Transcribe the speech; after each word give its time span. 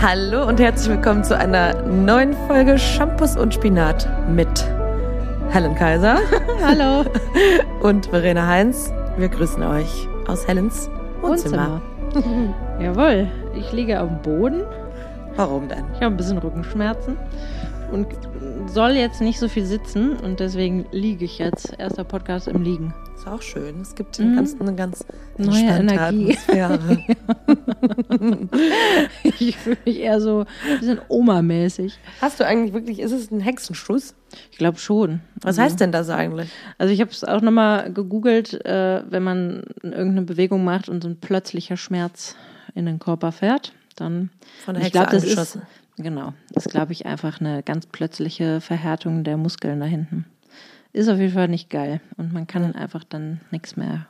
Hallo 0.00 0.46
und 0.46 0.60
herzlich 0.60 0.94
willkommen 0.94 1.24
zu 1.24 1.36
einer 1.36 1.82
neuen 1.82 2.32
Folge 2.46 2.78
Shampoos 2.78 3.36
und 3.36 3.52
Spinat 3.52 4.08
mit 4.28 4.48
Helen 5.50 5.74
Kaiser. 5.74 6.18
Hallo. 6.62 7.04
Und 7.82 8.06
Verena 8.06 8.46
Heinz. 8.46 8.92
Wir 9.16 9.28
grüßen 9.28 9.60
euch 9.64 10.06
aus 10.28 10.46
Helens 10.46 10.88
Wohnzimmer. 11.20 11.82
Wohnzimmer. 12.12 12.54
Jawohl, 12.80 13.28
ich 13.56 13.72
liege 13.72 14.00
auf 14.00 14.08
dem 14.08 14.22
Boden. 14.22 14.62
Warum 15.34 15.68
denn? 15.68 15.84
Ich 15.94 16.00
habe 16.00 16.14
ein 16.14 16.16
bisschen 16.16 16.38
Rückenschmerzen 16.38 17.16
und 17.90 18.06
soll 18.66 18.92
jetzt 18.92 19.20
nicht 19.20 19.38
so 19.38 19.48
viel 19.48 19.64
sitzen 19.64 20.16
und 20.16 20.40
deswegen 20.40 20.86
liege 20.92 21.24
ich 21.24 21.38
jetzt. 21.38 21.74
Erster 21.78 22.04
Podcast 22.04 22.48
im 22.48 22.62
Liegen. 22.62 22.94
Ist 23.16 23.26
auch 23.26 23.42
schön. 23.42 23.80
Es 23.80 23.94
gibt 23.94 24.18
mhm. 24.18 24.36
ganz, 24.36 24.60
eine 24.60 24.74
ganz 24.74 25.04
neue 25.36 25.64
Energie. 25.64 26.36
Atmosphäre. 26.36 27.04
ich 29.38 29.56
fühle 29.56 29.78
mich 29.84 30.00
eher 30.00 30.20
so 30.20 30.44
ein 30.68 30.78
bisschen 30.78 31.00
Oma-mäßig. 31.08 31.98
Hast 32.20 32.38
du 32.40 32.46
eigentlich 32.46 32.74
wirklich, 32.74 33.00
ist 33.00 33.12
es 33.12 33.30
ein 33.30 33.40
Hexenschuss? 33.40 34.14
Ich 34.52 34.58
glaube 34.58 34.78
schon. 34.78 35.20
Was 35.36 35.58
also, 35.58 35.62
heißt 35.62 35.80
denn 35.80 35.92
das 35.92 36.10
eigentlich? 36.10 36.50
Also 36.76 36.92
ich 36.92 37.00
habe 37.00 37.10
es 37.10 37.24
auch 37.24 37.40
nochmal 37.40 37.92
gegoogelt, 37.92 38.64
äh, 38.64 39.02
wenn 39.08 39.22
man 39.22 39.64
irgendeine 39.82 40.22
Bewegung 40.22 40.64
macht 40.64 40.88
und 40.88 41.02
so 41.02 41.08
ein 41.08 41.16
plötzlicher 41.16 41.76
Schmerz 41.76 42.36
in 42.74 42.86
den 42.86 42.98
Körper 42.98 43.32
fährt, 43.32 43.72
dann. 43.96 44.30
Von 44.64 44.74
der 44.74 44.84
Hexe 44.84 44.86
ich 44.86 44.92
glaub, 44.92 45.10
das 45.10 45.24
ist, 45.24 45.58
Genau. 45.98 46.32
Das 46.52 46.66
ist, 46.66 46.72
glaube 46.72 46.92
ich, 46.92 47.06
einfach 47.06 47.40
eine 47.40 47.62
ganz 47.62 47.86
plötzliche 47.86 48.60
Verhärtung 48.60 49.24
der 49.24 49.36
Muskeln 49.36 49.80
da 49.80 49.86
hinten. 49.86 50.24
Ist 50.92 51.08
auf 51.08 51.18
jeden 51.18 51.34
Fall 51.34 51.48
nicht 51.48 51.70
geil. 51.70 52.00
Und 52.16 52.32
man 52.32 52.46
kann 52.46 52.74
einfach 52.74 53.04
dann 53.04 53.40
nichts 53.50 53.76
mehr 53.76 54.06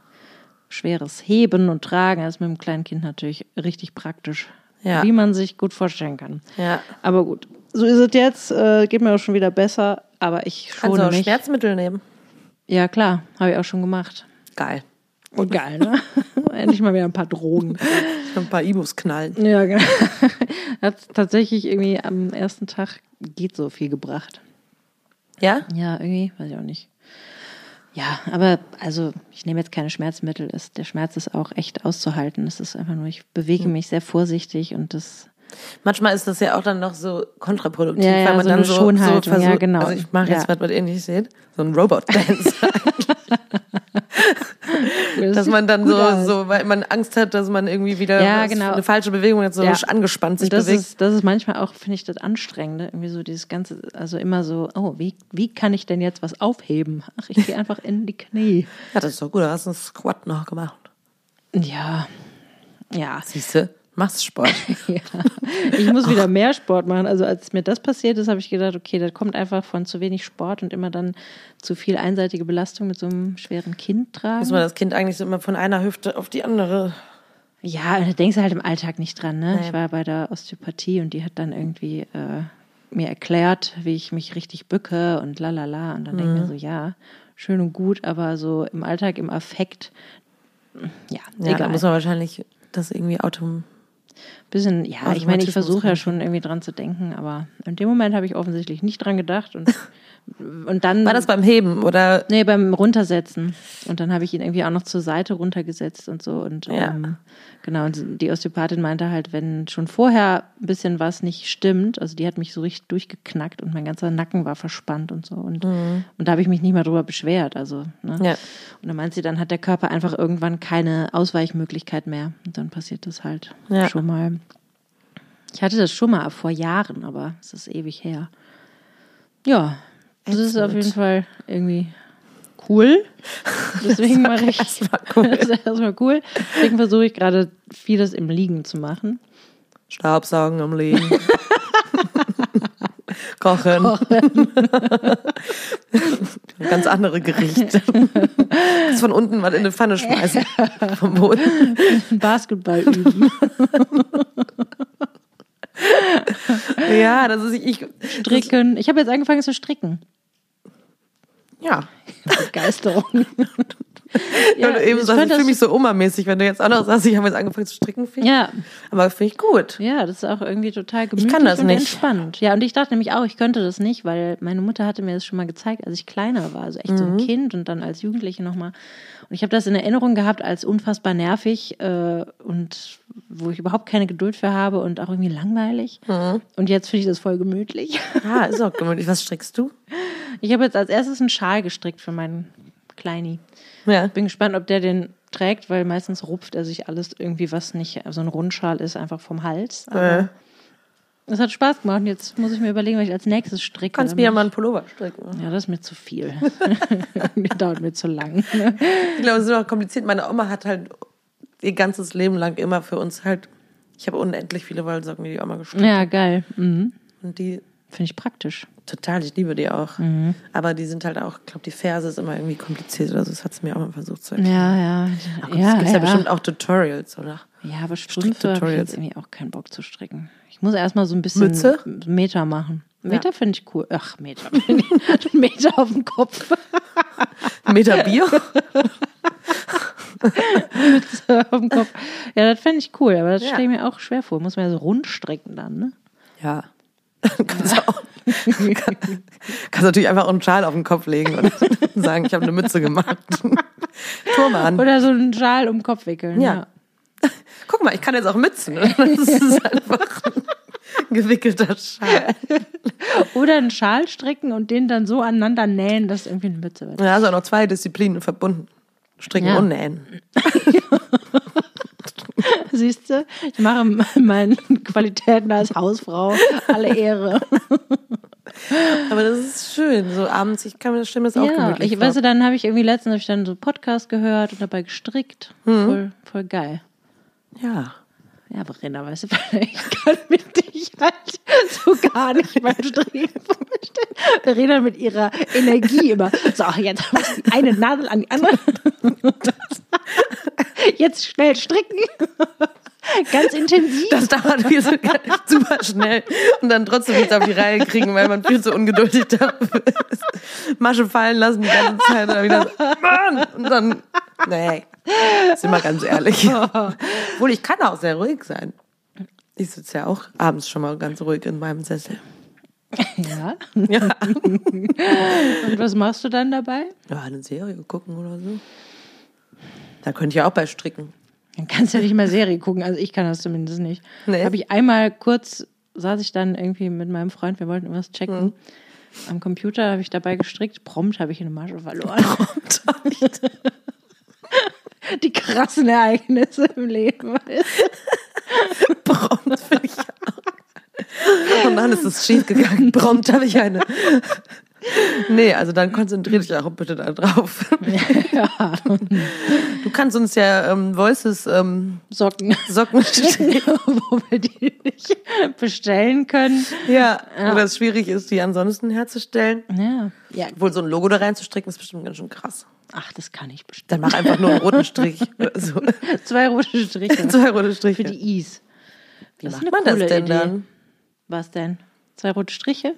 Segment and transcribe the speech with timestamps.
[0.69, 2.23] Schweres heben und tragen.
[2.23, 4.49] Das ist mit einem kleinen Kind natürlich richtig praktisch.
[4.83, 5.03] Ja.
[5.03, 6.41] Wie man sich gut vorstellen kann.
[6.57, 6.81] Ja.
[7.03, 8.53] Aber gut, so ist es jetzt.
[8.53, 10.05] Äh, geht mir auch schon wieder besser.
[10.21, 11.23] Aber ich schone Kannst du auch mich.
[11.23, 12.01] Schmerzmittel nehmen?
[12.67, 13.23] Ja, klar.
[13.41, 14.27] Habe ich auch schon gemacht.
[14.55, 14.83] Geil.
[15.31, 16.01] Und geil, ne?
[16.53, 17.77] Endlich mal wieder ein paar Drogen.
[18.35, 19.35] Ein paar Ibus knallen.
[19.45, 19.83] Ja, genau.
[20.83, 24.41] Hat tatsächlich irgendwie am ersten Tag geht so viel gebracht.
[25.41, 25.61] Ja?
[25.75, 26.89] Ja, irgendwie, weiß ich auch nicht.
[27.95, 30.49] Ja, aber also ich nehme jetzt keine Schmerzmittel.
[30.77, 32.47] der Schmerz ist auch echt auszuhalten.
[32.47, 33.73] Es ist einfach nur, ich bewege hm.
[33.73, 35.29] mich sehr vorsichtig und das.
[35.83, 38.65] Manchmal ist das ja auch dann noch so kontraproduktiv, ja, ja, weil man so dann
[38.65, 39.81] so, so versucht, ja, genau.
[39.81, 40.49] Also ich mache jetzt ja.
[40.49, 42.53] was, was ihr nicht seht, so ein Robot-Dance.
[45.35, 48.73] dass man dann so, so, weil man Angst hat, dass man irgendwie wieder ja, genau.
[48.73, 49.73] eine falsche Bewegung hat, so ja.
[49.87, 50.81] angespannt sich das bewegt.
[50.81, 52.87] Ist, das ist manchmal auch, finde ich, das Anstrengende.
[52.87, 56.41] Irgendwie so dieses ganze, also immer so, oh, wie, wie kann ich denn jetzt was
[56.41, 57.03] aufheben?
[57.21, 58.67] Ach, ich gehe einfach in die Knie.
[58.95, 60.77] Ja, das ist doch gut, du hast einen Squat noch gemacht.
[61.55, 62.07] Ja.
[62.93, 63.21] Ja.
[63.25, 63.69] Siehst du?
[63.99, 64.55] Machst Sport.
[64.87, 65.01] ja.
[65.77, 67.09] Ich muss wieder mehr Sport machen.
[67.09, 69.99] Also als mir das passiert ist, habe ich gedacht, okay, das kommt einfach von zu
[69.99, 71.17] wenig Sport und immer dann
[71.61, 74.39] zu viel einseitige Belastung mit so einem schweren Kind tragen.
[74.39, 76.95] Muss man das Kind eigentlich so immer von einer Hüfte auf die andere
[77.61, 79.41] ja, da denkst du halt im Alltag nicht dran.
[79.41, 79.59] Ne?
[79.61, 82.43] Ich war bei der Osteopathie und die hat dann irgendwie äh,
[82.93, 85.97] mir erklärt, wie ich mich richtig bücke und lalala.
[85.97, 86.19] Und dann mhm.
[86.19, 86.95] denke ich mir so, ja,
[87.35, 89.91] schön und gut, aber so im Alltag, im Affekt,
[91.11, 91.57] ja, ja egal.
[91.57, 93.65] Da muss man wahrscheinlich das irgendwie autom
[94.51, 97.89] bisschen, ja, ich meine, ich versuche ja schon irgendwie dran zu denken, aber in dem
[97.89, 99.69] Moment habe ich offensichtlich nicht dran gedacht und
[100.39, 103.55] und dann war das beim Heben oder nee beim runtersetzen
[103.87, 106.89] und dann habe ich ihn irgendwie auch noch zur Seite runtergesetzt und so und ja.
[106.89, 107.17] ähm,
[107.63, 112.15] genau und die Osteopathin meinte halt wenn schon vorher ein bisschen was nicht stimmt also
[112.15, 115.65] die hat mich so richtig durchgeknackt und mein ganzer Nacken war verspannt und so und
[115.65, 116.05] mhm.
[116.19, 118.19] und da habe ich mich nicht mal drüber beschwert also ne?
[118.23, 118.33] ja.
[118.83, 122.71] und dann meint sie dann hat der Körper einfach irgendwann keine Ausweichmöglichkeit mehr und dann
[122.71, 123.89] passiert das halt ja.
[123.89, 124.39] schon mal
[125.55, 128.29] ich hatte das schon mal vor Jahren aber es ist ewig her
[129.47, 129.79] ja
[130.29, 131.89] das ist auf jeden Fall irgendwie
[132.69, 133.05] cool.
[133.85, 135.29] Deswegen mache ich erstmal cool.
[135.41, 136.23] das ist erstmal cool.
[136.57, 139.21] Deswegen versuche ich gerade vieles im Liegen zu machen.
[139.89, 141.09] Staubsaugen im Liegen.
[143.41, 143.83] Kochen.
[143.83, 144.49] Kochen.
[146.59, 147.81] Ganz andere Gerichte.
[148.91, 150.45] Das von unten mal in eine Pfanne schmeißen.
[150.97, 151.77] Vom Boden.
[152.11, 153.31] Basketball üben.
[156.91, 157.87] ja, das ist ich.
[158.21, 158.77] Stricken.
[158.77, 160.01] Ich habe jetzt angefangen zu stricken.
[161.61, 161.89] Ja.
[162.47, 163.05] Begeisterung.
[164.57, 167.07] ja, du eben sagst, ich fühle mich so Oma-mäßig, wenn du jetzt auch noch sagst,
[167.07, 168.09] ich habe jetzt angefangen zu stricken.
[168.17, 168.51] Ja.
[168.91, 169.79] Aber finde ich gut.
[169.79, 171.81] Ja, das ist auch irgendwie total gemütlich ich kann das und nicht.
[171.81, 172.41] entspannt.
[172.41, 175.15] Ja, und ich dachte nämlich auch, ich könnte das nicht, weil meine Mutter hatte mir
[175.15, 176.99] das schon mal gezeigt, als ich kleiner war, also echt mhm.
[176.99, 177.19] so ein mhm.
[177.19, 178.73] Kind und dann als Jugendliche nochmal.
[179.29, 183.87] Und ich habe das in Erinnerung gehabt als unfassbar nervig äh, und wo ich überhaupt
[183.87, 186.01] keine Geduld für habe und auch irgendwie langweilig.
[186.07, 186.41] Mhm.
[186.57, 188.01] Und jetzt finde ich das voll gemütlich.
[188.25, 189.07] Ja, ist auch gemütlich.
[189.07, 189.71] Was strickst du?
[190.41, 192.53] Ich habe jetzt als erstes einen Schal gestrickt für meinen
[192.97, 193.39] Kleini.
[193.85, 194.07] Ja.
[194.07, 198.03] Bin gespannt, ob der den trägt, weil meistens rupft er sich alles irgendwie, was nicht
[198.09, 199.89] so ein Rundschal ist, einfach vom Hals.
[199.89, 200.31] Aber
[201.29, 202.03] es hat Spaß gemacht.
[202.05, 203.97] Jetzt muss ich mir überlegen, was ich als nächstes stricke.
[203.97, 205.25] Kannst mir ja mal einen Pullover stricken.
[205.43, 206.35] Ja, das ist mir zu viel.
[207.15, 208.39] das dauert mir zu lang.
[208.39, 210.05] Ich glaube, es ist immer kompliziert.
[210.05, 210.91] Meine Oma hat halt
[211.63, 213.49] ihr ganzes Leben lang immer für uns halt,
[213.97, 216.45] ich habe unendlich viele Wollsocken, die die Oma gestrickt Ja, geil.
[216.57, 216.93] Mhm.
[217.23, 217.61] Und die
[217.91, 218.67] Finde ich praktisch.
[218.85, 219.99] Total, ich liebe die auch.
[219.99, 220.35] Mhm.
[220.53, 223.31] Aber die sind halt auch, ich glaube, die Verse ist immer irgendwie kompliziert oder so.
[223.31, 224.55] Das hat sie mir auch mal versucht zu erklären.
[224.55, 225.11] Ja, ja.
[225.43, 227.41] Ach, ja es gibt ja, ja bestimmt auch Tutorials, oder?
[227.63, 230.31] Ja, aber Strümpfe habe ich irgendwie auch keinen Bock zu stricken.
[230.59, 231.79] Ich muss erstmal so ein bisschen Mütze?
[232.05, 232.83] Meter machen.
[233.03, 233.33] Meter ja.
[233.33, 233.87] finde ich cool.
[233.91, 234.51] Ach, Meter.
[235.33, 236.53] Meter auf dem Kopf.
[237.73, 238.27] Meter Bier?
[240.75, 241.87] Mütze auf dem Kopf.
[242.35, 243.51] Ja, das fände ich cool, aber das Ja.
[243.51, 244.41] stelle ich mir auch schwer vor.
[244.41, 245.93] Muss man ja so rund strecken dann, ne?
[246.43, 246.65] Ja.
[247.47, 248.03] kannst, du auch,
[249.71, 251.53] kannst natürlich einfach auch einen Schal auf den Kopf legen und
[251.95, 253.17] sagen, ich habe eine Mütze gemacht.
[254.35, 254.81] Turban.
[254.81, 256.41] Oder so einen Schal um den Kopf wickeln.
[256.41, 256.67] Ja.
[257.69, 258.75] Guck mal, ich kann jetzt auch Mützen.
[258.75, 258.95] ne?
[258.97, 260.23] Das ist einfach
[261.11, 262.35] ein gewickelter Schal.
[263.35, 267.01] Oder einen Schal stricken und den dann so aneinander nähen, dass irgendwie eine Mütze wird.
[267.01, 268.67] Du auch noch zwei Disziplinen verbunden.
[269.19, 269.59] Stricken Ja.
[269.59, 270.07] und nähen.
[272.73, 273.85] Siehst du, ich mache
[274.21, 276.35] meinen Qualitäten als Hausfrau
[276.69, 277.41] alle Ehre.
[279.11, 280.13] Aber das ist schön.
[280.15, 282.55] So abends, ich kann mir das Stimme das auch Ja, gemütlich ich du, dann habe
[282.55, 285.55] ich irgendwie letztens hab ich dann so Podcast gehört und dabei gestrickt.
[285.65, 285.85] Mhm.
[285.87, 286.81] Voll, voll geil.
[287.61, 287.95] Ja.
[288.51, 289.27] Ja, Verena, weißt du,
[289.61, 291.15] ich kann mit dich halt
[291.71, 293.29] so gar nicht beim vorstellen.
[294.43, 296.31] Verena mit ihrer Energie immer.
[296.55, 298.59] So, jetzt muss die eine Nadel an die andere.
[300.97, 301.99] Jetzt schnell stricken.
[303.33, 304.09] Ganz intensiv.
[304.11, 304.91] Das dauert viel so
[305.47, 306.23] super schnell
[306.61, 310.23] und dann trotzdem nicht auf die Reihe kriegen, weil man viel zu ungeduldig dafür ist.
[310.79, 313.47] Masche fallen lassen die ganze Zeit und dann wieder so, Mann!
[313.57, 314.03] Und dann,
[314.49, 314.85] nee,
[315.57, 316.49] sind wir ganz ehrlich.
[316.51, 318.75] Obwohl, ich kann auch sehr ruhig sein.
[319.57, 322.21] Ich sitze ja auch abends schon mal ganz ruhig in meinem Sessel.
[323.17, 323.57] Ja.
[323.75, 324.09] Ja.
[324.23, 326.87] Und was machst du dann dabei?
[327.11, 328.61] ja, eine Serie gucken oder so.
[330.09, 331.13] Da könnte ich ja auch bei stricken.
[331.57, 332.83] Dann kannst du ja nicht mehr Serie gucken.
[332.83, 334.03] Also ich kann das zumindest nicht.
[334.27, 334.43] Nee.
[334.43, 338.45] Habe ich einmal kurz, saß ich dann irgendwie mit meinem Freund, wir wollten was checken.
[338.47, 338.53] Mhm.
[339.29, 340.83] Am Computer habe ich dabei gestrickt.
[340.85, 342.25] Prompt habe ich eine Masche verloren.
[345.23, 347.35] Die krassen Ereignisse im Leben.
[349.05, 351.67] Prompt finde ich auch.
[351.67, 352.93] Und dann ist es schief gegangen.
[352.93, 353.81] Prompt habe ich eine.
[355.29, 357.71] Nee, also dann konzentriere dich auch bitte da drauf.
[358.33, 358.75] ja,
[359.85, 362.57] Du kannst uns ja ähm, Voices ähm, Socken.
[362.69, 363.61] Socken schicken.
[363.87, 365.17] Wo wir die nicht
[365.59, 366.65] bestellen können.
[366.89, 367.21] Ja,
[367.51, 369.63] wo das schwierig ist, die ansonsten herzustellen.
[369.77, 370.11] Ja.
[370.31, 370.47] ja.
[370.53, 372.67] Obwohl so ein Logo da reinzustricken, ist bestimmt ganz schön krass.
[372.93, 373.93] Ach, das kann ich bestimmt.
[373.93, 375.21] Dann mach einfach nur einen roten Strich.
[375.39, 375.81] oder So.
[376.25, 377.29] Zwei rote Striche.
[377.29, 377.97] Zwei rote Striche.
[377.97, 378.63] Für die Is.
[379.39, 380.33] Wie Das ist macht man das denn Idee.
[380.33, 380.67] dann?
[381.29, 381.79] Was denn?
[382.17, 382.95] Zwei rote Striche?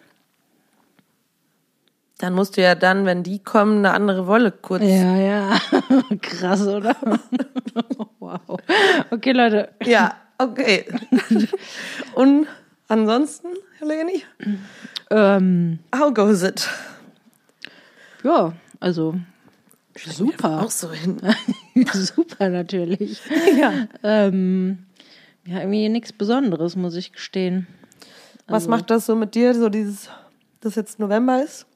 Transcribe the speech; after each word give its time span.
Dann 2.20 2.34
musst 2.34 2.58
du 2.58 2.62
ja 2.62 2.74
dann, 2.74 3.06
wenn 3.06 3.22
die 3.22 3.38
kommen, 3.38 3.78
eine 3.78 3.94
andere 3.94 4.26
Wolle 4.26 4.52
kurz. 4.52 4.82
Ja, 4.82 5.16
ja. 5.16 5.58
Krass, 6.20 6.66
oder? 6.66 6.94
wow. 8.18 8.60
Okay, 9.10 9.32
Leute. 9.32 9.70
Ja, 9.82 10.14
okay. 10.36 10.84
Und 12.14 12.46
ansonsten, 12.88 13.48
Helene, 13.78 14.20
Ähm, 15.10 15.78
how 15.96 16.12
goes 16.12 16.42
it? 16.42 16.68
ja, 18.22 18.52
also 18.80 19.14
super. 19.96 20.60
Auch 20.60 20.70
so 20.70 20.92
hin. 20.92 21.22
super 21.94 22.50
natürlich. 22.50 23.18
ja. 23.58 23.86
Ähm, 24.02 24.84
ja, 25.46 25.60
irgendwie 25.60 25.88
nichts 25.88 26.12
Besonderes, 26.12 26.76
muss 26.76 26.96
ich 26.96 27.12
gestehen. 27.12 27.66
Was 28.46 28.68
macht 28.68 28.90
das 28.90 29.06
so 29.06 29.16
mit 29.16 29.34
dir, 29.34 29.54
so 29.54 29.70
dieses, 29.70 30.10
dass 30.60 30.74
jetzt 30.74 30.98
November 30.98 31.42
ist? 31.42 31.66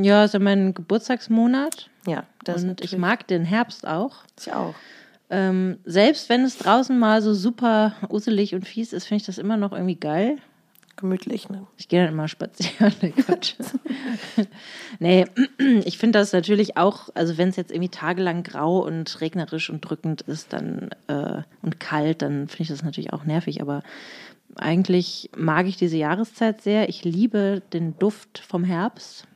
Ja, 0.00 0.24
ist 0.24 0.34
ja 0.34 0.40
mein 0.40 0.74
Geburtstagsmonat. 0.74 1.88
Ja, 2.06 2.24
das 2.44 2.64
und 2.64 2.80
ich 2.82 2.96
mag 2.96 3.26
den 3.26 3.44
Herbst 3.44 3.86
auch. 3.86 4.24
ich 4.38 4.52
auch. 4.52 4.74
Ähm, 5.28 5.78
selbst 5.84 6.28
wenn 6.28 6.44
es 6.44 6.58
draußen 6.58 6.96
mal 6.96 7.20
so 7.20 7.34
super 7.34 7.96
uselig 8.08 8.54
und 8.54 8.66
fies 8.66 8.92
ist, 8.92 9.06
finde 9.06 9.22
ich 9.22 9.26
das 9.26 9.38
immer 9.38 9.56
noch 9.56 9.72
irgendwie 9.72 9.96
geil. 9.96 10.38
Gemütlich, 10.96 11.50
ne? 11.50 11.66
Ich 11.76 11.88
gehe 11.88 12.02
dann 12.02 12.14
immer 12.14 12.28
spazieren. 12.28 12.92
Nee, 13.02 13.10
Quatsch. 13.10 13.54
nee, 14.98 15.26
ich 15.84 15.98
finde 15.98 16.18
das 16.18 16.32
natürlich 16.32 16.76
auch, 16.78 17.10
also 17.14 17.36
wenn 17.36 17.50
es 17.50 17.56
jetzt 17.56 17.70
irgendwie 17.70 17.90
tagelang 17.90 18.44
grau 18.44 18.78
und 18.78 19.20
regnerisch 19.20 19.68
und 19.68 19.82
drückend 19.82 20.22
ist 20.22 20.52
dann 20.52 20.90
äh, 21.08 21.42
und 21.60 21.80
kalt, 21.80 22.22
dann 22.22 22.48
finde 22.48 22.62
ich 22.62 22.68
das 22.68 22.82
natürlich 22.82 23.12
auch 23.12 23.24
nervig. 23.24 23.60
Aber 23.60 23.82
eigentlich 24.54 25.30
mag 25.36 25.66
ich 25.66 25.76
diese 25.76 25.98
Jahreszeit 25.98 26.62
sehr. 26.62 26.88
Ich 26.88 27.04
liebe 27.04 27.62
den 27.72 27.98
Duft 27.98 28.38
vom 28.38 28.64
Herbst. 28.64 29.26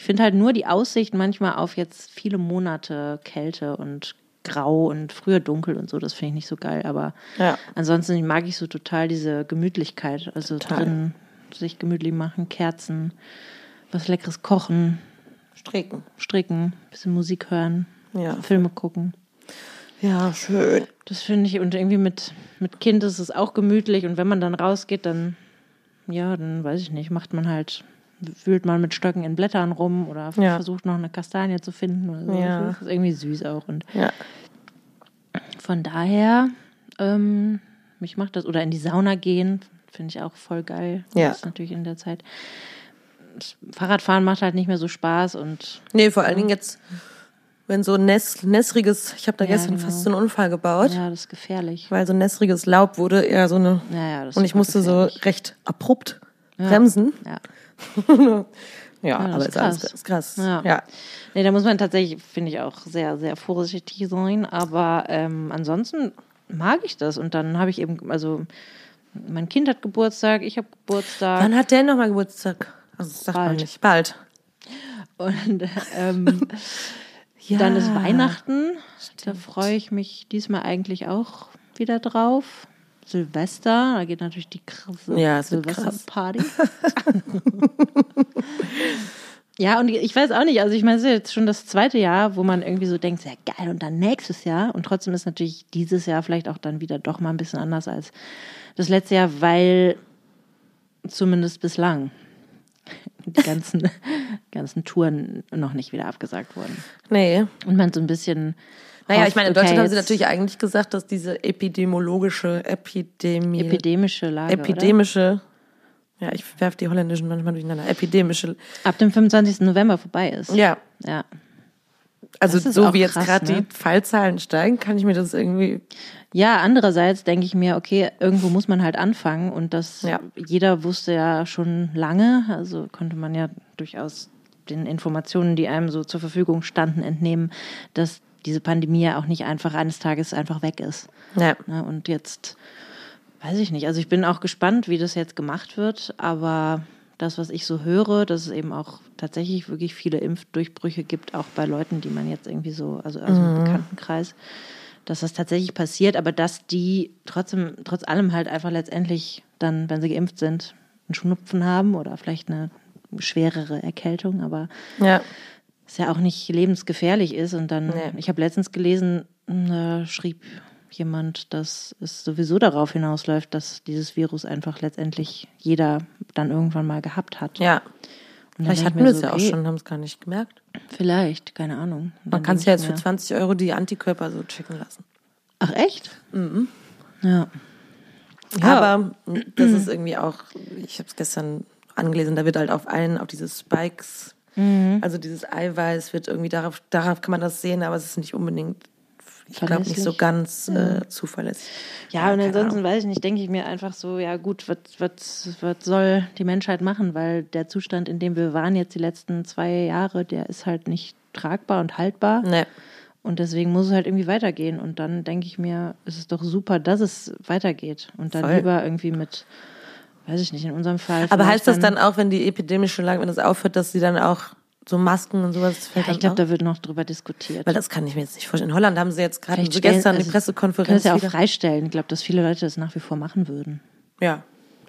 Ich 0.00 0.06
finde 0.06 0.22
halt 0.22 0.34
nur 0.34 0.54
die 0.54 0.64
Aussicht 0.64 1.12
manchmal 1.12 1.56
auf 1.56 1.76
jetzt 1.76 2.10
viele 2.10 2.38
Monate 2.38 3.20
Kälte 3.22 3.76
und 3.76 4.14
grau 4.44 4.86
und 4.86 5.12
früher 5.12 5.40
dunkel 5.40 5.76
und 5.76 5.90
so, 5.90 5.98
das 5.98 6.14
finde 6.14 6.28
ich 6.30 6.34
nicht 6.36 6.46
so 6.46 6.56
geil. 6.56 6.84
Aber 6.86 7.12
Ja. 7.36 7.58
ansonsten 7.74 8.26
mag 8.26 8.48
ich 8.48 8.56
so 8.56 8.66
total 8.66 9.08
diese 9.08 9.44
Gemütlichkeit. 9.44 10.32
Also 10.34 10.58
Total. 10.58 10.78
drin 10.78 11.14
sich 11.52 11.78
gemütlich 11.78 12.14
machen, 12.14 12.48
Kerzen, 12.48 13.12
was 13.92 14.08
Leckeres 14.08 14.40
kochen, 14.40 14.98
Stricken. 15.54 16.02
stricken, 16.16 16.72
bisschen 16.90 17.12
Musik 17.12 17.50
hören, 17.50 17.84
Ja. 18.14 18.36
Filme 18.40 18.70
gucken. 18.70 19.12
Ja, 20.00 20.32
schön. 20.32 20.86
Das 21.04 21.20
finde 21.20 21.46
ich, 21.46 21.60
und 21.60 21.74
irgendwie 21.74 21.98
mit, 21.98 22.32
mit 22.58 22.80
Kind 22.80 23.04
ist 23.04 23.18
es 23.18 23.30
auch 23.30 23.52
gemütlich. 23.52 24.06
Und 24.06 24.16
wenn 24.16 24.28
man 24.28 24.40
dann 24.40 24.54
rausgeht, 24.54 25.04
dann, 25.04 25.36
ja, 26.06 26.38
dann 26.38 26.64
weiß 26.64 26.80
ich 26.80 26.90
nicht, 26.90 27.10
macht 27.10 27.34
man 27.34 27.46
halt, 27.46 27.84
wühlt 28.44 28.66
man 28.66 28.80
mit 28.80 28.94
Stöcken 28.94 29.24
in 29.24 29.34
Blättern 29.36 29.72
rum 29.72 30.08
oder 30.08 30.30
Ja. 30.36 30.54
versucht 30.56 30.84
noch 30.86 30.94
eine 30.94 31.08
Kastanie 31.08 31.60
zu 31.60 31.72
finden 31.72 32.10
oder 32.10 32.24
so. 32.26 32.32
Ja. 32.32 32.66
Das 32.68 32.82
ist 32.82 32.88
irgendwie 32.88 33.12
süß 33.12 33.44
auch. 33.44 33.66
Und 33.68 33.84
Ja. 33.94 34.10
von 35.58 35.82
daher, 35.82 36.48
ähm, 36.98 37.60
mich 38.00 38.16
macht 38.16 38.36
das, 38.36 38.46
oder 38.46 38.62
in 38.62 38.70
die 38.70 38.78
Sauna 38.78 39.14
gehen, 39.14 39.60
finde 39.92 40.10
ich 40.10 40.22
auch 40.22 40.32
voll 40.34 40.62
geil. 40.62 41.04
Ja. 41.14 41.28
Das 41.28 41.38
ist 41.38 41.44
natürlich 41.46 41.72
in 41.72 41.84
der 41.84 41.96
Zeit. 41.96 42.22
Fahrradfahren 43.72 44.24
macht 44.24 44.42
halt 44.42 44.54
nicht 44.54 44.66
mehr 44.66 44.78
so 44.78 44.88
Spaß 44.88 45.34
und 45.36 45.80
Nee, 45.92 46.10
vor 46.10 46.24
allen 46.24 46.36
Dingen 46.36 46.48
jetzt, 46.48 46.78
wenn 47.68 47.82
so 47.84 47.96
näss, 47.96 48.42
nässriges, 48.42 49.14
ich 49.16 49.28
habe 49.28 49.36
da 49.38 49.44
Ja, 49.44 49.52
gestern 49.52 49.76
genau. 49.76 49.86
fast 49.86 50.02
so 50.02 50.10
einen 50.10 50.20
Unfall 50.20 50.50
gebaut, 50.50 50.92
ja, 50.92 51.08
das 51.10 51.20
ist 51.20 51.28
gefährlich. 51.28 51.90
weil 51.90 52.06
so 52.06 52.12
nässriges 52.12 52.66
Laub 52.66 52.98
wurde 52.98 53.22
eher 53.22 53.48
so 53.48 53.54
eine, 53.56 53.80
Ja, 53.92 54.08
ja, 54.08 54.24
das 54.24 54.36
und 54.36 54.44
ich 54.44 54.54
musste 54.54 54.82
so 54.82 54.90
gefährlich. 55.04 55.24
recht 55.24 55.56
abrupt 55.64 56.20
bremsen. 56.58 57.12
Ja. 57.24 57.36
Ja, 59.02 59.16
das 59.26 59.34
aber 59.34 59.38
ist 59.40 59.48
ist 59.48 59.56
alles 59.56 59.80
krass. 59.80 59.92
ist 59.94 60.04
krass. 60.04 60.36
Ja. 60.36 60.62
ja. 60.62 60.82
Nee, 61.32 61.42
da 61.42 61.52
muss 61.52 61.64
man 61.64 61.78
tatsächlich, 61.78 62.22
finde 62.22 62.50
ich, 62.50 62.60
auch 62.60 62.80
sehr, 62.80 63.16
sehr 63.16 63.34
vorsichtig 63.34 64.06
sein. 64.08 64.44
Aber 64.44 65.04
ähm, 65.08 65.50
ansonsten 65.52 66.12
mag 66.48 66.80
ich 66.82 66.98
das. 66.98 67.16
Und 67.16 67.32
dann 67.32 67.56
habe 67.56 67.70
ich 67.70 67.80
eben, 67.80 68.10
also 68.10 68.44
mein 69.14 69.48
Kind 69.48 69.68
hat 69.68 69.80
Geburtstag, 69.80 70.42
ich 70.42 70.58
habe 70.58 70.68
Geburtstag. 70.86 71.42
Wann 71.42 71.56
hat 71.56 71.70
der 71.70 71.82
nochmal 71.82 72.08
Geburtstag? 72.08 72.74
Also 72.98 73.10
das 73.10 73.24
sagt 73.24 73.38
man 73.38 73.46
Bald. 73.46 73.60
nicht. 73.60 73.80
Bald. 73.80 74.14
Und 75.16 75.62
ähm, 75.96 76.48
Ja. 77.50 77.58
dann 77.58 77.76
ist 77.76 77.92
Weihnachten. 77.94 78.72
Da 79.24 79.32
freue 79.34 79.74
ich 79.74 79.90
mich 79.90 80.26
diesmal 80.30 80.62
eigentlich 80.62 81.08
auch 81.08 81.48
wieder 81.74 81.98
drauf. 81.98 82.66
Silvester, 83.10 83.94
da 83.96 84.04
geht 84.04 84.20
natürlich 84.20 84.48
die 84.48 84.60
krasse 84.64 85.18
Ja. 85.18 85.42
Silvesterparty. 85.42 86.40
Ja, 89.58 89.78
und 89.78 89.88
ich 89.90 90.16
weiß 90.16 90.30
auch 90.30 90.44
nicht, 90.44 90.62
also 90.62 90.74
ich 90.74 90.82
meine, 90.82 90.96
es 90.96 91.02
ist 91.02 91.10
jetzt 91.10 91.34
schon 91.34 91.44
das 91.44 91.66
zweite 91.66 91.98
Jahr, 91.98 92.34
wo 92.34 92.42
man 92.42 92.62
irgendwie 92.62 92.86
so 92.86 92.96
denkt, 92.96 93.26
ja 93.26 93.32
geil, 93.44 93.68
und 93.68 93.82
dann 93.82 93.98
nächstes 93.98 94.44
Jahr. 94.44 94.74
Und 94.74 94.84
trotzdem 94.84 95.12
ist 95.12 95.26
natürlich 95.26 95.66
dieses 95.74 96.06
Jahr 96.06 96.22
vielleicht 96.22 96.48
auch 96.48 96.56
dann 96.56 96.80
wieder 96.80 96.98
doch 96.98 97.20
mal 97.20 97.28
ein 97.28 97.36
bisschen 97.36 97.58
anders 97.58 97.86
als 97.86 98.10
das 98.76 98.88
letzte 98.88 99.16
Jahr, 99.16 99.30
weil 99.42 99.96
zumindest 101.06 101.60
bislang 101.60 102.10
die 103.26 103.42
ganzen, 103.42 103.82
ganzen 104.50 104.84
Touren 104.84 105.44
noch 105.54 105.74
nicht 105.74 105.92
wieder 105.92 106.06
abgesagt 106.06 106.56
wurden. 106.56 106.82
Nee. 107.10 107.44
Und 107.66 107.76
man 107.76 107.92
so 107.92 108.00
ein 108.00 108.06
bisschen. 108.06 108.54
Naja, 109.10 109.26
ich 109.28 109.34
meine, 109.34 109.48
in 109.48 109.54
Deutschland 109.54 109.78
haben 109.78 109.88
sie 109.88 109.96
natürlich 109.96 110.26
eigentlich 110.26 110.58
gesagt, 110.58 110.94
dass 110.94 111.06
diese 111.06 111.42
epidemiologische 111.42 112.64
Epidemie, 112.64 113.60
epidemische 113.60 114.28
Lage. 114.30 114.52
epidemische, 114.54 115.40
ja, 116.20 116.30
ich 116.32 116.44
werfe 116.60 116.76
die 116.76 116.88
holländischen 116.88 117.28
manchmal 117.28 117.52
durcheinander, 117.54 117.88
epidemische, 117.88 118.48
Oder? 118.50 118.56
Ab 118.84 118.98
dem 118.98 119.10
25. 119.10 119.60
November 119.60 119.98
vorbei 119.98 120.30
ist. 120.30 120.54
ja, 120.54 120.76
Ja. 121.04 121.24
also 122.38 122.58
so 122.70 122.92
wie 122.94 123.00
jetzt 123.00 123.14
gerade 123.14 123.52
ne? 123.52 123.62
die 123.62 123.74
Fallzahlen 123.74 124.38
steigen, 124.38 124.78
kann 124.78 124.96
ich 124.96 125.04
mir 125.04 125.14
das 125.14 125.34
irgendwie, 125.34 125.80
Ja, 126.32 126.58
andererseits 126.58 127.24
denke 127.24 127.44
ich 127.44 127.54
mir, 127.56 127.76
okay, 127.76 128.10
irgendwo 128.20 128.48
muss 128.50 128.68
man 128.68 128.82
halt 128.84 128.96
anfangen 128.96 129.50
und 129.50 129.74
das 129.74 130.02
Ja. 130.02 130.20
jeder 130.36 130.84
wusste 130.84 131.12
ja 131.12 131.44
schon 131.46 131.90
lange, 131.94 132.44
also 132.48 132.86
konnte 132.92 133.16
man 133.16 133.34
ja 133.34 133.48
durchaus 133.76 134.30
den 134.68 134.86
Informationen, 134.86 135.56
die 135.56 135.66
einem 135.66 135.88
so 135.88 136.04
zur 136.04 136.20
Verfügung 136.20 136.62
standen, 136.62 137.02
entnehmen, 137.02 137.50
dass 137.94 138.20
diese 138.46 138.60
Pandemie 138.60 139.02
ja 139.02 139.18
auch 139.18 139.26
nicht 139.26 139.44
einfach 139.44 139.74
eines 139.74 139.98
Tages 139.98 140.32
einfach 140.34 140.62
weg 140.62 140.80
ist. 140.80 141.08
ja, 141.36 141.56
Ne? 141.66 141.84
Und 141.84 142.08
jetzt 142.08 142.56
weiß 143.42 143.58
ich 143.58 143.70
nicht. 143.70 143.86
Also 143.86 144.00
ich 144.00 144.08
bin 144.08 144.24
auch 144.24 144.40
gespannt, 144.40 144.88
wie 144.88 144.98
das 144.98 145.14
jetzt 145.14 145.36
gemacht 145.36 145.76
wird, 145.76 146.14
aber 146.18 146.82
das, 147.18 147.38
was 147.38 147.50
ich 147.50 147.66
so 147.66 147.82
höre, 147.82 148.24
dass 148.24 148.46
es 148.46 148.52
eben 148.52 148.72
auch 148.72 149.00
tatsächlich 149.16 149.68
wirklich 149.68 149.94
viele 149.94 150.18
Impfdurchbrüche 150.18 151.04
gibt, 151.04 151.34
auch 151.34 151.44
bei 151.54 151.66
Leuten, 151.66 152.00
die 152.00 152.08
man 152.08 152.30
jetzt 152.30 152.46
irgendwie 152.46 152.72
so, 152.72 153.00
also, 153.04 153.20
also 153.20 153.42
im 153.42 153.54
Bekanntenkreis, 153.54 154.34
dass 155.04 155.20
das 155.20 155.32
tatsächlich 155.32 155.74
passiert, 155.74 156.16
aber 156.16 156.32
dass 156.32 156.66
die 156.66 157.10
trotzdem, 157.26 157.76
trotz 157.84 158.04
allem 158.04 158.32
halt 158.32 158.48
einfach 158.48 158.70
letztendlich 158.70 159.42
dann, 159.58 159.90
wenn 159.90 160.00
sie 160.00 160.08
geimpft 160.08 160.38
sind, 160.38 160.74
einen 161.08 161.14
Schnupfen 161.14 161.64
haben 161.64 161.94
oder 161.94 162.16
vielleicht 162.16 162.48
eine 162.48 162.70
schwerere 163.18 163.82
Erkältung, 163.82 164.40
aber 164.40 164.68
ja, 164.98 165.20
es 165.90 165.96
ja 165.98 166.10
auch 166.10 166.18
nicht 166.18 166.48
lebensgefährlich 166.48 167.34
ist. 167.34 167.54
Und 167.54 167.68
dann, 167.70 167.88
Nee. 167.88 168.12
ich 168.16 168.28
habe 168.28 168.40
letztens 168.40 168.72
gelesen, 168.72 169.24
da 169.46 170.06
schrieb 170.06 170.42
jemand, 170.90 171.52
dass 171.54 171.94
es 172.00 172.24
sowieso 172.24 172.58
darauf 172.58 172.92
hinausläuft, 172.92 173.54
dass 173.54 173.82
dieses 173.84 174.16
Virus 174.16 174.44
einfach 174.44 174.80
letztendlich 174.80 175.48
jeder 175.58 175.98
dann 176.34 176.50
irgendwann 176.50 176.86
mal 176.86 177.00
gehabt 177.02 177.40
hat. 177.40 177.58
ja. 177.58 177.82
Vielleicht 178.56 178.84
hatten 178.84 178.98
wir 178.98 179.06
das 179.06 179.20
so, 179.20 179.22
ja 179.22 179.32
auch 179.32 179.38
ey, 179.38 179.48
schon, 179.48 179.66
haben 179.66 179.76
es 179.76 179.86
gar 179.86 179.96
nicht 179.96 180.20
gemerkt. 180.20 180.60
Vielleicht, 180.88 181.54
keine 181.54 181.78
Ahnung. 181.78 182.12
Und 182.26 182.32
Man 182.32 182.42
kann 182.42 182.58
sich 182.58 182.66
ja 182.66 182.74
jetzt 182.74 182.84
für 182.84 182.90
mir, 182.92 182.98
20 182.98 183.34
Euro 183.38 183.54
die 183.54 183.72
Antikörper 183.72 184.30
so 184.30 184.42
checken 184.42 184.78
lassen. 184.78 185.02
Ach 185.60 185.72
echt? 185.72 186.10
Ja. 187.22 187.48
Aber 188.60 189.12
das 189.56 189.70
ist 189.70 189.88
irgendwie 189.88 190.18
auch, 190.18 190.40
ich 190.84 190.98
habe 190.98 191.08
es 191.08 191.16
gestern 191.16 191.64
angelesen, 191.94 192.36
da 192.36 192.44
wird 192.44 192.56
halt 192.56 192.70
auf 192.70 192.86
einen, 192.86 193.16
auf 193.16 193.28
diese 193.28 193.48
Spikes, 193.48 194.34
Mhm. 194.56 194.98
also 195.00 195.18
dieses 195.18 195.50
Eiweiß 195.50 196.12
wird 196.12 196.28
irgendwie 196.28 196.48
darauf, 196.48 196.82
darauf 196.90 197.20
kann 197.20 197.30
man 197.30 197.40
das 197.40 197.62
sehen, 197.62 197.82
aber 197.82 197.96
es 197.96 198.04
ist 198.04 198.18
nicht 198.18 198.34
unbedingt, 198.34 198.76
ich 199.48 199.56
glaube 199.60 199.82
nicht 199.82 200.00
so 200.00 200.12
ganz 200.12 200.68
äh, 200.68 201.00
zuverlässig. 201.08 201.68
Ja, 202.10 202.32
und 202.32 202.38
keine 202.38 202.44
ansonsten 202.44 202.78
Ahnung. 202.78 202.84
weiß 202.84 203.02
ich 203.02 203.08
nicht, 203.08 203.24
denke 203.24 203.42
ich 203.42 203.48
mir 203.48 203.66
einfach 203.66 203.92
so, 203.92 204.18
ja 204.18 204.36
gut, 204.36 204.68
was, 204.68 204.78
was, 204.98 205.56
was 205.60 205.76
soll 205.82 206.28
die 206.38 206.44
Menschheit 206.44 206.80
machen? 206.80 207.14
Weil 207.14 207.42
der 207.42 207.68
Zustand, 207.68 208.08
in 208.08 208.18
dem 208.18 208.36
wir 208.36 208.52
waren 208.52 208.76
jetzt 208.76 208.94
die 208.94 209.00
letzten 209.00 209.44
zwei 209.44 209.70
Jahre, 209.70 210.24
der 210.24 210.48
ist 210.48 210.66
halt 210.66 210.86
nicht 210.88 211.16
tragbar 211.32 211.80
und 211.80 211.98
haltbar. 211.98 212.42
Nee. 212.42 212.64
Und 213.22 213.38
deswegen 213.38 213.72
muss 213.72 213.86
es 213.86 213.92
halt 213.92 214.06
irgendwie 214.06 214.26
weitergehen. 214.26 214.80
Und 214.80 214.98
dann 214.98 215.24
denke 215.24 215.46
ich 215.46 215.58
mir, 215.58 215.94
es 216.04 216.16
ist 216.16 216.32
doch 216.32 216.42
super, 216.42 216.78
dass 216.78 217.00
es 217.00 217.34
weitergeht. 217.44 218.08
Und 218.16 218.34
dann 218.34 218.44
Voll. 218.44 218.54
lieber 218.54 218.82
irgendwie 218.82 219.10
mit, 219.12 219.44
weiß 220.30 220.40
ich 220.40 220.52
nicht, 220.52 220.64
in 220.64 220.72
unserem 220.72 220.98
Fall. 220.98 221.26
Aber 221.30 221.46
heißt 221.46 221.66
das 221.66 221.78
dann 221.78 221.98
auch, 221.98 222.16
wenn 222.16 222.30
die 222.30 222.46
epidemische 222.46 223.02
Lage, 223.02 223.20
wenn 223.20 223.28
das 223.28 223.38
aufhört, 223.38 223.76
dass 223.76 223.92
sie 223.92 224.00
dann 224.00 224.16
auch 224.16 224.40
so 224.88 224.98
Masken 224.98 225.44
und 225.44 225.52
sowas 225.52 225.88
fällt 225.88 226.06
Ja, 226.06 226.12
ich 226.12 226.20
glaube, 226.20 226.36
da 226.36 226.48
wird 226.48 226.62
noch 226.62 226.78
drüber 226.78 227.04
diskutiert. 227.04 227.66
Weil 227.66 227.74
das 227.74 227.88
kann 227.88 228.06
ich 228.06 228.14
mir 228.14 228.22
jetzt 228.22 228.34
nicht 228.34 228.48
vorstellen. 228.48 228.70
In 228.70 228.76
Holland 228.76 228.98
haben 228.98 229.12
sie 229.12 229.20
jetzt 229.20 229.42
gerade 229.42 229.62
so 229.62 229.80
gestern 229.80 230.16
die 230.16 230.18
also, 230.18 230.18
Können 230.18 230.30
Pressekonferenz 230.32 230.98
es 230.98 231.04
ja 231.04 231.14
auch 231.14 231.20
freistellen. 231.20 231.84
Ich 231.86 231.90
glaube, 231.90 232.08
dass 232.08 232.22
viele 232.22 232.42
Leute 232.42 232.60
das 232.60 232.76
nach 232.76 232.94
wie 232.94 233.00
vor 233.00 233.16
machen 233.16 233.48
würden. 233.48 233.80
Ja. 234.20 234.42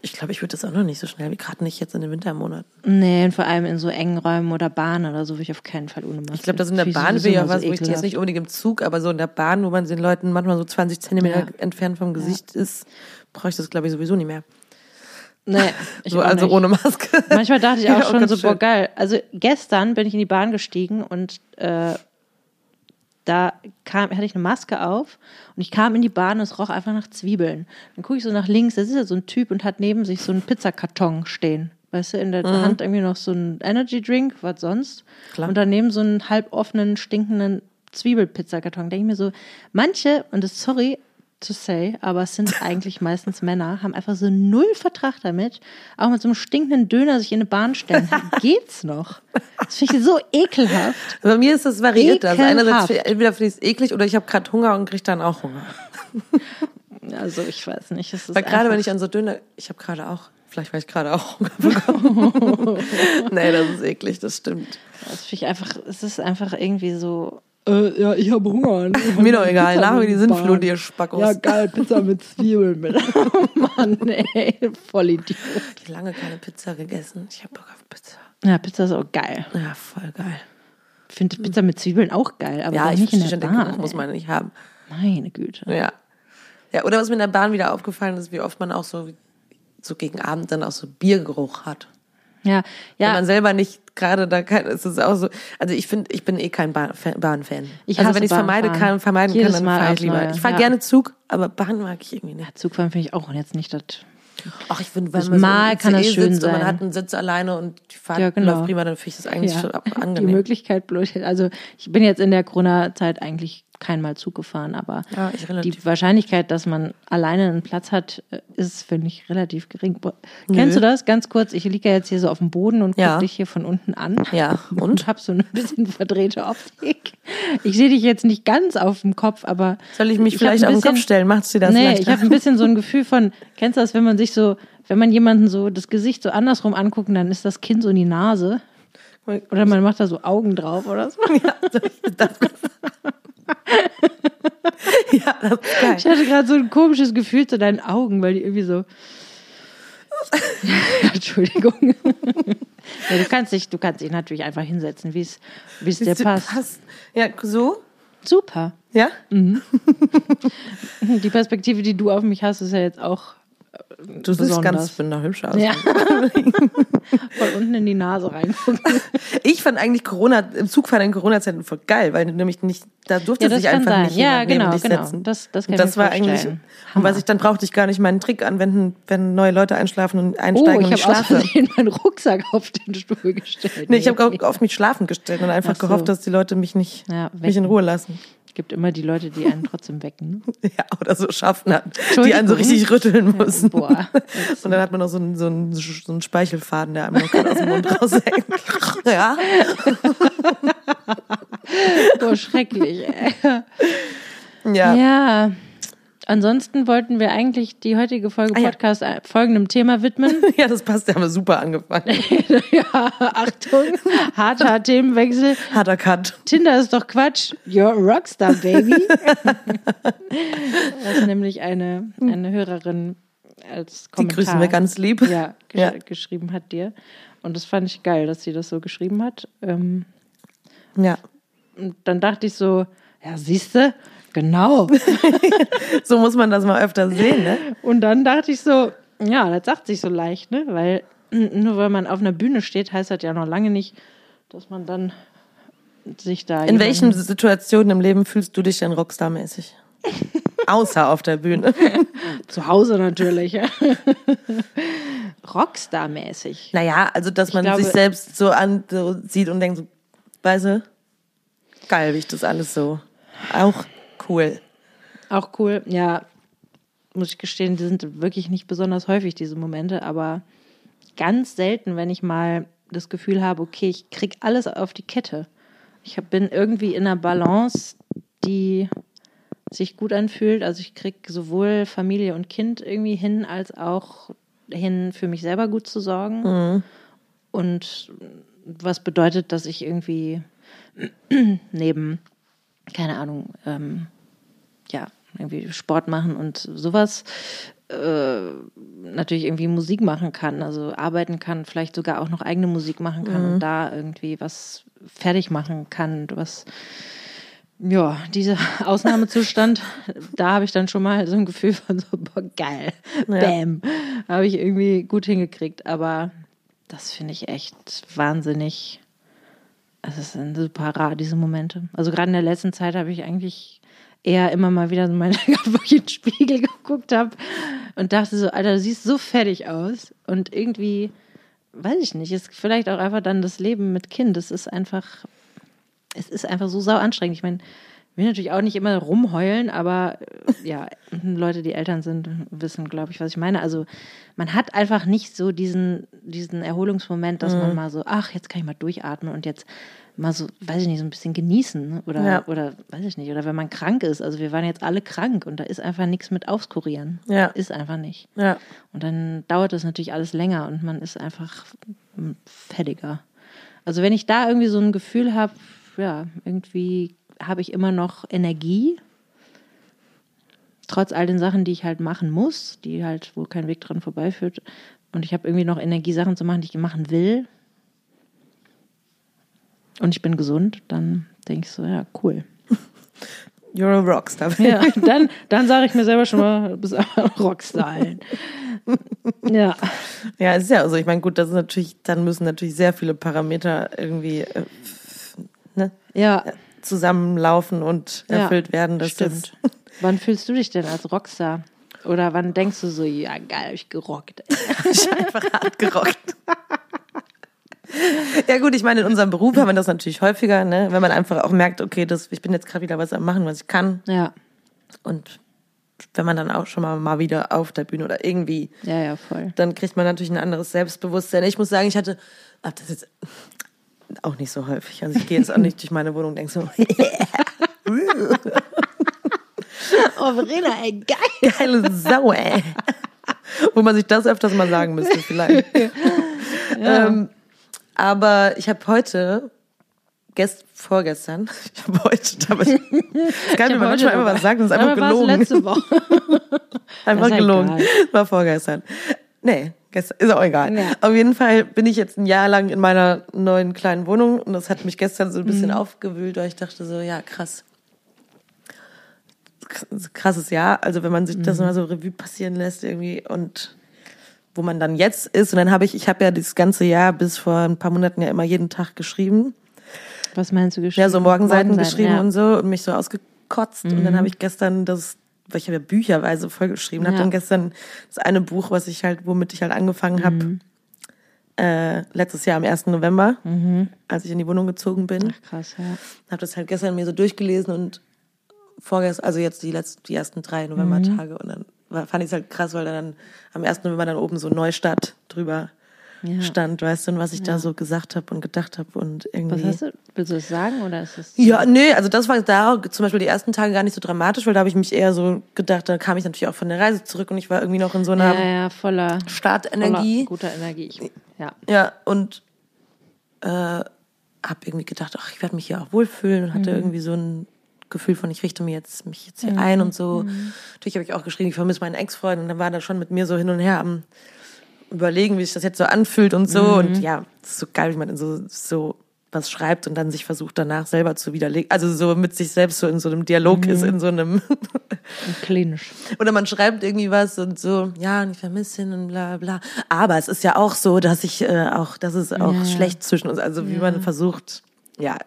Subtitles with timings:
[0.04, 2.02] Ich glaube, ich würde das auch noch nicht so schnell, wie gerade nicht jetzt in
[2.02, 2.66] den Wintermonaten.
[2.86, 5.62] Nee, und vor allem in so engen Räumen oder Bahnen oder so will ich auf
[5.62, 6.34] keinen Fall ohne Maske.
[6.34, 8.16] Ich glaube, das in der Bahn wäre ja was, so wo ich die jetzt nicht
[8.16, 11.00] unbedingt im Zug, aber so in der Bahn, wo man den Leuten manchmal so 20
[11.00, 11.46] Zentimeter Ja.
[11.60, 12.88] entfernt vom Gesicht ist,
[13.32, 14.44] brauche ich das, glaube ich, sowieso nicht mehr.
[15.46, 15.60] Nee,
[16.04, 16.54] ich so, also nicht.
[16.54, 17.24] ohne Maske.
[17.30, 18.90] Manchmal dachte ich Ja, auch auch schon ganz so, boah, geil.
[18.96, 21.94] Also gestern bin ich in die Bahn gestiegen und äh,
[23.26, 23.54] da
[23.86, 25.20] kam, hatte ich eine Maske auf
[25.56, 27.68] und ich kam in die Bahn und es roch einfach nach Zwiebeln.
[27.96, 30.06] Dann gucke ich so nach links, da ist ja so ein Typ und hat neben
[30.06, 31.72] sich so einen Pizzakarton stehen.
[31.92, 35.04] Weißt du, in der Hand irgendwie noch so ein Energy Drink, was sonst.
[35.34, 35.50] Klar.
[35.50, 38.90] Und daneben so einen halboffenen, stinkenden Zwiebelpizzakarton.
[38.90, 39.32] Denke ich mir so,
[39.74, 41.00] manche, und das sorry
[41.42, 45.60] to say, aber es sind eigentlich meistens Männer, haben einfach so null Vertrag damit,
[45.98, 48.10] auch mit so einem stinkenden Döner sich in eine Bahn stellen.
[48.42, 49.22] Geht's noch?
[49.58, 51.20] Das finde ich so ekelhaft.
[51.22, 52.24] Bei mir ist das variiert.
[52.24, 53.08] Also einerseits, Ekelhaft.
[53.08, 55.66] entweder finde ich es eklig oder ich habe gerade Hunger und kriege dann auch Hunger.
[57.14, 58.14] Also ich weiß nicht.
[58.14, 60.82] Es ist Weil gerade wenn ich an so Döner, ich habe gerade auch, vielleicht weil
[60.82, 62.78] ich gerade auch Hunger bekommen.
[63.32, 64.78] nee, das ist eklig, das stimmt.
[65.10, 67.42] Das finde ich einfach, es ist einfach irgendwie so.
[67.68, 68.90] Äh, ja, ich habe Hunger.
[69.20, 71.20] Mir doch egal, nach mir die Sinnflut, ihr Spackos.
[71.22, 72.96] Ja, geil, Pizza mit Zwiebeln mit.
[73.16, 75.38] Oh Mann, ey, voll Idiot.
[75.76, 77.28] Ich habe lange keine Pizza gegessen.
[77.30, 78.18] Ich habe Bock auf Pizza.
[78.44, 79.46] Ja, Pizza ist auch geil.
[79.54, 80.42] Ja, voll geil.
[81.10, 83.66] Ich finde Pizza mit Zwiebeln auch geil, aber Ja, ich nicht in der schon, Bahn.
[83.66, 84.52] Geruch muss man nicht haben.
[84.90, 85.72] Meine Güte.
[85.72, 85.94] Ja.
[86.72, 89.10] Ja, oder was mir in der Bahn wieder aufgefallen ist, wie oft man auch so,
[89.82, 91.88] so gegen Abend dann auch so Biergeruch hat.
[92.44, 92.64] Ja,
[92.98, 93.14] Wenn ja.
[93.14, 95.30] man selber nicht gerade da kann, ist es auch so.
[95.60, 97.70] Also ich finde, ich bin eh kein Bahn- Fan- Bahnfan.
[97.86, 98.90] Ich also wenn ich es vermeide Bahnfahren.
[98.94, 100.22] kann, vermeiden Jedes kann, dann fahre ich lieber.
[100.24, 100.60] Neue, Ich fahre ja.
[100.60, 102.58] gerne Zug, aber Bahn mag ich irgendwie nicht.
[102.58, 103.82] Zugfahren finde ich auch jetzt nicht das.
[104.70, 106.68] Ach, ich finde, wenn man Mal so kann das ICE schön sitzt und man sein.
[106.70, 108.54] hat einen Sitz alleine und die Fahrt Ja, genau.
[108.54, 110.32] läuft prima, dann finde ich das eigentlich schon ab- Die angenehm.
[110.32, 111.10] Möglichkeit bloß.
[111.24, 115.46] Also ich bin jetzt in der Corona-Zeit eigentlich kein Mal Zug gefahren, aber Ja, ich
[115.48, 118.24] die Wahrscheinlichkeit, dass man alleine einen Platz hat,
[118.56, 119.96] ist, finde ich, relativ gering.
[120.00, 120.14] Boah,
[120.54, 121.04] Kennst du das?
[121.04, 123.18] Ganz kurz, ich liege ja jetzt hier so auf dem Boden und gucke Ja.
[123.20, 124.16] dich hier von unten an.
[124.32, 125.08] Ja, Und und?
[125.08, 127.14] habe so ein bisschen verdrehte Optik.
[127.64, 129.78] Ich sehe dich jetzt nicht ganz auf dem Kopf, aber.
[129.98, 131.28] Soll ich mich hab vielleicht auf den Kopf stellen?
[131.28, 132.02] Macht's dir das Nee, leichter?
[132.04, 134.58] ich habe ein bisschen so ein Gefühl von, kennst du das, wenn man sich so,
[134.88, 137.96] wenn man jemanden so das Gesicht so andersrum anguckt, dann ist das Kinn so in
[137.96, 138.62] die Nase.
[139.28, 141.22] Oder man macht da so Augen drauf oder so.
[141.44, 142.30] ja, das,
[145.12, 145.96] ja, das ist geil.
[145.98, 148.86] Ich hatte gerade so ein komisches Gefühl zu deinen Augen, weil die irgendwie so.
[151.14, 151.96] Entschuldigung.
[153.10, 155.40] ja, du kannst dich, du kannst dich natürlich einfach hinsetzen, wie es,
[155.80, 156.80] wie es dir passt.
[157.14, 157.82] Ja, so?
[158.24, 158.74] Super.
[158.94, 159.10] Ja?
[159.32, 163.34] Die Perspektive, die du auf mich hast, ist ja jetzt auch
[164.24, 165.56] Du siehst ganz hübsch aus.
[165.58, 165.74] ja.
[167.38, 168.80] von unten in die Nase reingucken.
[169.44, 173.48] Ich fand eigentlich Corona, im Zugfahren in Corona-Zeiten voll geil, weil nämlich nicht, da durfte
[173.48, 174.04] Ja, sich einfach sein.
[174.04, 175.04] nicht Ja, jemand neben genau, dich genau.
[175.04, 175.24] setzen.
[175.24, 176.62] Das- das kann und ich das war eigentlich, vorstellen.
[176.96, 180.20] und was ich, dann brauchte ich gar nicht meinen Trick anwenden, wenn neue Leute einschlafen
[180.20, 181.36] und Oh, einsteigen und ich ich habe schlafe.
[181.42, 183.90] Versehen meinen Rucksack auf den Stuhl gestellt.
[183.90, 185.88] Nee, ich habe auf mich schlafen gestellt und einfach Ach so.
[185.88, 187.66] gehofft, dass die Leute mich nicht Ja, mich in.
[187.66, 188.20] Ruhe lassen.
[188.54, 190.44] Gibt immer die Leute, die einen trotzdem wecken.
[190.46, 190.72] Ne?
[190.78, 191.84] Ja, oder so Schaffner,
[192.16, 193.70] die einen so richtig rütteln müssen.
[193.70, 194.10] Boah.
[194.64, 197.34] Und dann hat man noch so einen, so einen, so einen Speichelfaden, der einem noch
[197.34, 198.46] aus dem Mund raushängt.
[199.06, 199.38] Ja.
[202.20, 203.08] Boah, schrecklich.
[203.08, 203.34] ey.
[204.74, 204.94] Ja.
[204.96, 205.52] Ja.
[206.32, 208.70] Ansonsten wollten wir eigentlich die heutige Folge Ah, ja.
[208.70, 210.32] Podcast äh, folgendem Thema widmen.
[210.58, 212.06] ja, das passt, der haben wir super angefangen.
[212.72, 212.86] ja,
[213.20, 213.98] Achtung,
[214.38, 215.58] harter Themenwechsel.
[215.74, 216.34] Harter Cut.
[216.46, 217.54] Tinder ist doch Quatsch.
[217.68, 218.96] You're a Rockstar, baby.
[221.04, 223.18] das ist nämlich eine, eine Hörerin
[223.70, 224.36] als Die Kommentar.
[224.38, 225.22] grüßen wir ganz lieb.
[225.30, 225.92] Ja, gesch Ja.
[226.06, 226.94] geschrieben hat dir.
[227.44, 229.50] Und das fand ich geil, dass sie das so geschrieben hat.
[229.62, 230.06] Ähm,
[230.96, 231.18] Ja.
[231.78, 232.86] und dann dachte ich so,
[233.22, 233.94] ja, siehste,
[234.34, 234.88] genau.
[236.04, 237.58] So muss man das mal öfter sehen, ne?
[237.84, 240.64] Und dann dachte ich so, ja, das sagt sich so leicht, ne?
[240.68, 243.96] Weil nur weil man auf einer Bühne steht, heißt das ja noch lange nicht,
[244.50, 245.14] dass man dann
[246.18, 246.64] sich da.
[246.66, 249.74] In welchen Situationen im Leben fühlst du dich denn Rockstar-mäßig?
[250.68, 251.74] Außer auf der Bühne.
[252.48, 253.54] Zu Hause natürlich.
[253.54, 253.66] ja.
[255.54, 256.72] Rockstar-mäßig.
[256.74, 259.88] Naja, also dass man glaube- sich selbst so an so sieht und denkt so,
[260.44, 260.84] weißt du,
[261.88, 263.00] geil, wie ich das alles so.
[263.54, 263.86] Auch
[264.30, 264.60] cool.
[265.30, 265.82] Auch cool.
[265.86, 266.26] Ja,
[267.14, 270.42] muss ich gestehen, die sind wirklich nicht besonders häufig, diese Momente, aber
[271.18, 275.48] ganz selten, wenn ich mal das Gefühl habe, okay, ich krieg alles auf die Kette.
[276.04, 277.96] Ich bin irgendwie in einer Balance,
[278.44, 278.90] die
[279.72, 280.64] sich gut anfühlt.
[280.64, 284.32] Also ich krieg sowohl Familie und Kind irgendwie hin, als auch
[284.70, 286.44] hin, für mich selber gut zu sorgen.
[287.52, 288.12] Und
[288.66, 290.42] was bedeutet, dass ich irgendwie
[291.72, 292.20] neben,
[292.94, 294.08] keine Ahnung, ähm,
[294.92, 297.24] ja, irgendwie Sport machen und sowas
[297.92, 298.52] äh,
[299.04, 303.26] natürlich irgendwie Musik machen kann, also arbeiten kann, vielleicht sogar auch noch eigene Musik machen
[303.26, 306.66] kann und da irgendwie was fertig machen kann, was
[307.80, 309.82] ja, dieser Ausnahmezustand,
[310.36, 312.94] da habe ich dann schon mal so ein Gefühl von so, boah, geil,
[313.28, 313.82] bam,
[314.28, 316.32] habe ich irgendwie gut hingekriegt, aber
[316.88, 319.01] das finde ich echt wahnsinnig,
[320.02, 321.84] es sind super rar, diese Momente.
[321.94, 323.82] Also gerade in der letzten Zeit habe ich eigentlich
[324.24, 325.36] eher immer mal wieder so meine,
[325.66, 327.32] wo ich in den Spiegel geguckt habe
[327.96, 331.12] und dachte so, Alter, du siehst so fertig aus und irgendwie,
[331.74, 334.38] weiß ich nicht, ist vielleicht auch einfach dann das Leben mit Kind.
[334.38, 335.26] Es ist einfach,
[336.16, 337.38] es ist einfach so sau anstrengend.
[337.38, 337.60] Ich meine,
[338.16, 340.88] will natürlich auch nicht immer rumheulen, aber äh, ja,
[341.24, 343.62] Leute, die Eltern sind, wissen, glaube ich, was ich meine.
[343.62, 343.86] Also
[344.36, 348.60] man hat einfach nicht so diesen, diesen Erholungsmoment, dass man mal so, ach, jetzt kann
[348.60, 349.66] ich mal durchatmen und jetzt
[350.18, 352.02] mal so, weiß ich nicht, so ein bisschen genießen.
[352.06, 352.48] Oder, Ja.
[352.48, 354.22] oder weiß ich nicht, oder wenn man krank ist.
[354.22, 357.20] Also wir waren jetzt alle krank und da ist einfach nichts mit auskurieren.
[357.28, 357.48] Ja.
[357.48, 358.28] Ist einfach nicht.
[358.36, 358.58] Ja.
[358.94, 361.66] Und dann dauert das natürlich alles länger und man ist einfach
[362.46, 363.22] fertiger.
[363.86, 365.54] Also wenn ich da irgendwie so ein Gefühl habe,
[365.98, 369.00] ja, irgendwie habe ich immer noch Energie,
[370.88, 374.02] trotz all den Sachen, die ich halt machen muss, die halt, wo kein Weg dran
[374.02, 374.62] vorbeiführt.
[375.14, 377.48] Und ich habe irgendwie noch Energie, Sachen zu machen, die ich machen will.
[380.00, 382.44] Und ich bin gesund, dann denke ich so, ja, cool.
[383.74, 384.52] You're a Rockstar.
[384.60, 387.98] Ja, dann, dann sage ich mir selber schon mal, du bist aber ein Rockstar.
[389.44, 389.76] Ja.
[390.40, 390.96] Ja, ist ja so.
[390.96, 394.64] Ich meine, gut, das ist natürlich, dann müssen natürlich sehr viele Parameter irgendwie äh,
[395.76, 396.44] ne, Ja,
[396.82, 399.00] zusammenlaufen und Ja, erfüllt werden.
[399.00, 399.54] Dass stimmt.
[400.02, 401.64] Wann fühlst du dich denn als Rockstar?
[402.06, 404.44] Oder wann denkst du so, ja geil, hab ich gerockt.
[404.48, 404.58] ey.
[404.84, 406.36] Das einfach hart gerockt.
[408.48, 410.88] Ja gut, ich meine, in unserem Beruf haben wir das natürlich häufiger, ne?
[410.92, 413.46] wenn man einfach auch merkt, okay, das, ich bin jetzt gerade wieder was am machen,
[413.46, 414.02] was ich kann.
[414.08, 414.34] Ja,
[415.04, 415.40] Und
[416.14, 419.16] wenn man dann auch schon mal, mal wieder auf der Bühne oder irgendwie, ja, ja,
[419.18, 419.52] voll.
[419.56, 421.44] dann kriegt man natürlich ein anderes Selbstbewusstsein.
[421.44, 422.18] Ich muss sagen, ich hatte,
[422.62, 423.08] ach, das ist
[424.22, 425.04] auch nicht so häufig.
[425.04, 426.70] Also ich gehe jetzt auch nicht durch meine Wohnung und denke so,
[430.20, 431.52] Oh, Verena, ey, geil.
[431.58, 432.64] geile Sau, ey.
[433.74, 435.66] Wo man sich das öfters mal sagen müsste vielleicht.
[436.80, 437.30] ähm,
[437.96, 439.52] aber ich habe heute,
[440.36, 442.80] gest, vorgestern, ich habe heute, aber ich,
[443.50, 444.34] das kann Ich mir manchmal dabei.
[444.34, 445.26] was sagen, das ist einfach gelogen.
[445.28, 446.02] letzte Woche.
[447.06, 447.78] Einfach ja gelogen.
[447.78, 447.88] egal.
[448.12, 448.84] War vorgestern.
[449.42, 450.74] Nee, Gestern, ist auch egal.
[450.74, 450.92] Ja.
[451.02, 454.54] Auf jeden Fall bin ich jetzt ein Jahr lang in meiner neuen kleinen Wohnung und
[454.54, 457.64] das hat mich gestern so ein bisschen aufgewühlt, weil ich dachte so, ja, krass.
[460.14, 460.84] Krasses Jahr.
[460.84, 463.76] Also wenn man sich das mal so Revue passieren lässt irgendwie und
[464.56, 465.54] wo man dann jetzt ist.
[465.54, 468.22] Und dann habe ich, ich habe ja das ganze Jahr bis vor ein paar Monaten
[468.22, 469.54] ja immer jeden Tag geschrieben.
[470.36, 471.02] Was meinst du geschrieben?
[471.02, 472.20] Ja, so Morgenseiten, Morgenseiten, geschrieben ja.
[472.20, 472.26] Mhm.
[472.28, 473.86] und so und mich so ausgekotzt.
[473.86, 475.18] Und dann habe ich gestern das,
[475.54, 477.22] weil ich habe ja bücherweise voll geschrieben, habe Ja.
[477.22, 477.74] dann gestern
[478.08, 480.60] das eine Buch, was ich halt, womit ich halt angefangen habe, Mhm.
[481.58, 482.88] äh, letztes Jahr am 1.
[482.92, 483.38] November,
[484.08, 485.32] als ich in die Wohnung gezogen bin.
[485.36, 485.84] Ach, krass, ja.
[486.30, 488.02] Habe das halt gestern mir so durchgelesen und
[488.80, 492.34] vorgestern, also jetzt die letzten, die ersten drei Novembertage und dann war, fand ich es
[492.34, 493.16] halt krass, weil dann
[493.54, 493.84] am 1.
[493.84, 495.70] November dann oben so Neustadt drüber
[496.24, 496.42] Ja.
[496.42, 499.64] stand, weißt du, und was ich da so gesagt habe und gedacht habe und irgendwie.
[499.64, 499.94] Was hast du?
[500.14, 501.34] Willst du das sagen oder ist es?
[501.36, 504.46] Ja, nee, also das war da zum Beispiel die ersten Tage gar nicht so dramatisch,
[504.46, 506.80] weil da habe ich mich eher so gedacht, da kam ich natürlich auch von der
[506.80, 510.26] Reise zurück und ich war irgendwie noch in so einer ja, ja, voller Startenergie.
[510.26, 510.88] Voller guter Energie.
[510.88, 511.54] Ich, ja.
[511.68, 512.44] Ja, und
[513.42, 517.14] äh, habe irgendwie gedacht, ach, ich werde mich hier auch wohlfühlen und hatte irgendwie so
[517.14, 517.48] ein
[517.90, 520.24] Gefühl von, ich richte mir jetzt mich jetzt hier ein und so.
[520.74, 523.12] Natürlich habe ich auch geschrieben, ich vermisse meinen Ex-Freund und dann war er schon mit
[523.12, 524.04] mir so hin und her am
[524.92, 526.76] überlegen, wie sich das jetzt so anfühlt und so.
[526.76, 528.96] Und ja, das ist so geil, wie man so, so
[529.34, 531.72] was schreibt und dann sich versucht danach selber zu widerlegen.
[531.72, 534.42] Also so mit sich selbst so in so einem Dialog ist, in so einem
[535.42, 535.92] klinisch.
[536.20, 539.62] oder man schreibt irgendwie was und so, ja, und ich vermisse ihn und bla bla.
[539.88, 542.66] Aber es ist ja auch so, dass ich äh, auch, dass es auch Ja.
[542.66, 544.64] schlecht zwischen uns, also wie man versucht,
[545.00, 545.18] ja,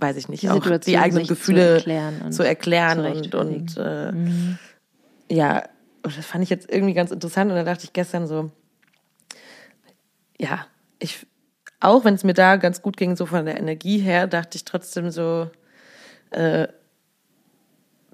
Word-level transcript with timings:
weiß 0.00 0.16
ich 0.16 0.28
nicht, 0.28 0.42
Die 0.42 0.50
auch 0.50 0.66
die 0.78 0.98
eigenen 0.98 1.20
sich 1.24 1.28
zu 1.28 1.34
Gefühle 1.34 1.74
erklären 1.74 2.20
und 2.24 2.32
zu 2.32 2.42
erklären 2.42 3.06
und, 3.06 3.34
und 3.36 3.76
äh, 3.76 4.12
ja, 5.30 5.58
und 5.58 5.68
das 6.14 6.26
fand 6.26 6.44
ich 6.44 6.50
jetzt 6.50 6.70
irgendwie 6.70 6.94
ganz 6.94 7.10
interessant 7.10 7.50
und 7.50 7.56
da 7.56 7.64
dachte 7.64 7.84
ich 7.84 7.92
gestern 7.92 8.26
so, 8.26 8.50
ja, 10.38 10.66
ich, 10.98 11.26
auch 11.80 12.04
wenn 12.04 12.14
es 12.14 12.24
mir 12.24 12.34
da 12.34 12.56
ganz 12.56 12.82
gut 12.82 12.96
ging, 12.96 13.16
so 13.16 13.26
von 13.26 13.44
der 13.44 13.58
Energie 13.58 13.98
her, 13.98 14.26
dachte 14.26 14.56
ich 14.56 14.64
trotzdem 14.64 15.10
so, 15.10 15.50
äh, 16.30 16.68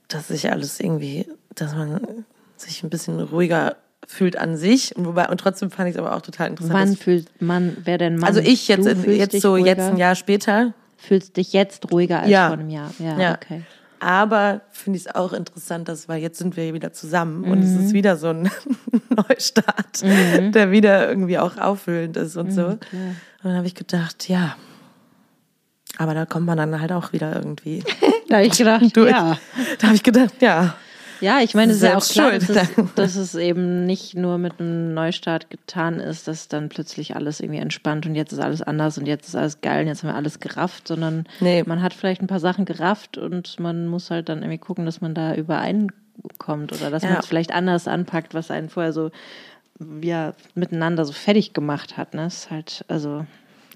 dass 0.09 0.29
sich 0.29 0.51
alles 0.51 0.79
irgendwie, 0.81 1.27
dass 1.55 1.75
man 1.75 2.25
sich 2.57 2.83
ein 2.83 2.91
bisschen 2.91 3.19
ruhiger 3.21 3.77
fühlt 4.07 4.37
an 4.37 4.57
sich. 4.57 4.95
Und 4.97 5.07
wobei, 5.07 5.29
und 5.29 5.39
trotzdem 5.39 5.71
fand 5.71 5.89
ich 5.89 5.95
es 5.95 5.99
aber 5.99 6.15
auch 6.15 6.21
total 6.23 6.49
interessant. 6.51 6.75
Wann 6.75 6.97
fühlt 6.97 7.41
man, 7.41 7.77
wer 7.85 7.99
denn 7.99 8.17
Mann? 8.17 8.25
also 8.29 8.41
ich 8.41 8.69
jetzt, 8.69 8.87
in, 8.87 9.11
jetzt 9.17 9.41
so, 9.41 9.57
jetzt 9.57 9.79
ruhiger? 9.81 9.89
ein 9.89 9.97
Jahr 9.97 10.15
später. 10.15 10.75
Fühlst 10.97 11.37
dich 11.37 11.53
jetzt 11.53 11.91
ruhiger 11.91 12.21
als 12.21 12.31
Ja. 12.31 12.49
vor 12.49 12.59
einem 12.59 12.71
Jahr. 12.71 12.93
Ja, 12.99 13.19
Ja. 13.21 13.35
okay. 13.35 13.63
Aber 14.05 14.63
finde 14.73 14.97
ich 14.99 15.07
es 15.07 15.15
auch 15.15 15.33
interessant, 15.33 15.89
dass, 15.89 16.09
weil 16.09 16.21
jetzt 16.21 16.37
sind 16.39 16.57
wir 16.57 16.75
wieder 16.75 16.93
zusammen 16.93 17.45
und 17.45 17.61
Mhm. 17.61 17.65
es 17.65 17.85
ist 17.87 17.93
wieder 17.93 18.17
so 18.17 18.31
ein 18.31 18.51
Neustart, 19.11 20.03
der 20.03 20.73
wieder 20.73 21.09
irgendwie 21.09 21.39
auch 21.39 21.57
auffüllend 21.57 22.17
ist 22.17 22.37
und 22.37 22.51
so. 22.51 22.67
Und 22.67 22.81
dann 23.45 23.55
habe 23.57 23.67
ich 23.69 23.77
gedacht, 23.77 24.29
ja. 24.29 24.57
Aber 25.99 26.15
da 26.15 26.27
kommt 26.27 26.47
man 26.47 26.57
dann 26.59 26.81
halt 26.81 26.91
auch 26.91 27.13
wieder 27.13 27.37
irgendwie 27.37 27.85
Da 28.29 28.37
habe 28.39 28.47
ich 28.47 28.59
gedacht, 28.59 28.83
durch. 28.97 29.11
ja. 29.11 29.39
Da 29.79 29.87
habe 29.87 29.95
ich 29.97 30.03
gedacht, 30.03 30.35
ja. 30.41 30.75
Ja, 31.23 31.41
ich 31.41 31.55
meine, 31.55 31.71
es 31.73 31.79
ist 31.79 31.85
ja 31.85 31.97
auch 31.97 32.05
klar, 32.07 32.33
dass 32.33 32.49
es, 32.51 32.69
dass 32.97 33.17
es 33.17 33.35
eben 33.37 33.87
nicht 33.87 34.15
nur 34.17 34.37
mit 34.39 34.61
einem 34.61 34.93
Neustart 34.93 35.49
getan 35.51 36.01
ist, 36.01 36.29
dass 36.29 36.49
dann 36.49 36.69
plötzlich 36.69 37.17
alles 37.17 37.41
irgendwie 37.41 37.61
entspannt 37.61 38.05
und 38.07 38.15
jetzt 38.15 38.33
ist 38.33 38.41
alles 38.41 38.61
anders 38.61 38.99
und 38.99 39.07
jetzt 39.07 39.29
ist 39.29 39.37
alles 39.37 39.61
geil 39.61 39.83
und 39.83 39.87
jetzt 39.87 40.03
haben 40.03 40.11
wir 40.11 40.17
alles 40.17 40.41
gerafft, 40.41 40.89
sondern 40.89 41.25
Nee. 41.41 41.63
man 41.65 41.81
hat 41.81 41.95
vielleicht 41.95 42.21
ein 42.21 42.27
paar 42.27 42.41
Sachen 42.41 42.65
gerafft 42.65 43.17
und 43.19 43.59
man 43.61 43.87
muss 43.87 44.11
halt 44.11 44.29
dann 44.29 44.39
irgendwie 44.43 44.59
gucken, 44.59 44.85
dass 44.85 45.01
man 45.01 45.15
da 45.15 45.35
übereinkommt 45.35 46.73
oder 46.73 46.91
dass 46.91 47.03
Ja. 47.05 47.11
man 47.11 47.19
es 47.21 47.27
vielleicht 47.27 47.53
anders 47.55 47.89
anpackt, 47.89 48.35
was 48.35 48.51
einen 48.51 48.69
vorher 48.69 48.93
so 48.93 49.11
ja, 50.01 50.35
miteinander 50.55 51.05
so 51.05 51.13
fertig 51.13 51.55
gemacht 51.55 51.97
hat. 51.97 52.15
Ne? 52.15 52.25
Das 52.25 52.35
ist 52.35 52.51
halt, 52.51 52.85
also 52.89 53.25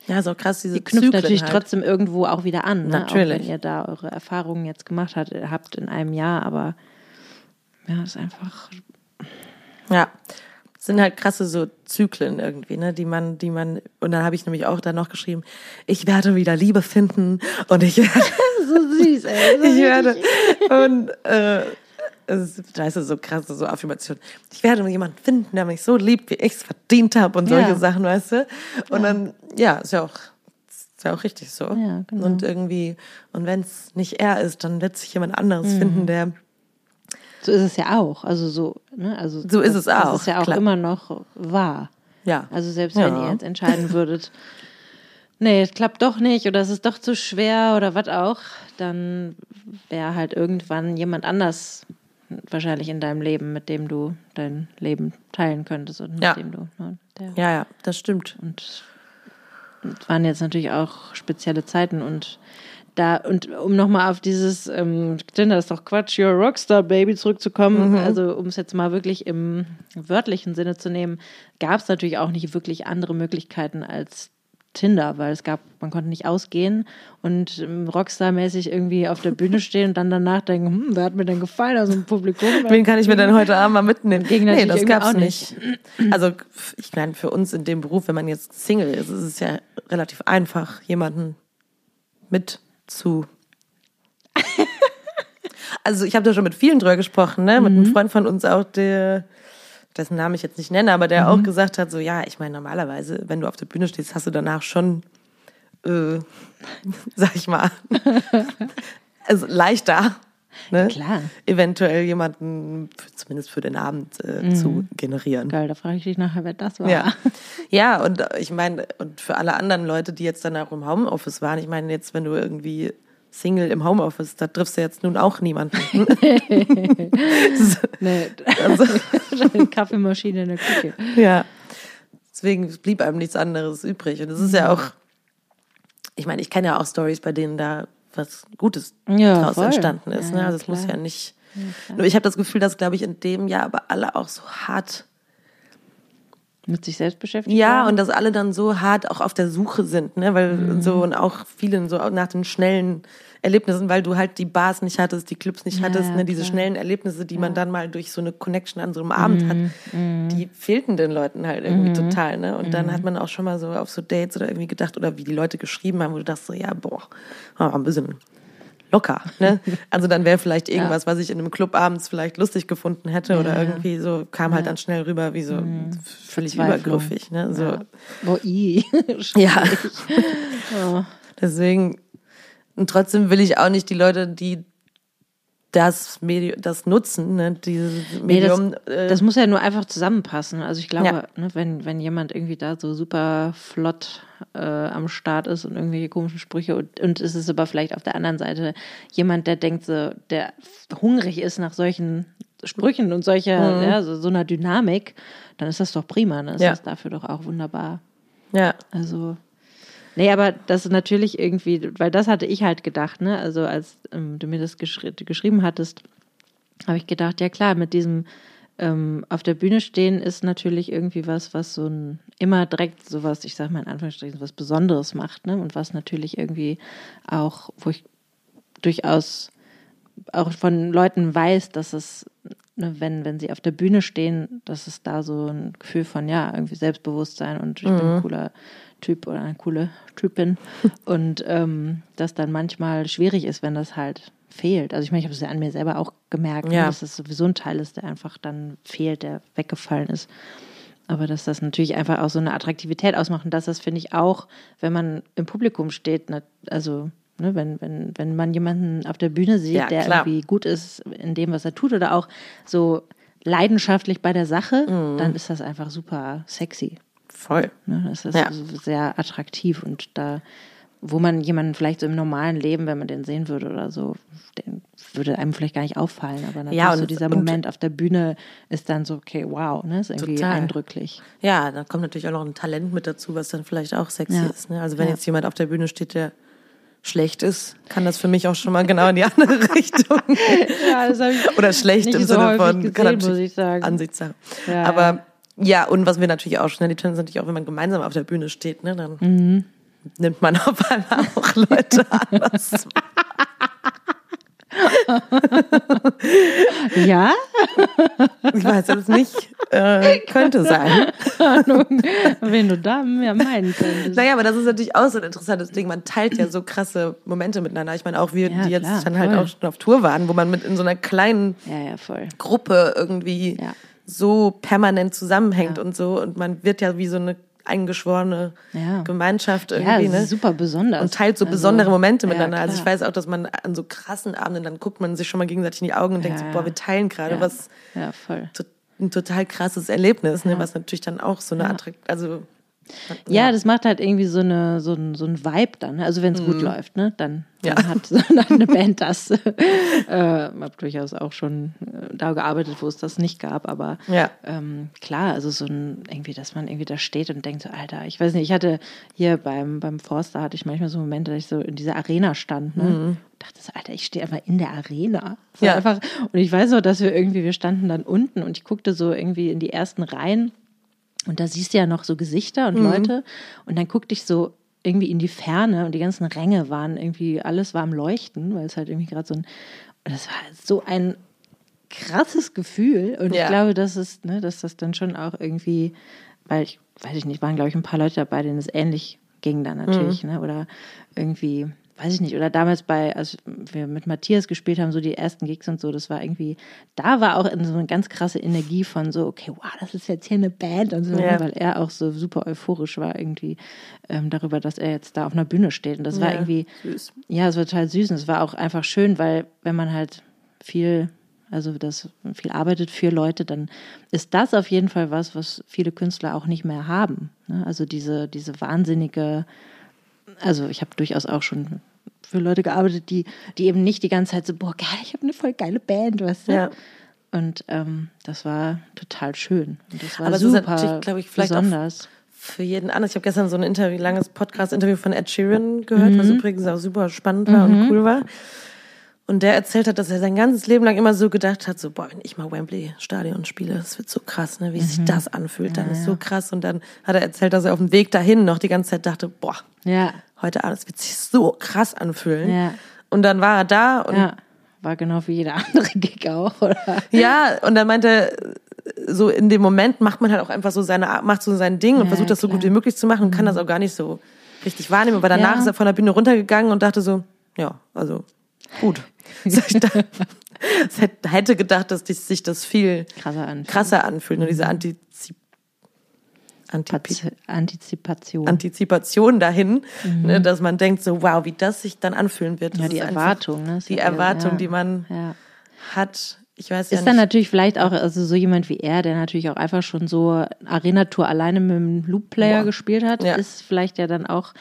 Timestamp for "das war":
116.54-116.88, 380.12-380.34, 395.92-396.22, 406.04-406.28, 428.24-428.80, 430.02-430.26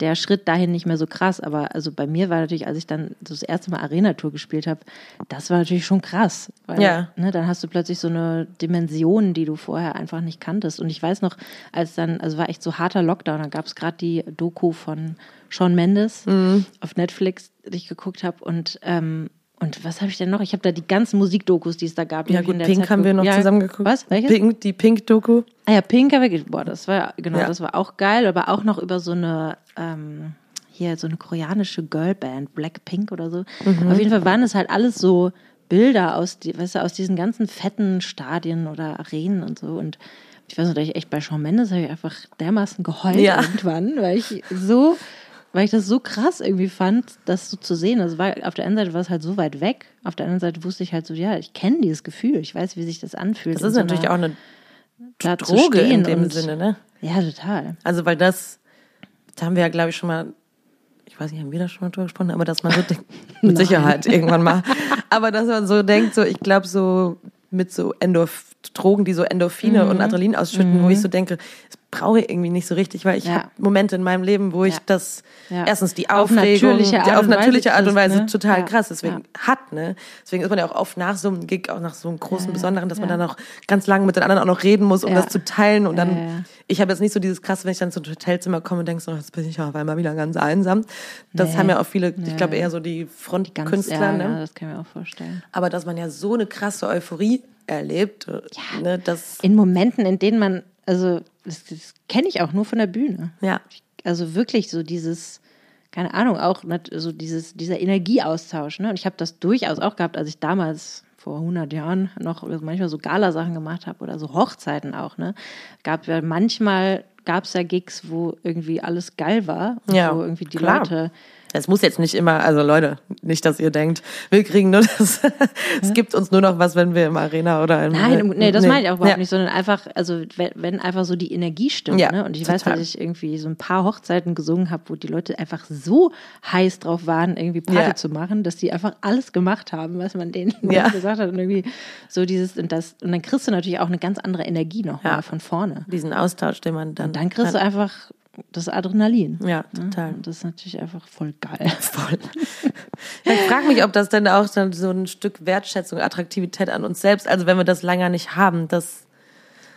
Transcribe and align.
der 0.00 0.14
Schritt 0.14 0.46
dahin 0.46 0.70
nicht 0.70 0.86
mehr 0.86 0.96
so 0.96 1.06
krass. 1.06 1.40
Aber 1.40 1.74
also 1.74 1.90
bei 1.92 2.06
mir 2.06 2.28
war 2.30 2.40
natürlich, 2.40 2.66
als 2.66 2.78
ich 2.78 2.86
dann 2.86 3.16
das 3.20 3.42
erste 3.42 3.70
Mal 3.70 3.80
Arena-Tour 3.80 4.30
gespielt 4.32 4.66
habe, 4.66 4.80
das 5.28 5.50
war 5.50 5.58
natürlich 5.58 5.86
schon 5.86 6.02
krass. 6.02 6.52
Weil, 6.66 6.80
Ja. 6.80 7.08
Ne, 7.16 7.30
dann 7.30 7.46
hast 7.46 7.62
du 7.64 7.68
plötzlich 7.68 7.98
so 7.98 8.08
eine 8.08 8.46
Dimension, 8.62 9.34
die 9.34 9.44
du 9.44 9.56
vorher 9.56 9.96
einfach 9.96 10.20
nicht 10.20 10.40
kanntest. 10.40 10.78
Und 10.80 10.88
ich 10.90 11.02
weiß 11.02 11.22
noch, 11.22 11.36
als 11.72 11.94
dann, 11.94 12.20
also 12.20 12.38
war 12.38 12.48
echt 12.48 12.62
so 12.62 12.78
harter 12.78 13.02
Lockdown, 13.02 13.42
da 13.42 13.48
gab 13.48 13.66
es 13.66 13.74
gerade 13.74 13.96
die 13.96 14.24
Doku 14.36 14.72
von 14.72 15.16
Sean 15.50 15.74
Mendes 15.74 16.26
Mhm. 16.26 16.64
auf 16.80 16.94
Netflix, 16.96 17.50
die 17.66 17.76
ich 17.76 17.88
geguckt 17.88 18.22
habe. 18.22 18.44
Und 18.44 18.78
ähm, 18.82 19.30
und 19.60 19.84
was 19.84 20.00
habe 20.00 20.10
ich 20.10 20.18
denn 20.18 20.30
noch? 20.30 20.40
Ich 20.40 20.52
habe 20.52 20.62
da 20.62 20.70
die 20.72 20.86
ganzen 20.86 21.18
Musikdokus, 21.18 21.76
die 21.76 21.86
es 21.86 21.94
da 21.94 22.04
gab. 22.04 22.26
die 22.26 22.34
Ja 22.34 22.42
gut, 22.42 22.58
Pink 22.58 22.80
Zeit 22.80 22.90
haben 22.90 23.04
wir 23.04 23.14
noch. 23.14 23.24
Ja, 23.24 23.36
zusammen 23.36 23.60
geguckt. 23.60 23.84
Was? 23.88 24.08
Welches? 24.10 24.30
Pink, 24.30 24.60
die 24.60 24.72
Pink-Doku. 24.72 25.42
Ah 25.66 25.72
ja, 25.72 25.80
Pink 25.80 26.12
habe 26.12 26.26
ich, 26.28 26.44
boah, 26.46 26.64
das 26.64 26.86
war, 26.88 27.14
genau, 27.16 27.38
Ja. 27.38 27.46
das 27.46 27.60
war 27.60 27.74
auch 27.74 27.96
geil, 27.96 28.26
aber 28.26 28.48
auch 28.48 28.62
noch 28.64 28.78
über 28.78 29.00
so 29.00 29.12
eine, 29.12 29.56
ähm, 29.76 30.32
hier, 30.70 30.96
so 30.96 31.06
eine 31.08 31.16
koreanische 31.16 31.82
Girlband, 31.82 32.54
Blackpink 32.54 33.10
oder 33.12 33.30
so. 33.30 33.44
Mhm. 33.64 33.90
Auf 33.90 33.98
jeden 33.98 34.10
Fall 34.10 34.24
waren 34.24 34.42
es 34.42 34.54
halt 34.54 34.70
alles 34.70 34.94
so 34.94 35.32
Bilder 35.68 36.16
aus, 36.16 36.38
die, 36.38 36.56
weißt 36.56 36.76
du, 36.76 36.82
aus 36.82 36.92
diesen 36.92 37.16
ganzen 37.16 37.46
fetten 37.46 38.00
Stadien 38.00 38.66
oder 38.68 38.98
Arenen 39.00 39.42
und 39.42 39.58
so 39.58 39.66
und 39.78 39.98
ich 40.50 40.56
weiß 40.56 40.66
noch, 40.68 40.74
dass 40.74 40.84
ich 40.84 40.96
echt 40.96 41.10
bei 41.10 41.20
Shawn 41.20 41.42
Mendes 41.42 41.70
habe 41.72 41.82
ich 41.82 41.90
einfach 41.90 42.14
dermaßen 42.40 42.82
geheult 42.82 43.16
Ja. 43.18 43.42
irgendwann, 43.42 43.96
weil 44.00 44.16
ich 44.16 44.42
so, 44.50 44.96
weil 45.58 45.64
ich 45.64 45.72
das 45.72 45.86
so 45.88 45.98
krass 45.98 46.38
irgendwie 46.38 46.68
fand, 46.68 47.18
das 47.24 47.50
so 47.50 47.56
zu 47.56 47.74
sehen. 47.74 48.00
Also 48.00 48.16
war, 48.16 48.32
auf 48.44 48.54
der 48.54 48.64
einen 48.64 48.76
Seite 48.76 48.92
war 48.94 49.00
es 49.00 49.10
halt 49.10 49.24
so 49.24 49.36
weit 49.36 49.60
weg, 49.60 49.86
auf 50.04 50.14
der 50.14 50.26
anderen 50.26 50.38
Seite 50.38 50.62
wusste 50.62 50.84
ich 50.84 50.92
halt 50.92 51.04
so, 51.04 51.14
ja, 51.14 51.36
ich 51.36 51.52
kenne 51.52 51.78
dieses 51.82 52.04
Gefühl, 52.04 52.36
ich 52.36 52.54
weiß, 52.54 52.76
wie 52.76 52.84
sich 52.84 53.00
das 53.00 53.16
anfühlt. 53.16 53.56
Das 53.56 53.62
ist 53.64 53.74
so 53.74 53.80
natürlich 53.80 54.08
auch 54.08 54.14
eine 54.14 54.36
da 55.18 55.34
Droge 55.34 55.80
in 55.80 56.04
dem 56.04 56.22
und- 56.22 56.32
Sinne, 56.32 56.56
ne? 56.56 56.76
Ja, 57.00 57.20
total. 57.20 57.76
Also 57.82 58.06
weil 58.06 58.16
das, 58.16 58.60
da 59.34 59.46
haben 59.46 59.56
wir 59.56 59.62
ja, 59.64 59.68
glaube 59.68 59.90
ich, 59.90 59.96
schon 59.96 60.06
mal, 60.06 60.26
ich 61.06 61.18
weiß 61.18 61.32
nicht, 61.32 61.40
haben 61.40 61.50
wir 61.50 61.58
da 61.58 61.66
schon 61.66 61.80
mal 61.84 61.90
drüber 61.90 62.04
gesprochen, 62.04 62.30
aber 62.30 62.44
dass 62.44 62.62
man 62.62 62.70
so 62.74 62.82
denkt, 62.82 63.04
mit 63.42 63.58
Sicherheit 63.58 64.06
irgendwann 64.06 64.44
mal, 64.44 64.62
aber 65.10 65.32
dass 65.32 65.48
man 65.48 65.66
so 65.66 65.82
denkt, 65.82 66.14
so 66.14 66.22
ich 66.22 66.38
glaube 66.38 66.68
so 66.68 67.16
mit 67.50 67.72
so 67.72 67.94
Endorph 67.98 68.54
Drogen, 68.74 69.04
die 69.04 69.12
so 69.14 69.22
Endorphine 69.22 69.84
Mhm. 69.84 69.90
und 69.90 70.00
Adrenalin 70.00 70.36
ausschütten, 70.36 70.82
wo 70.82 70.88
ich 70.88 71.00
so 71.00 71.08
denke, 71.08 71.36
das 71.36 71.78
brauche 71.90 72.20
ich 72.20 72.28
irgendwie 72.30 72.50
nicht 72.50 72.66
so 72.66 72.74
richtig, 72.74 73.06
weil 73.06 73.16
ich 73.16 73.24
Ja. 73.24 73.34
habe 73.34 73.48
Momente 73.56 73.96
in 73.96 74.02
meinem 74.02 74.22
Leben, 74.22 74.52
wo 74.52 74.64
ich 74.64 74.74
Ja. 74.74 74.80
das 74.86 75.22
Ja. 75.48 75.64
erstens 75.66 75.94
die 75.94 76.10
Auf 76.10 76.30
Aufregung, 76.30 76.70
natürliche 76.72 76.90
die 76.90 76.96
Art 76.98 77.08
auf 77.16 77.22
und 77.22 77.28
Weise 77.30 77.38
natürliche 77.38 77.70
Art 77.72 77.78
und 77.80 77.94
kriegst, 77.94 77.96
Weise 77.96 78.16
ne? 78.18 78.26
total 78.26 78.64
krass, 78.66 78.88
deswegen 78.88 79.22
hat, 79.38 79.72
ne? 79.72 79.96
Deswegen 80.22 80.42
ist 80.42 80.50
man 80.50 80.58
ja 80.58 80.66
auch 80.70 80.74
oft 80.74 80.98
nach 80.98 81.16
so 81.16 81.28
einem 81.28 81.46
Gig, 81.46 81.70
auch 81.70 81.80
nach 81.80 81.94
so 81.94 82.08
einem 82.10 82.20
großen. 82.20 82.52
Besonderen, 82.52 82.88
dass 82.90 83.00
man 83.00 83.08
dann 83.08 83.22
auch 83.22 83.36
ganz 83.66 83.86
lange 83.86 84.04
mit 84.04 84.16
den 84.16 84.22
anderen 84.22 84.42
auch 84.42 84.46
noch 84.46 84.62
reden 84.64 84.84
muss, 84.84 85.02
um 85.02 85.14
das 85.14 85.28
zu 85.28 85.42
teilen 85.44 85.86
und 85.86 85.96
dann 85.96 86.44
ich 86.66 86.82
habe 86.82 86.92
jetzt 86.92 87.00
nicht 87.00 87.14
so 87.14 87.20
dieses 87.20 87.40
krasse, 87.40 87.64
wenn 87.64 87.72
ich 87.72 87.78
dann 87.78 87.90
zum 87.90 88.04
Hotelzimmer 88.04 88.60
komme 88.60 88.80
und 88.80 88.86
denke 88.88 89.02
so, 89.02 89.12
jetzt 89.12 89.32
bin 89.32 89.48
ich 89.48 89.58
auf 89.58 89.74
einmal 89.74 89.96
wieder 89.96 90.14
ganz 90.14 90.36
einsam. 90.36 90.84
Das 91.32 91.52
Nee. 91.52 91.56
haben 91.56 91.68
ja 91.70 91.80
auch 91.80 91.86
viele, 91.86 92.10
ich 92.10 92.16
Nee. 92.18 92.34
glaube 92.36 92.56
eher 92.56 92.68
so 92.70 92.78
die 92.80 93.06
Frontkünstler, 93.06 93.98
ja, 93.98 94.12
ne? 94.12 94.24
ja, 94.24 94.40
das 94.40 94.54
kann 94.54 94.68
ich 94.68 94.74
mir 94.74 94.80
auch 94.82 94.86
vorstellen. 94.86 95.42
Aber 95.52 95.70
dass 95.70 95.86
man 95.86 95.96
ja 95.96 96.10
so 96.10 96.34
eine 96.34 96.44
krasse 96.46 96.86
Euphorie 96.86 97.42
erlebt, 97.68 98.26
ne, 98.82 98.98
das, 98.98 99.38
In 99.42 99.54
Momenten, 99.54 100.06
in 100.06 100.18
denen 100.18 100.38
man, 100.38 100.62
also 100.86 101.20
das, 101.44 101.64
das 101.64 101.94
kenne 102.08 102.28
ich 102.28 102.40
auch 102.40 102.52
nur 102.52 102.64
von 102.64 102.78
der 102.78 102.86
Bühne. 102.86 103.30
ja, 103.40 103.60
Also 104.04 104.34
wirklich 104.34 104.70
so 104.70 104.82
dieses, 104.82 105.40
keine 105.92 106.14
Ahnung, 106.14 106.38
auch 106.38 106.62
so 106.94 107.12
dieses, 107.12 107.54
dieser 107.54 107.78
Energieaustausch. 107.80 108.80
Ne? 108.80 108.90
Und 108.90 108.98
ich 108.98 109.06
habe 109.06 109.16
das 109.16 109.38
durchaus 109.38 109.78
auch 109.78 109.96
gehabt, 109.96 110.16
als 110.16 110.28
ich 110.28 110.38
damals 110.38 111.04
vor 111.16 111.36
100 111.38 111.72
Jahren 111.72 112.10
noch 112.18 112.42
manchmal 112.60 112.88
so 112.88 112.96
Galasachen 112.98 113.52
gemacht 113.54 113.86
habe 113.86 114.02
oder 114.04 114.18
so 114.18 114.32
Hochzeiten 114.32 114.94
auch. 114.94 115.18
Ne? 115.18 115.34
Gab 115.82 116.06
ja 116.06 116.22
manchmal 116.22 117.04
gab 117.24 117.44
es 117.44 117.52
ja 117.52 117.62
Gigs, 117.62 118.08
wo 118.08 118.36
irgendwie 118.42 118.80
alles 118.80 119.16
geil 119.18 119.46
war 119.46 119.76
Ja, 119.90 120.16
wo 120.16 120.22
irgendwie 120.22 120.46
die 120.46 120.56
klar. 120.56 120.78
Leute 120.78 121.10
es 121.52 121.66
muss 121.68 121.80
jetzt 121.82 121.98
nicht 121.98 122.14
immer, 122.14 122.40
also 122.40 122.62
Leute, 122.62 122.98
nicht, 123.22 123.44
dass 123.44 123.58
ihr 123.60 123.70
denkt, 123.70 124.02
wir 124.30 124.44
kriegen 124.44 124.70
nur 124.70 124.82
das, 124.82 125.20
es 125.82 125.92
gibt 125.94 126.14
uns 126.14 126.30
nur 126.30 126.40
noch 126.40 126.58
was, 126.58 126.74
wenn 126.76 126.94
wir 126.94 127.06
im 127.06 127.16
Arena 127.16 127.62
oder 127.62 127.86
im 127.86 127.92
Nein, 127.92 128.28
nee, 128.36 128.52
das 128.52 128.66
meine 128.66 128.82
ich 128.84 128.90
auch 128.90 128.96
überhaupt 128.96 129.12
Ja. 129.12 129.16
nicht, 129.16 129.28
sondern 129.30 129.48
einfach, 129.48 129.86
also 129.94 130.22
wenn, 130.36 130.80
einfach 130.80 131.04
so 131.04 131.16
die 131.16 131.32
Energie 131.32 131.70
stimmt. 131.70 132.00
Ja, 132.00 132.12
ne? 132.12 132.24
Und 132.24 132.36
ich 132.36 132.46
weiß, 132.46 132.62
total. 132.64 132.78
dass 132.78 132.88
ich 132.88 133.00
irgendwie 133.00 133.38
so 133.38 133.48
ein 133.48 133.56
paar 133.56 133.84
Hochzeiten 133.84 134.34
gesungen 134.34 134.70
habe, 134.70 134.82
wo 134.86 134.94
die 134.96 135.06
Leute 135.06 135.38
einfach 135.38 135.64
so 135.68 136.12
heiß 136.50 136.80
drauf 136.80 137.06
waren, 137.06 137.36
irgendwie 137.36 137.60
Party 137.60 137.80
Ja. 137.90 137.94
zu 137.94 138.08
machen, 138.08 138.42
dass 138.42 138.56
die 138.56 138.72
einfach 138.72 138.92
alles 139.00 139.32
gemacht 139.32 139.72
haben, 139.72 139.98
was 139.98 140.14
man 140.14 140.32
denen 140.32 140.52
Ja. 140.62 140.88
gesagt 140.88 141.18
hat. 141.20 141.28
Und 141.30 141.38
irgendwie 141.38 141.64
so 142.08 142.24
dieses 142.26 142.56
und 142.58 142.72
das, 142.72 142.96
und 143.02 143.10
dann 143.12 143.22
kriegst 143.22 143.46
du 143.46 143.50
natürlich 143.52 143.78
auch 143.80 143.86
eine 143.88 143.98
ganz 143.98 144.18
andere 144.18 144.42
Energie 144.44 144.82
nochmal 144.82 145.14
Ja. 145.14 145.22
von 145.22 145.40
vorne. 145.40 145.86
Diesen 145.90 146.12
Austausch, 146.12 146.60
den 146.60 146.74
man 146.74 146.94
dann. 146.94 147.06
Und 147.06 147.16
dann 147.16 147.30
kriegst 147.30 147.54
du 147.54 147.58
hat. 147.58 147.64
einfach 147.64 148.10
das 148.52 148.68
Adrenalin. 148.68 149.38
Ja, 149.44 149.64
Ne? 149.72 149.90
total. 149.90 150.14
Und 150.14 150.26
das 150.26 150.38
ist 150.38 150.44
natürlich 150.44 150.80
einfach 150.80 151.06
voll 151.08 151.34
geil. 151.40 151.70
Voll. 151.80 152.18
Ich 153.24 153.40
frage 153.42 153.66
mich, 153.68 153.82
ob 153.84 153.92
das 153.92 154.08
dann 154.08 154.26
auch 154.28 154.48
dann 154.48 154.72
so 154.72 154.90
ein 154.90 155.06
Stück 155.06 155.44
Wertschätzung, 155.46 156.00
Attraktivität 156.00 156.70
an 156.70 156.84
uns 156.84 157.00
selbst, 157.00 157.28
also 157.28 157.46
wenn 157.46 157.56
wir 157.56 157.64
das 157.64 157.82
länger 157.82 158.08
nicht 158.08 158.36
haben, 158.36 158.68
das, 158.68 159.04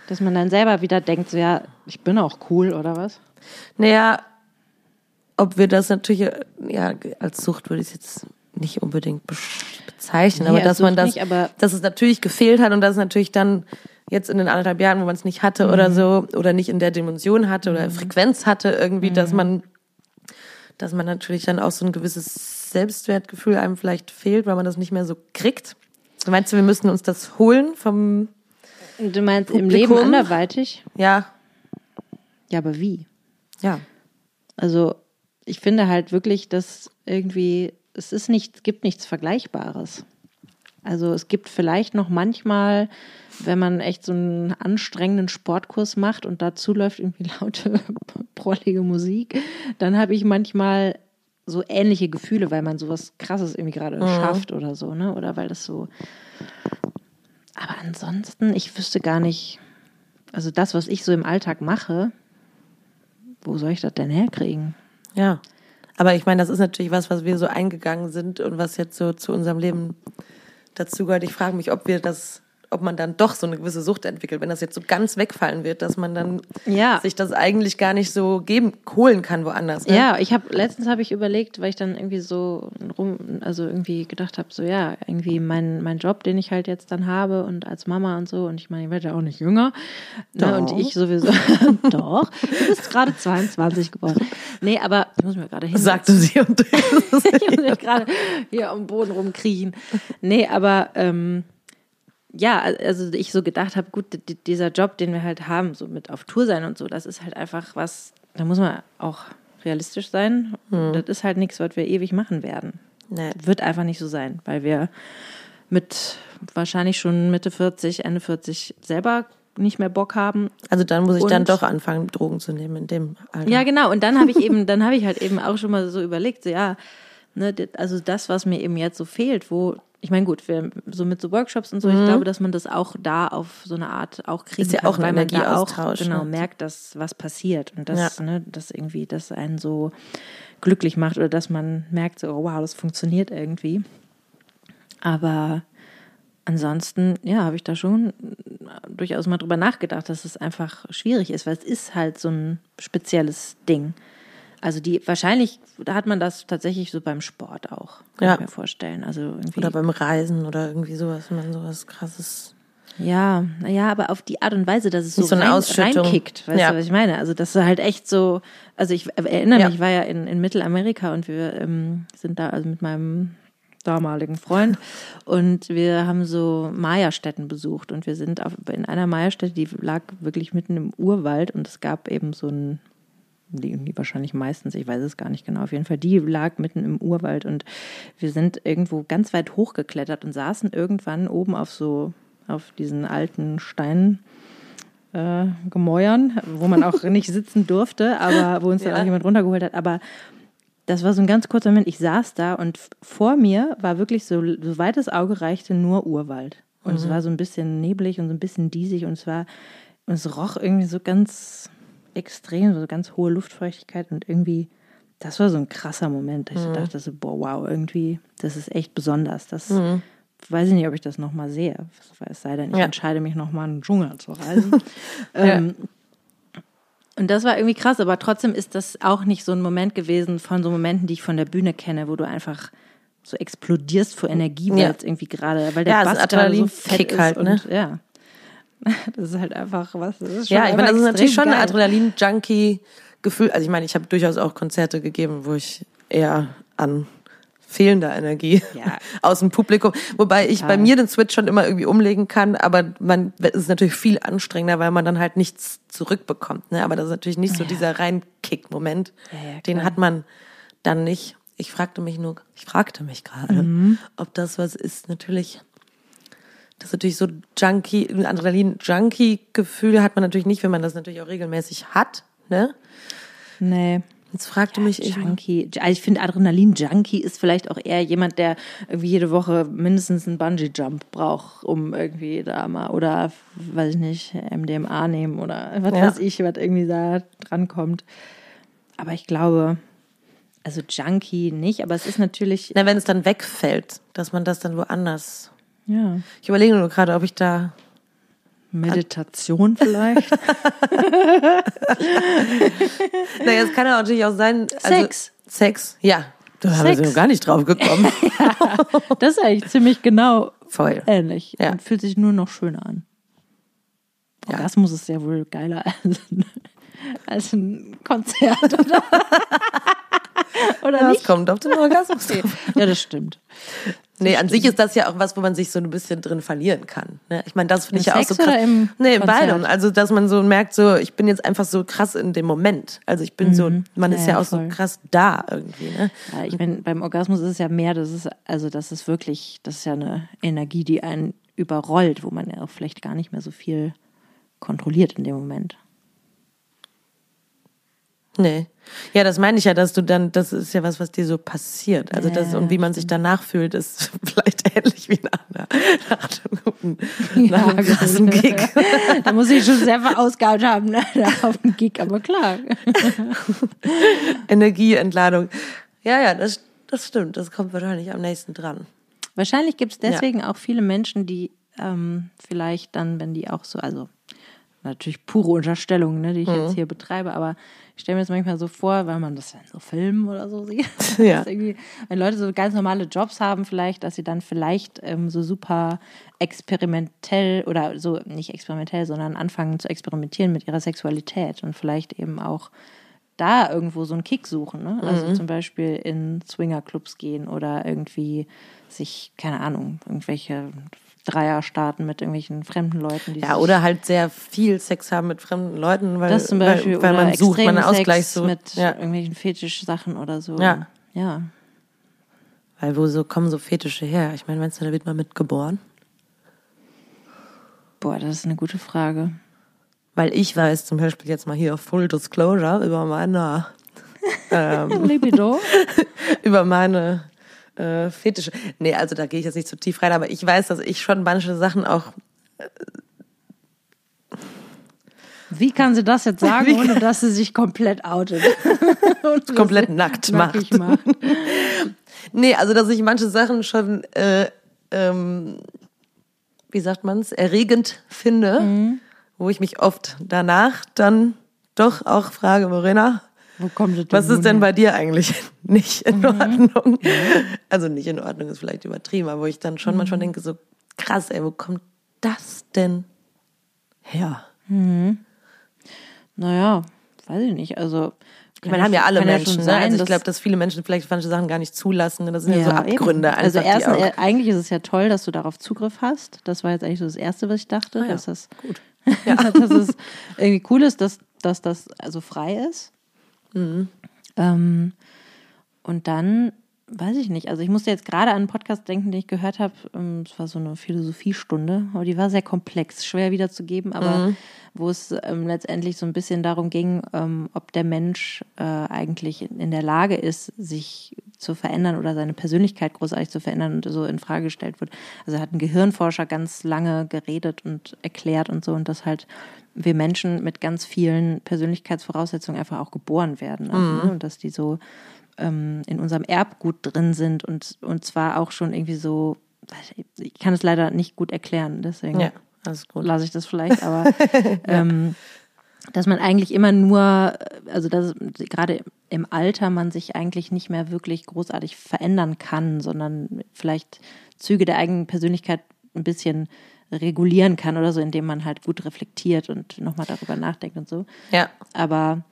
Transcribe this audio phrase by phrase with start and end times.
[0.08, 3.20] Dass man dann selber wieder denkt, so ja, ich bin auch cool oder was?
[3.78, 4.20] naja,
[5.38, 6.30] ob wir das natürlich,
[6.68, 9.24] ja, als Sucht würde ich es jetzt nicht unbedingt
[9.88, 12.92] bezeichnen, Nee, aber dass man das, nicht, aber- dass es natürlich gefehlt hat und dass
[12.92, 13.64] es natürlich dann
[14.12, 15.74] jetzt in den anderthalb Jahren, wo man es nicht hatte Mhm.
[15.74, 19.14] oder so, oder nicht in der Dimension hatte oder Frequenz hatte irgendwie, Mhm.
[19.16, 19.64] dass man,
[20.78, 24.78] dass man natürlich dann auch so ein gewisses Selbstwertgefühl einem vielleicht fehlt, weil man das
[24.78, 25.76] nicht mehr so kriegt.
[26.28, 28.28] Meinst du, wir müssen uns das holen vom,
[29.00, 29.96] du meinst im Publikum?
[29.98, 30.84] Leben anderweitig?
[30.96, 31.26] ja,
[32.50, 33.08] Ja, aber wie?
[33.62, 33.80] ja,
[34.58, 34.96] Also
[35.46, 40.06] ich finde halt wirklich, dass irgendwie, es ist nicht, es gibt nichts Vergleichbares.
[40.84, 42.90] Also es gibt vielleicht noch manchmal,
[43.40, 47.80] wenn man echt so einen anstrengenden Sportkurs macht und dazu läuft irgendwie laute,
[48.36, 49.40] prollige Musik,
[49.78, 50.98] dann habe ich manchmal
[51.46, 55.14] so ähnliche Gefühle, weil man sowas krasses irgendwie gerade schafft oder so, ne?
[55.14, 55.88] Oder weil das so.
[57.56, 59.60] Aber ansonsten, ich wüsste gar nicht,
[60.32, 62.12] also das, was ich so im Alltag mache,
[63.42, 64.76] wo soll ich das denn herkriegen?
[65.16, 65.40] ja.
[65.98, 68.98] Aber ich meine, das ist natürlich was, was wir so eingegangen sind und was jetzt
[68.98, 69.96] so zu unserem Leben
[70.76, 71.24] dazugehört.
[71.24, 72.42] Ich frage mich, ob wir das
[72.72, 75.66] ob man dann doch so eine gewisse Sucht entwickelt, wenn das jetzt so ganz wegfallen
[75.66, 77.00] wird, dass man dann Ja.
[77.02, 79.86] sich das eigentlich gar nicht so geben, holen kann woanders.
[79.86, 79.96] Ne?
[79.96, 84.06] Ja, ich habe letztens habe ich überlegt, weil ich dann irgendwie so rum, also irgendwie
[84.06, 87.68] gedacht habe, so ja, irgendwie mein, mein Job, den ich halt jetzt dann habe und
[87.68, 89.74] als Mama und so, und ich meine, ich werde ja auch nicht jünger.
[90.34, 91.28] Ne, und ich sowieso.
[91.90, 94.26] Doch, du bist gerade 22 geworden.
[94.62, 95.78] Nee, aber ich muss mir gerade hin.
[95.78, 98.06] Sagte sie und ich muss mich gerade
[98.50, 99.76] hier am Boden rumkriechen.
[100.22, 101.44] Nee, aber ähm,
[102.34, 105.88] ja, also ich so gedacht habe, gut, di- dieser Job, den wir halt haben, so
[105.88, 109.20] mit auf Tour sein und so, das ist halt einfach was, da muss man auch
[109.66, 110.56] realistisch sein.
[110.72, 112.80] Das ist halt nichts, was wir ewig machen werden.
[113.10, 113.32] Nee.
[113.44, 114.90] Wird einfach nicht so sein, weil wir
[115.70, 116.16] mit
[116.54, 119.26] wahrscheinlich schon Mitte 40, Ende 40 selber
[119.58, 122.78] nicht mehr Bock haben, Also dann muss ich dann Und- doch anfangen, Drogen zu nehmen
[122.78, 123.50] in dem Alter.
[123.52, 123.92] ja, genau.
[123.92, 126.44] Und dann habe ich eben, dann habe ich halt eben auch schon mal so überlegt,
[126.46, 126.78] so ja,
[127.36, 131.06] ne, also das, was mir eben jetzt so fehlt, wo, ich meine, gut, wir, so
[131.06, 133.90] mit so Workshops und so, ich glaube, dass man das auch da auf so eine
[133.90, 134.66] Art auch kriegen Mhm.
[134.68, 136.30] Ist ja kann, auch weil man da auch genau ne?
[136.30, 138.24] merkt, dass was passiert und das, Ja.
[138.24, 139.92] ne, das irgendwie, das einen so
[140.60, 143.84] glücklich macht oder dass man merkt, so, oh, wow, das funktioniert irgendwie.
[145.02, 145.62] Aber
[146.46, 148.14] ansonsten, ja, habe ich da schon
[148.90, 152.60] durchaus mal drüber nachgedacht, dass es einfach schwierig ist, weil es ist halt so ein
[152.80, 153.94] spezielles Ding.
[154.62, 158.34] Also die, wahrscheinlich, da hat man das tatsächlich so beim Sport auch, kann Ja.
[158.36, 159.04] ich mir vorstellen.
[159.04, 159.58] Also irgendwie.
[159.60, 162.54] Oder beim Reisen oder irgendwie sowas, wenn man sowas krasses.
[163.00, 166.60] Ja, naja, aber auf die Art und Weise, dass es so, so rein, reinkickt, weißt
[166.60, 166.72] Ja.
[166.72, 167.18] du, was ich meine?
[167.18, 168.42] Also das ist halt echt so,
[168.76, 169.66] also ich erinnere Ja.
[169.68, 173.32] mich, ich war ja in, in Mittelamerika und wir ähm, sind da also mit meinem
[173.84, 174.78] damaligen Freund
[175.26, 180.04] und wir haben so Maya-Stätten besucht und wir sind auf, in einer Maya-Stätte, die lag
[180.20, 182.80] wirklich mitten im Urwald und es gab eben so ein
[183.52, 186.58] die, die wahrscheinlich meistens, ich weiß es gar nicht genau, auf jeden Fall, die lag
[186.58, 187.66] mitten im Urwald und
[188.18, 192.14] wir sind irgendwo ganz weit hochgeklettert und saßen irgendwann oben auf so,
[192.48, 194.20] auf diesen alten Stein,
[195.14, 199.02] äh, Gemäuern, wo man auch nicht sitzen durfte, aber wo uns dann Ja.
[199.02, 199.74] auch jemand runtergeholt hat.
[199.74, 200.00] Aber
[200.86, 201.88] das war so ein ganz kurzer Moment.
[201.88, 206.08] Ich saß da und vor mir war wirklich so, so weit das Auge reichte, nur
[206.08, 206.64] Urwald.
[206.84, 209.46] Und es war so ein bisschen neblig und so ein bisschen diesig und es war,
[210.08, 211.70] und es roch irgendwie so ganz
[212.16, 214.68] extrem, so ganz hohe Luftfeuchtigkeit und irgendwie,
[215.20, 216.52] das war so ein krasser Moment.
[216.52, 219.48] Ich dachte so, boah, wow, irgendwie, das ist echt besonders.
[219.48, 219.70] Das
[220.50, 221.86] weiß ich nicht, ob ich das nochmal sehe.
[222.26, 222.86] Es sei denn, ich Ja.
[222.86, 224.74] entscheide mich nochmal in den Dschungel zu reisen.
[225.34, 225.76] ähm,
[227.18, 230.40] und das war irgendwie krass, aber trotzdem ist das auch nicht so ein Moment gewesen
[230.40, 232.72] von so Momenten, die ich von der Bühne kenne, wo du einfach
[233.24, 234.96] so explodierst vor Energie, weil Ja.
[235.04, 237.62] irgendwie gerade, weil der Ja, Bass gerade so fett ist halt, und ne?
[237.70, 238.00] ja.
[239.16, 240.16] Das ist halt einfach was.
[240.50, 241.54] Ja, ich meine, das ist natürlich schon ein.
[241.62, 243.52] Adrenalin-Junkie-Gefühl.
[243.52, 247.08] Also ich meine, ich habe durchaus auch Konzerte gegeben, wo ich eher an
[247.68, 248.98] fehlender Energie Ja.
[249.22, 250.78] aus dem Publikum, wobei ich bei Total.
[250.80, 254.78] mir den Switch schon immer irgendwie umlegen kann, aber man es ist natürlich viel anstrengender,
[254.78, 256.70] weil man dann halt nichts zurückbekommt.
[256.72, 256.84] Ne?
[256.84, 257.98] Aber das ist natürlich nicht so dieser.
[257.98, 258.12] Ja, ja,
[259.66, 259.86] Den klar.
[259.86, 260.26] hat man
[260.84, 261.38] dann nicht.
[261.56, 264.00] Ich fragte mich nur, ich fragte mich gerade, Mhm.
[264.18, 265.08] ob das was ist.
[265.08, 265.62] Natürlich
[266.82, 267.28] das ist natürlich so
[267.58, 272.24] Junkie, ein Adrenalin-Junkie-Gefühl hat man natürlich nicht, wenn man das natürlich auch regelmäßig hat.
[272.50, 272.74] Ne?
[273.60, 274.02] Nee.
[274.34, 275.16] Jetzt fragte mich ich.
[275.16, 275.70] Junkie.
[275.80, 278.56] Also ich finde, Adrenalin-Junkie ist vielleicht auch eher jemand, der
[278.88, 284.34] irgendwie jede Woche mindestens einen Bungee-Jump braucht, um irgendwie da mal, oder weiß ich nicht,
[284.34, 286.08] MDMA nehmen oder was Ja.
[286.08, 288.06] weiß ich, was irgendwie da drankommt.
[288.98, 289.78] Aber ich glaube,
[290.64, 294.60] also Junkie nicht, aber es ist natürlich, Na, wenn es dann wegfällt, dass man das
[294.60, 295.52] dann woanders.
[295.92, 297.74] Ja, Ich überlege nur gerade, ob ich da.
[298.74, 300.32] Meditation vielleicht.
[303.46, 304.68] Naja, es kann ja natürlich auch sein.
[304.84, 305.32] Also, Sex.
[305.48, 306.26] Sex, ja.
[306.62, 308.08] Da haben wir gar nicht drauf gekommen.
[309.20, 311.02] Das ist eigentlich ziemlich genau Voll.
[311.06, 311.72] ähnlich Ja.
[311.72, 313.04] und fühlt sich nur noch schöner an.
[314.48, 314.56] Ja.
[314.56, 316.46] Orgasmus ist ja wohl geiler als ein,
[317.26, 319.04] als ein Konzert, oder?
[320.82, 321.26] oder Das nicht?
[321.26, 322.28] kommt auf den Orgasmus.
[322.76, 323.40] Ja, das stimmt.
[324.20, 326.42] Nee, an sich ist das ja auch was, wo man sich so ein bisschen drin
[326.42, 327.20] verlieren kann.
[327.30, 327.44] Ne?
[327.48, 328.48] Ich meine, das finde ich ja auch so krass.
[328.48, 329.66] oder im nee, in beidem.
[329.66, 333.00] Also, dass man so merkt, so, ich bin jetzt einfach so krass in dem Moment.
[333.08, 334.68] Also, ich bin so, man Ja, ist ja auch so voll.
[334.68, 335.90] krass da irgendwie.
[335.90, 336.12] Ne?
[336.34, 339.60] Ja, ich meine, beim Orgasmus ist es ja mehr, das ist, also das ist wirklich,
[339.64, 343.32] das ist ja eine Energie, die einen überrollt, wo man ja auch vielleicht gar nicht
[343.32, 343.94] mehr so viel
[344.60, 345.78] kontrolliert in dem Moment.
[348.38, 348.68] Nee.
[349.14, 351.38] Ja, das meine ich ja, dass du dann, das ist ja was, was dir so
[351.38, 352.14] passiert.
[352.16, 355.68] Also das, Ja, und wie man sich danach fühlt, ist vielleicht ähnlich wie nach, einer,
[356.10, 356.98] nach einem guten,
[357.50, 357.96] nach einem gut.
[357.98, 358.56] krassen Gig.
[359.24, 361.04] da muss ich schon sehr verausgabt haben, ne?
[361.42, 362.58] auf dem Gig, aber klar.
[364.48, 365.50] Energieentladung.
[366.04, 367.38] Ja, ja, das, das stimmt.
[367.38, 368.86] Das kommt wahrscheinlich am nächsten dran.
[369.36, 373.80] Wahrscheinlich gibt es deswegen auch viele Menschen, die ähm, vielleicht dann, wenn die auch so,
[373.80, 374.10] also
[374.84, 376.56] natürlich pure Unterstellungen, ne, die ich Mhm.
[376.64, 377.56] jetzt hier betreibe, aber
[377.96, 380.66] ich stelle mir das manchmal so vor, weil man das in so Filmen oder so
[380.66, 380.86] sieht.
[381.18, 381.46] Ja.
[381.46, 386.00] wenn Leute so ganz normale Jobs haben, vielleicht, dass sie dann vielleicht ähm, so super
[386.40, 392.40] experimentell oder so, nicht experimentell, sondern anfangen zu experimentieren mit ihrer Sexualität und vielleicht eben
[392.40, 392.72] auch
[393.38, 394.84] da irgendwo so einen Kick suchen.
[394.84, 395.00] Ne?
[395.04, 395.36] Also Mhm.
[395.36, 398.48] zum Beispiel in Swingerclubs gehen oder irgendwie
[398.88, 400.72] sich, keine Ahnung, irgendwelche
[401.24, 403.34] Dreier starten mit irgendwelchen fremden Leuten.
[403.34, 406.96] Die Ja, oder halt sehr viel Sex haben mit fremden Leuten, weil, das zum Beispiel
[406.96, 408.48] weil, weil oder man sucht, man einen Ausgleich sucht.
[408.48, 408.96] mit ja.
[408.96, 410.58] irgendwelchen Fetischsachen oder so.
[410.58, 410.88] Ja.
[411.14, 411.44] Ja.
[412.80, 414.32] Weil wo so kommen so Fetische her?
[414.34, 415.80] Ich meine, meinst du, da wird man mitgeboren?
[418.00, 419.32] Boah, das ist eine gute Frage.
[420.16, 423.68] Weil ich weiß zum Beispiel jetzt mal hier Full Disclosure über meine,
[425.04, 425.60] Libido.
[426.44, 427.31] über meine
[427.76, 428.52] äh, Fetische.
[428.80, 431.02] Nee, also da gehe ich jetzt nicht zu tief rein, aber ich weiß, dass ich
[431.02, 432.14] schon manche Sachen auch
[435.50, 438.42] Wie kann sie das jetzt sagen, ohne dass sie sich komplett outet?
[439.24, 440.78] Und komplett nackt macht.
[440.78, 441.00] macht.
[442.34, 444.50] Nee, also dass ich manche Sachen schon, äh,
[444.92, 445.58] ähm,
[446.70, 449.00] wie sagt man's, erregend finde, Mhm.
[449.40, 451.34] wo ich mich oft danach dann
[451.74, 453.24] doch auch frage, Morena,
[453.62, 455.34] Wo kommt das was ist denn bei dir eigentlich
[455.64, 456.26] nicht in Mhm.
[456.26, 457.00] Ordnung?
[457.70, 460.22] Also nicht in Ordnung ist vielleicht übertrieben, aber wo ich dann schon manchmal Mhm.
[460.22, 460.58] denke, so
[460.98, 461.82] krass, ey, wo kommt
[462.22, 463.06] das denn
[464.02, 464.46] her?
[466.36, 466.82] Naja,
[467.28, 467.78] weiß ich nicht.
[467.78, 468.14] Also,
[468.64, 469.64] Ich meine, haben ja alle Menschen, schon ne?
[469.64, 472.32] sein, Also ich glaube, dass viele Menschen vielleicht manche Sachen gar nicht zulassen.
[472.32, 472.78] Das sind ja, so eben.
[472.78, 473.44] Abgründe einfach.
[473.44, 476.40] Also erstens, äh, eigentlich ist es ja toll, dass du darauf Zugriff hast.
[476.44, 478.82] Das war jetzt eigentlich so das Erste, was ich dachte, Ah ja, dass das gut.
[479.26, 479.96] dass es
[480.38, 482.92] irgendwie cool ist, dass, dass das also frei ist.
[483.54, 483.90] Mhm.
[484.38, 484.94] Ähm,
[485.84, 486.54] und dann
[486.94, 487.48] weiß ich nicht.
[487.50, 489.74] Also ich musste jetzt gerade an einen Podcast denken, den ich gehört habe.
[489.94, 494.38] Ähm, Es war so eine Philosophiestunde, aber die war sehr komplex, schwer wiederzugeben, aber Mhm.
[494.74, 499.50] wo es ähm, letztendlich so ein bisschen darum ging, ähm, ob der Mensch äh, eigentlich
[499.50, 504.06] in, der Lage ist, sich zu verändern oder seine Persönlichkeit großartig zu verändern und so
[504.06, 504.92] in Frage gestellt wird.
[505.26, 509.28] Also hat ein Gehirnforscher ganz lange geredet und erklärt und so und dass halt
[509.74, 513.72] wir Menschen mit ganz vielen Persönlichkeitsvoraussetzungen einfach auch geboren werden.
[513.72, 514.80] Also, ne, und dass die so
[515.38, 519.38] ähm, in unserem Erbgut drin sind und, und zwar auch schon irgendwie so,
[520.18, 522.32] ich kann es leider nicht gut erklären, deswegen Ja,
[522.94, 524.12] lasse ich das vielleicht, aber
[524.68, 525.16] ähm,
[525.94, 527.34] dass man eigentlich immer nur,
[527.72, 528.14] also dass
[528.50, 534.00] gerade im Alter man sich eigentlich nicht mehr wirklich großartig verändern kann, sondern vielleicht
[534.38, 535.62] Züge der eigenen Persönlichkeit
[535.96, 536.48] ein bisschen
[536.92, 541.06] regulieren kann oder so, indem man halt gut reflektiert und nochmal darüber nachdenkt und so.
[541.32, 541.50] Ja.
[541.74, 542.24] Aber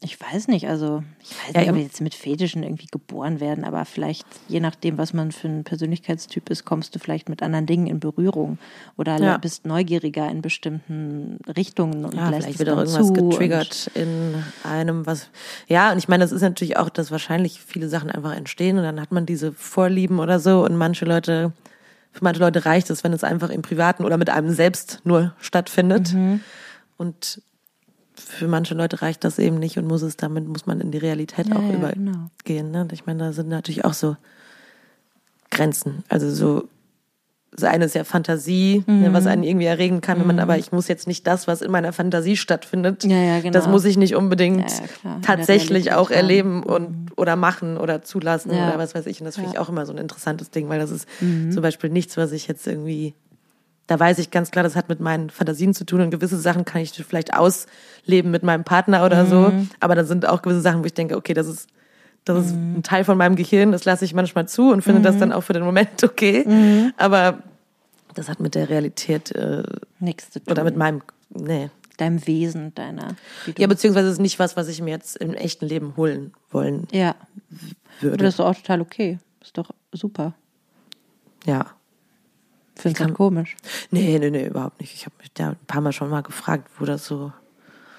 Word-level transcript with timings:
ich 0.00 0.20
weiß 0.20 0.48
nicht, 0.48 0.68
also 0.68 1.02
ich 1.22 1.30
weiß 1.30 1.54
Ja, 1.54 1.60
nicht, 1.62 1.70
ob 1.70 1.76
wir 1.76 1.82
jetzt 1.82 2.00
mit 2.02 2.14
Fetischen 2.14 2.62
irgendwie 2.62 2.86
geboren 2.86 3.40
werden, 3.40 3.64
aber 3.64 3.84
vielleicht, 3.86 4.26
je 4.46 4.60
nachdem, 4.60 4.98
was 4.98 5.14
man 5.14 5.32
für 5.32 5.48
ein 5.48 5.64
Persönlichkeitstyp 5.64 6.50
ist, 6.50 6.66
kommst 6.66 6.94
du 6.94 6.98
vielleicht 6.98 7.30
mit 7.30 7.42
anderen 7.42 7.64
Dingen 7.64 7.86
in 7.86 7.98
Berührung 7.98 8.58
oder 8.98 9.18
Ja. 9.18 9.38
bist 9.38 9.64
neugieriger 9.64 10.30
in 10.30 10.42
bestimmten 10.42 11.38
Richtungen 11.56 12.04
und 12.04 12.14
Ja, 12.14 12.28
lässt 12.28 12.42
vielleicht 12.42 12.54
es 12.54 12.58
wird 12.58 12.68
auch 12.68 12.78
irgendwas 12.78 13.12
getriggert 13.14 13.90
in 13.94 14.42
einem, 14.62 15.06
was. 15.06 15.30
Ja, 15.66 15.92
und 15.92 15.98
ich 15.98 16.08
meine, 16.08 16.22
das 16.24 16.32
ist 16.32 16.42
natürlich 16.42 16.76
auch, 16.76 16.90
dass 16.90 17.10
wahrscheinlich 17.10 17.60
viele 17.62 17.88
Sachen 17.88 18.10
einfach 18.10 18.34
entstehen 18.36 18.76
und 18.76 18.84
dann 18.84 19.00
hat 19.00 19.12
man 19.12 19.24
diese 19.24 19.52
Vorlieben 19.52 20.18
oder 20.20 20.40
so 20.40 20.62
und 20.62 20.76
manche 20.76 21.06
Leute, 21.06 21.52
für 22.12 22.22
manche 22.22 22.40
Leute 22.40 22.66
reicht 22.66 22.90
es, 22.90 23.02
wenn 23.02 23.14
es 23.14 23.24
einfach 23.24 23.48
im 23.48 23.62
Privaten 23.62 24.04
oder 24.04 24.18
mit 24.18 24.28
einem 24.28 24.50
selbst 24.52 25.00
nur 25.04 25.34
stattfindet. 25.40 26.12
Mhm. 26.12 26.40
Und 26.98 27.42
für 28.28 28.48
manche 28.48 28.74
Leute 28.74 29.02
reicht 29.02 29.22
das 29.24 29.38
eben 29.38 29.58
nicht 29.58 29.78
und 29.78 29.86
muss 29.86 30.02
es 30.02 30.16
damit, 30.16 30.46
muss 30.48 30.66
man 30.66 30.80
in 30.80 30.90
die 30.90 30.98
Realität 30.98 31.48
Ja, 31.48 31.56
auch 31.56 31.62
ja, 31.68 31.74
übergehen. 31.74 32.30
genau. 32.44 32.82
Ne? 32.84 32.88
Ich 32.92 33.06
meine, 33.06 33.20
da 33.24 33.32
sind 33.32 33.48
natürlich 33.48 33.84
auch 33.84 33.94
so 33.94 34.16
Grenzen. 35.50 36.02
Also 36.08 36.30
so, 36.30 36.68
das 37.52 37.64
eine 37.64 37.84
ist 37.86 37.94
ja 37.94 38.04
Fantasie, 38.04 38.82
ne, 38.86 39.08
Mhm. 39.08 39.12
was 39.14 39.26
einen 39.26 39.44
irgendwie 39.44 39.66
erregen 39.66 40.00
kann, 40.00 40.18
wenn 40.18 40.26
man, 40.26 40.40
aber 40.40 40.58
ich 40.58 40.72
muss 40.72 40.88
jetzt 40.88 41.06
nicht 41.06 41.26
das, 41.26 41.46
was 41.46 41.62
in 41.62 41.70
meiner 41.70 41.92
Fantasie 41.92 42.36
stattfindet, 42.36 43.04
Ja, 43.04 43.16
ja, 43.16 43.40
genau. 43.40 43.52
das 43.52 43.68
muss 43.68 43.84
ich 43.84 43.96
nicht 43.96 44.14
unbedingt 44.16 44.70
Ja, 45.04 45.18
tatsächlich 45.22 45.92
auch 45.92 46.10
erleben 46.10 46.62
und 46.64 47.12
oder 47.16 47.36
machen 47.36 47.78
oder 47.78 48.02
zulassen 48.02 48.50
oder 48.50 48.76
was 48.76 48.94
weiß 48.94 49.06
ich. 49.06 49.20
Und 49.20 49.26
das 49.26 49.36
finde 49.36 49.50
ich. 49.50 49.54
Mhm. 49.56 49.60
auch 49.62 49.68
immer 49.68 49.86
so 49.86 49.92
ein 49.92 49.98
interessantes 49.98 50.50
Ding, 50.50 50.68
weil 50.68 50.80
das 50.80 50.90
ist 50.90 51.08
zum 51.20 51.62
Beispiel 51.62 51.88
nichts, 51.90 52.16
was 52.16 52.32
ich 52.32 52.48
jetzt 52.48 52.66
irgendwie 52.66 53.14
da 53.86 53.98
weiß 54.00 54.18
ich 54.18 54.30
ganz 54.30 54.50
klar, 54.50 54.64
das 54.64 54.74
hat 54.74 54.88
mit 54.88 55.00
meinen 55.00 55.30
Fantasien 55.30 55.72
zu 55.74 55.84
tun 55.84 56.00
und 56.00 56.10
gewisse 56.10 56.38
Sachen 56.38 56.64
kann 56.64 56.82
ich 56.82 56.92
vielleicht 56.92 57.34
ausleben 57.34 58.30
mit 58.30 58.42
meinem 58.42 58.64
Partner 58.64 59.04
oder 59.04 59.26
so. 59.26 59.50
Mhm. 59.50 59.70
Aber 59.80 59.94
da 59.94 60.04
sind 60.04 60.26
auch 60.26 60.42
gewisse 60.42 60.60
Sachen, 60.60 60.82
wo 60.82 60.86
ich 60.86 60.94
denke, 60.94 61.16
okay, 61.16 61.34
das 61.34 61.46
ist, 61.46 61.68
das 62.24 62.46
ist 62.46 62.54
Mhm. 62.56 62.78
ein 62.78 62.82
Teil 62.82 63.04
von 63.04 63.16
meinem 63.16 63.36
Gehirn, 63.36 63.70
das 63.70 63.84
lasse 63.84 64.04
ich 64.04 64.12
manchmal 64.14 64.48
zu 64.48 64.72
und 64.72 64.82
finde 64.82 65.02
das 65.02 65.18
dann 65.18 65.32
auch 65.32 65.42
für 65.42 65.52
den 65.52 65.62
Moment 65.62 65.88
okay. 66.02 66.44
Mhm. 66.46 66.92
Aber 66.96 67.38
das 68.14 68.28
hat 68.28 68.40
mit 68.40 68.54
der 68.54 68.68
Realität 68.68 69.30
äh, 69.36 69.62
nichts 70.00 70.30
zu 70.30 70.40
tun. 70.40 70.50
oder 70.50 70.64
mit 70.64 70.76
meinem, 70.76 71.02
nee. 71.30 71.70
deinem 71.98 72.26
Wesen, 72.26 72.74
deiner. 72.74 73.14
Ja, 73.56 73.66
beziehungsweise 73.68 74.08
es 74.08 74.14
ist 74.14 74.20
nicht 74.20 74.38
was, 74.40 74.56
was 74.56 74.66
ich 74.68 74.80
mir 74.82 74.90
jetzt 74.90 75.16
im 75.18 75.34
echten 75.34 75.66
Leben 75.66 75.94
holen 75.96 76.32
wollen 76.50 76.88
ja. 76.90 77.10
Aber 78.00 78.10
würde. 78.10 78.24
das 78.24 78.34
ist 78.34 78.40
auch 78.40 78.54
total 78.56 78.80
okay. 78.80 79.18
Ist 79.40 79.56
doch 79.56 79.70
super. 79.92 80.34
Ja. 81.44 81.66
Kann- 82.82 82.94
halt 83.08 83.14
komisch. 83.14 83.56
Nee, 83.90 84.18
nee, 84.18 84.30
nee, 84.30 84.46
überhaupt 84.46 84.80
nicht. 84.80 84.94
Ich 84.94 85.04
habe 85.06 85.14
mich 85.20 85.32
da 85.32 85.48
ein 85.50 85.56
paar 85.66 85.80
Mal 85.80 85.92
schon 85.92 86.10
mal 86.10 86.22
gefragt, 86.22 86.68
wo 86.78 86.84
das 86.84 87.06
so. 87.06 87.32